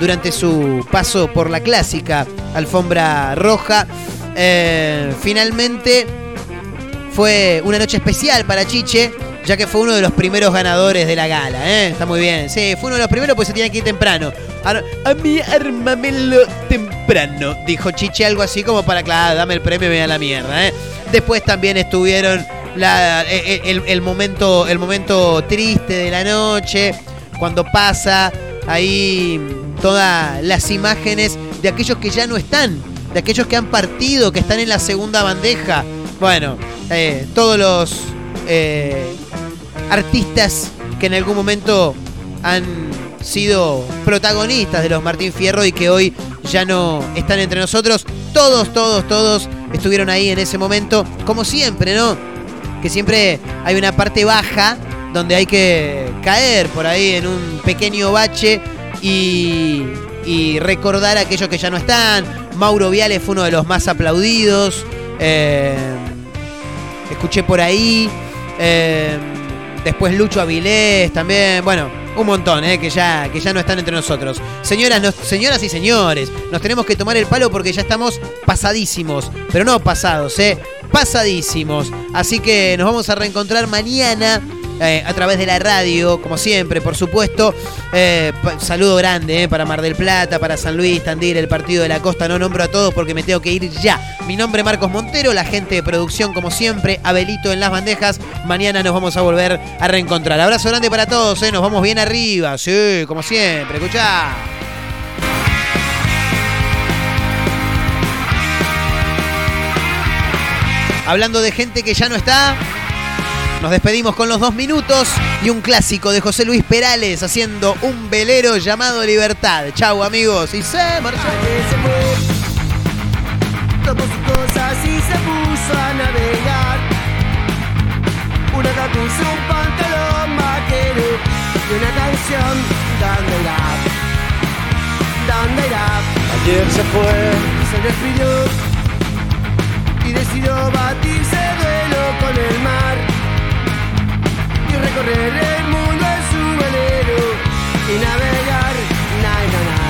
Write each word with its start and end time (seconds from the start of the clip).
durante 0.00 0.32
su 0.32 0.86
paso 0.90 1.28
por 1.32 1.50
la 1.50 1.60
clásica 1.60 2.26
alfombra 2.54 3.34
roja. 3.34 3.86
Eh, 4.34 5.12
finalmente 5.20 6.06
fue 7.12 7.62
una 7.64 7.78
noche 7.78 7.98
especial 7.98 8.44
para 8.44 8.66
Chiche, 8.66 9.12
ya 9.44 9.56
que 9.56 9.66
fue 9.66 9.82
uno 9.82 9.94
de 9.94 10.02
los 10.02 10.12
primeros 10.12 10.52
ganadores 10.52 11.06
de 11.06 11.16
la 11.16 11.26
gala. 11.26 11.58
¿eh? 11.70 11.88
Está 11.88 12.06
muy 12.06 12.20
bien. 12.20 12.48
Sí, 12.48 12.74
fue 12.80 12.88
uno 12.88 12.96
de 12.96 13.02
los 13.02 13.10
primeros 13.10 13.36
pues 13.36 13.48
se 13.48 13.54
tenía 13.54 13.70
que 13.70 13.78
ir 13.78 13.84
temprano. 13.84 14.32
A 15.04 15.14
mí 15.14 15.38
armamelo 15.40 16.44
temprano, 16.68 17.54
dijo 17.66 17.90
Chiche, 17.92 18.26
algo 18.26 18.42
así 18.42 18.64
como 18.64 18.82
para, 18.82 19.02
claro, 19.02 19.36
dame 19.36 19.54
el 19.54 19.60
premio 19.60 19.86
y 19.86 19.90
me 19.90 19.96
voy 19.96 20.04
a 20.04 20.08
la 20.08 20.18
mierda. 20.18 20.66
¿eh? 20.66 20.74
Después 21.12 21.44
también 21.44 21.76
estuvieron 21.76 22.44
la- 22.76 23.22
e- 23.24 23.54
e- 23.64 23.70
el, 23.70 23.82
el 23.86 24.00
momento, 24.02 24.66
el 24.66 24.78
momento 24.78 25.42
triste 25.44 25.92
de 25.94 26.10
la 26.10 26.24
noche, 26.24 26.94
cuando 27.38 27.64
pasa 27.64 28.32
ahí 28.66 29.40
todas 29.82 30.42
las 30.42 30.70
imágenes 30.70 31.38
de 31.62 31.68
aquellos 31.68 31.98
que 31.98 32.10
ya 32.10 32.26
no 32.26 32.36
están, 32.36 32.78
de 33.12 33.18
aquellos 33.20 33.46
que 33.46 33.56
han 33.56 33.66
partido, 33.66 34.32
que 34.32 34.40
están 34.40 34.60
en 34.60 34.68
la 34.68 34.78
segunda 34.78 35.22
bandeja. 35.22 35.84
Bueno, 36.20 36.56
eh, 36.90 37.26
todos 37.34 37.58
los 37.58 37.96
eh, 38.48 39.06
artistas 39.90 40.68
que 40.98 41.06
en 41.06 41.14
algún 41.14 41.36
momento 41.36 41.94
han 42.42 42.64
sido 43.22 43.84
protagonistas 44.04 44.82
de 44.82 44.88
los 44.88 45.02
Martín 45.02 45.32
Fierro 45.32 45.64
y 45.64 45.72
que 45.72 45.90
hoy 45.90 46.14
ya 46.50 46.64
no 46.64 47.02
están 47.16 47.38
entre 47.40 47.60
nosotros. 47.60 48.06
Todos, 48.32 48.72
todos, 48.72 49.06
todos 49.08 49.48
estuvieron 49.72 50.08
ahí 50.10 50.28
en 50.28 50.38
ese 50.38 50.58
momento, 50.58 51.04
como 51.24 51.44
siempre, 51.44 51.94
¿no? 51.94 52.16
Que 52.82 52.88
siempre 52.88 53.38
hay 53.64 53.76
una 53.76 53.92
parte 53.92 54.24
baja 54.24 54.76
donde 55.12 55.34
hay 55.34 55.46
que 55.46 56.10
caer 56.22 56.68
por 56.68 56.86
ahí 56.86 57.12
en 57.12 57.26
un 57.26 57.60
pequeño 57.64 58.12
bache 58.12 58.60
y, 59.00 59.84
y 60.24 60.58
recordar 60.58 61.16
a 61.16 61.20
aquellos 61.20 61.48
que 61.48 61.58
ya 61.58 61.70
no 61.70 61.76
están. 61.76 62.24
Mauro 62.56 62.90
Viale 62.90 63.20
fue 63.20 63.32
uno 63.32 63.44
de 63.44 63.50
los 63.50 63.66
más 63.66 63.88
aplaudidos. 63.88 64.84
Eh, 65.18 65.76
escuché 67.10 67.42
por 67.42 67.60
ahí. 67.60 68.10
Eh, 68.58 69.16
después 69.84 70.14
Lucho 70.14 70.40
Avilés 70.40 71.12
también. 71.12 71.64
Bueno, 71.64 71.88
un 72.16 72.26
montón, 72.26 72.64
eh, 72.64 72.78
que, 72.78 72.90
ya, 72.90 73.28
que 73.30 73.40
ya 73.40 73.52
no 73.52 73.60
están 73.60 73.78
entre 73.78 73.94
nosotros. 73.94 74.40
Señoras, 74.62 75.14
señoras 75.22 75.62
y 75.62 75.68
señores, 75.68 76.30
nos 76.50 76.60
tenemos 76.62 76.86
que 76.86 76.96
tomar 76.96 77.16
el 77.16 77.26
palo 77.26 77.50
porque 77.50 77.72
ya 77.72 77.82
estamos 77.82 78.20
pasadísimos. 78.44 79.30
Pero 79.52 79.64
no 79.64 79.78
pasados, 79.80 80.38
eh, 80.38 80.58
pasadísimos. 80.90 81.92
Así 82.14 82.40
que 82.40 82.76
nos 82.78 82.86
vamos 82.86 83.08
a 83.08 83.14
reencontrar 83.14 83.66
mañana. 83.66 84.40
eh, 84.80 85.02
a 85.06 85.14
través 85.14 85.38
de 85.38 85.46
la 85.46 85.58
radio, 85.58 86.20
como 86.20 86.36
siempre, 86.36 86.80
por 86.80 86.96
supuesto. 86.96 87.54
Eh, 87.92 88.32
saludo 88.58 88.96
grande 88.96 89.44
eh, 89.44 89.48
para 89.48 89.64
Mar 89.64 89.80
del 89.80 89.94
Plata, 89.94 90.38
para 90.38 90.56
San 90.56 90.76
Luis, 90.76 91.02
Tandil, 91.02 91.36
el 91.36 91.48
Partido 91.48 91.82
de 91.82 91.88
la 91.88 92.00
Costa. 92.00 92.28
No 92.28 92.38
nombro 92.38 92.62
a 92.62 92.68
todos 92.68 92.92
porque 92.92 93.14
me 93.14 93.22
tengo 93.22 93.40
que 93.40 93.52
ir 93.52 93.70
ya. 93.70 94.18
Mi 94.26 94.36
nombre 94.36 94.60
es 94.60 94.64
Marcos 94.64 94.90
Montero, 94.90 95.32
la 95.32 95.44
gente 95.44 95.76
de 95.76 95.82
producción, 95.82 96.32
como 96.32 96.50
siempre, 96.50 97.00
Abelito 97.04 97.52
en 97.52 97.60
las 97.60 97.70
bandejas. 97.70 98.20
Mañana 98.44 98.82
nos 98.82 98.92
vamos 98.92 99.16
a 99.16 99.22
volver 99.22 99.58
a 99.80 99.88
reencontrar. 99.88 100.40
Abrazo 100.40 100.68
grande 100.68 100.90
para 100.90 101.06
todos, 101.06 101.40
nos 101.52 101.62
vamos 101.62 101.82
bien 101.82 101.98
arriba, 101.98 102.58
sí, 102.58 103.04
como 103.06 103.22
siempre. 103.22 103.78
Escuchá. 103.78 104.55
Hablando 111.06 111.40
de 111.40 111.52
gente 111.52 111.84
que 111.84 111.94
ya 111.94 112.08
no 112.08 112.16
está, 112.16 112.56
nos 113.62 113.70
despedimos 113.70 114.16
con 114.16 114.28
los 114.28 114.40
dos 114.40 114.52
minutos 114.54 115.06
y 115.44 115.50
un 115.50 115.60
clásico 115.60 116.10
de 116.10 116.20
José 116.20 116.44
Luis 116.44 116.64
Perales 116.64 117.22
haciendo 117.22 117.76
un 117.82 118.10
velero 118.10 118.56
llamado 118.56 119.04
Libertad. 119.04 119.66
Chau 119.72 120.02
amigos 120.02 120.52
y 120.52 120.64
se 120.64 121.00
marchó. 121.00 121.20
Tomó 123.84 124.00
sus 124.02 124.34
cosas 124.34 124.76
y 124.84 124.98
se 124.98 125.18
puso 125.20 125.78
a 125.78 125.94
navegar. 125.94 126.78
Una 128.56 128.70
tatu, 128.70 128.98
un 128.98 129.08
pantalón 129.48 130.36
vaquero 130.36 131.06
y 131.54 131.74
una 131.74 131.90
canción. 131.94 132.56
¿Dónde 133.00 133.40
irá? 133.42 133.58
¿Dónde 135.28 135.66
irá? 135.68 136.00
Ayer 136.42 136.66
se 136.72 136.82
fue. 136.82 137.30
Se 137.70 137.78
despidió 137.80 138.75
decidió 140.36 140.70
batirse 140.70 141.36
duelo 141.60 142.02
con 142.20 142.36
el 142.36 142.56
mar 142.60 142.96
y 144.68 144.76
recorrer 144.76 145.32
el 145.32 145.64
mundo 145.68 146.04
en 146.14 146.22
su 146.30 146.42
velero 146.62 147.20
y 147.88 147.94
navegar, 148.04 148.74
na, 149.22 149.34
na, 149.52 149.60
na, 149.68 149.80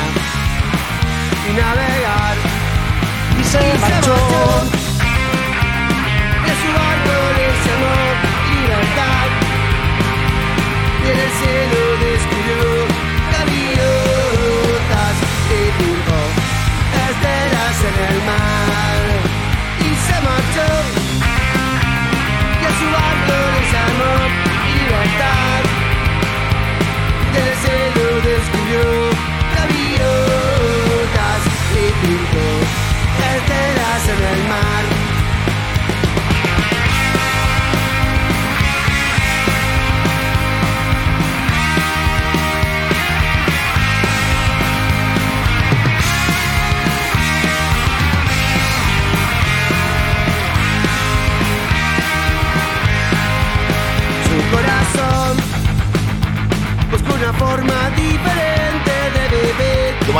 y 1.49 1.53
navegar. 1.61 2.36
Y 3.40 3.44
se 3.44 3.59
marchó. 3.80 4.18
De 6.47 6.53
su 6.61 6.68
barco 6.78 7.16
le 7.36 7.47
llamó 7.66 7.97
libertad 8.53 9.28
y 11.03 11.07
en 11.11 11.18
el 11.18 11.30
cielo 11.40 11.80
descubrió 12.05 12.36
y 22.79 22.85
a 28.29 28.51
su 28.51 28.55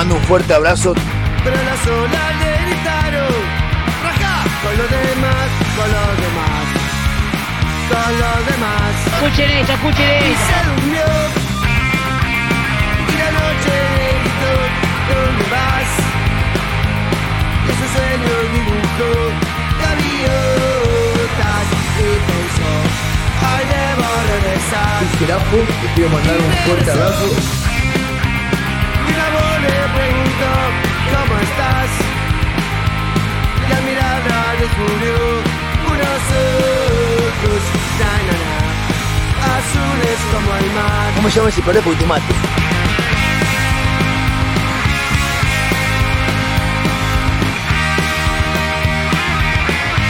mando 0.07 0.15
un 0.17 0.23
fuerte 0.29 0.55
abrazo. 0.55 0.95
pero 1.43 1.57
las 1.57 1.87
olas 1.87 2.31
le 2.41 2.51
gritaron 2.67 3.35
¡Raja! 4.05 4.45
Con 4.63 4.79
los 4.79 4.91
demás, 4.91 5.49
con 5.77 5.89
los 5.95 6.13
demás 6.25 6.65
Con 7.91 8.11
los 8.23 8.41
demás 8.47 8.93
Escuchen 9.07 9.51
esto, 9.51 9.73
escuchen 9.73 10.17
Y 10.23 10.35
se 10.47 10.59
durmió 10.69 11.07
Y 13.11 13.15
la 13.19 13.31
noche 13.39 13.75
le 13.99 14.09
gritó 14.19 14.53
¿Dónde 15.11 15.45
vas? 15.55 15.91
Y 17.63 17.69
ese 17.73 17.87
sueño 17.95 18.35
dibujó 18.55 19.11
Gaviotas 19.83 21.67
Y 21.99 22.09
pensó 22.27 22.73
Ay, 23.51 23.63
debo 23.75 24.09
regresar 24.35 24.99
Jirafu, 25.19 25.57
te 25.57 25.87
quiero 25.95 26.11
mandar 26.11 26.37
un 26.37 26.53
fuerte 26.65 26.91
abrazo. 26.91 27.76
Y 30.37 31.13
la 31.13 31.21
¿Cómo 31.21 31.41
estás? 31.41 31.91
Y 33.69 33.73
al 33.73 33.83
mirarla 33.85 34.55
descubrió 34.61 35.17
unos 35.87 36.23
ojos 36.37 37.63
na, 37.99 38.13
na, 38.27 38.37
na, 38.45 39.57
azules 39.57 40.19
como 40.33 40.57
el 40.57 40.67
mar. 40.75 41.13
¿Cómo 41.17 41.31
se 41.31 41.37
llama 41.37 41.49
ese 41.49 41.63
perro? 41.63 41.81
Porque 41.83 42.01
te 42.01 42.07
mato. 42.07 42.35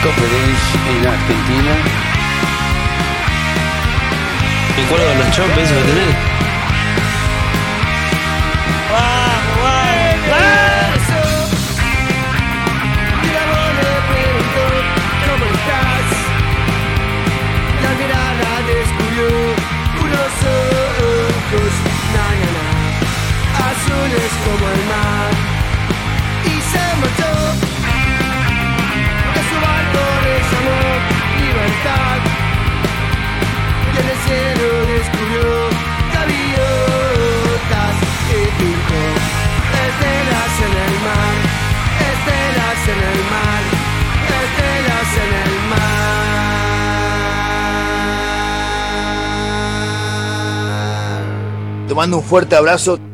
Conference 0.03 0.67
en 0.89 1.07
Argentina. 1.07 1.73
Recuerdo 4.77 5.15
los 5.15 5.31
chopes 5.31 5.73
va 5.73 5.81
a 5.81 5.85
tener. 5.85 6.36
Como 24.47 24.65
el 24.75 24.81
mar. 24.91 25.31
Y 26.45 26.55
se 26.71 26.83
marchó 27.01 27.31
de 29.35 29.41
su 29.49 29.57
barco 29.65 30.01
le 30.25 30.35
llamó 30.49 30.81
libertad 31.43 32.19
y 33.93 33.95
en 33.99 34.07
el 34.13 34.19
cielo 34.25 34.67
descubrió 34.93 35.49
gaviotas 36.15 37.95
y 38.31 38.39
pintó 38.57 39.03
estelas 39.85 40.55
en 40.67 40.73
el 40.85 40.95
mar 41.07 41.35
estelas 42.11 42.81
en 42.93 42.99
el 43.11 43.19
mar 43.33 43.63
estelas 44.41 45.11
en 45.23 45.31
el 45.43 45.53
mar 45.69 45.97
mando 51.97 52.17
un 52.17 52.23
fuerte 52.23 52.55
abrazo. 52.55 53.06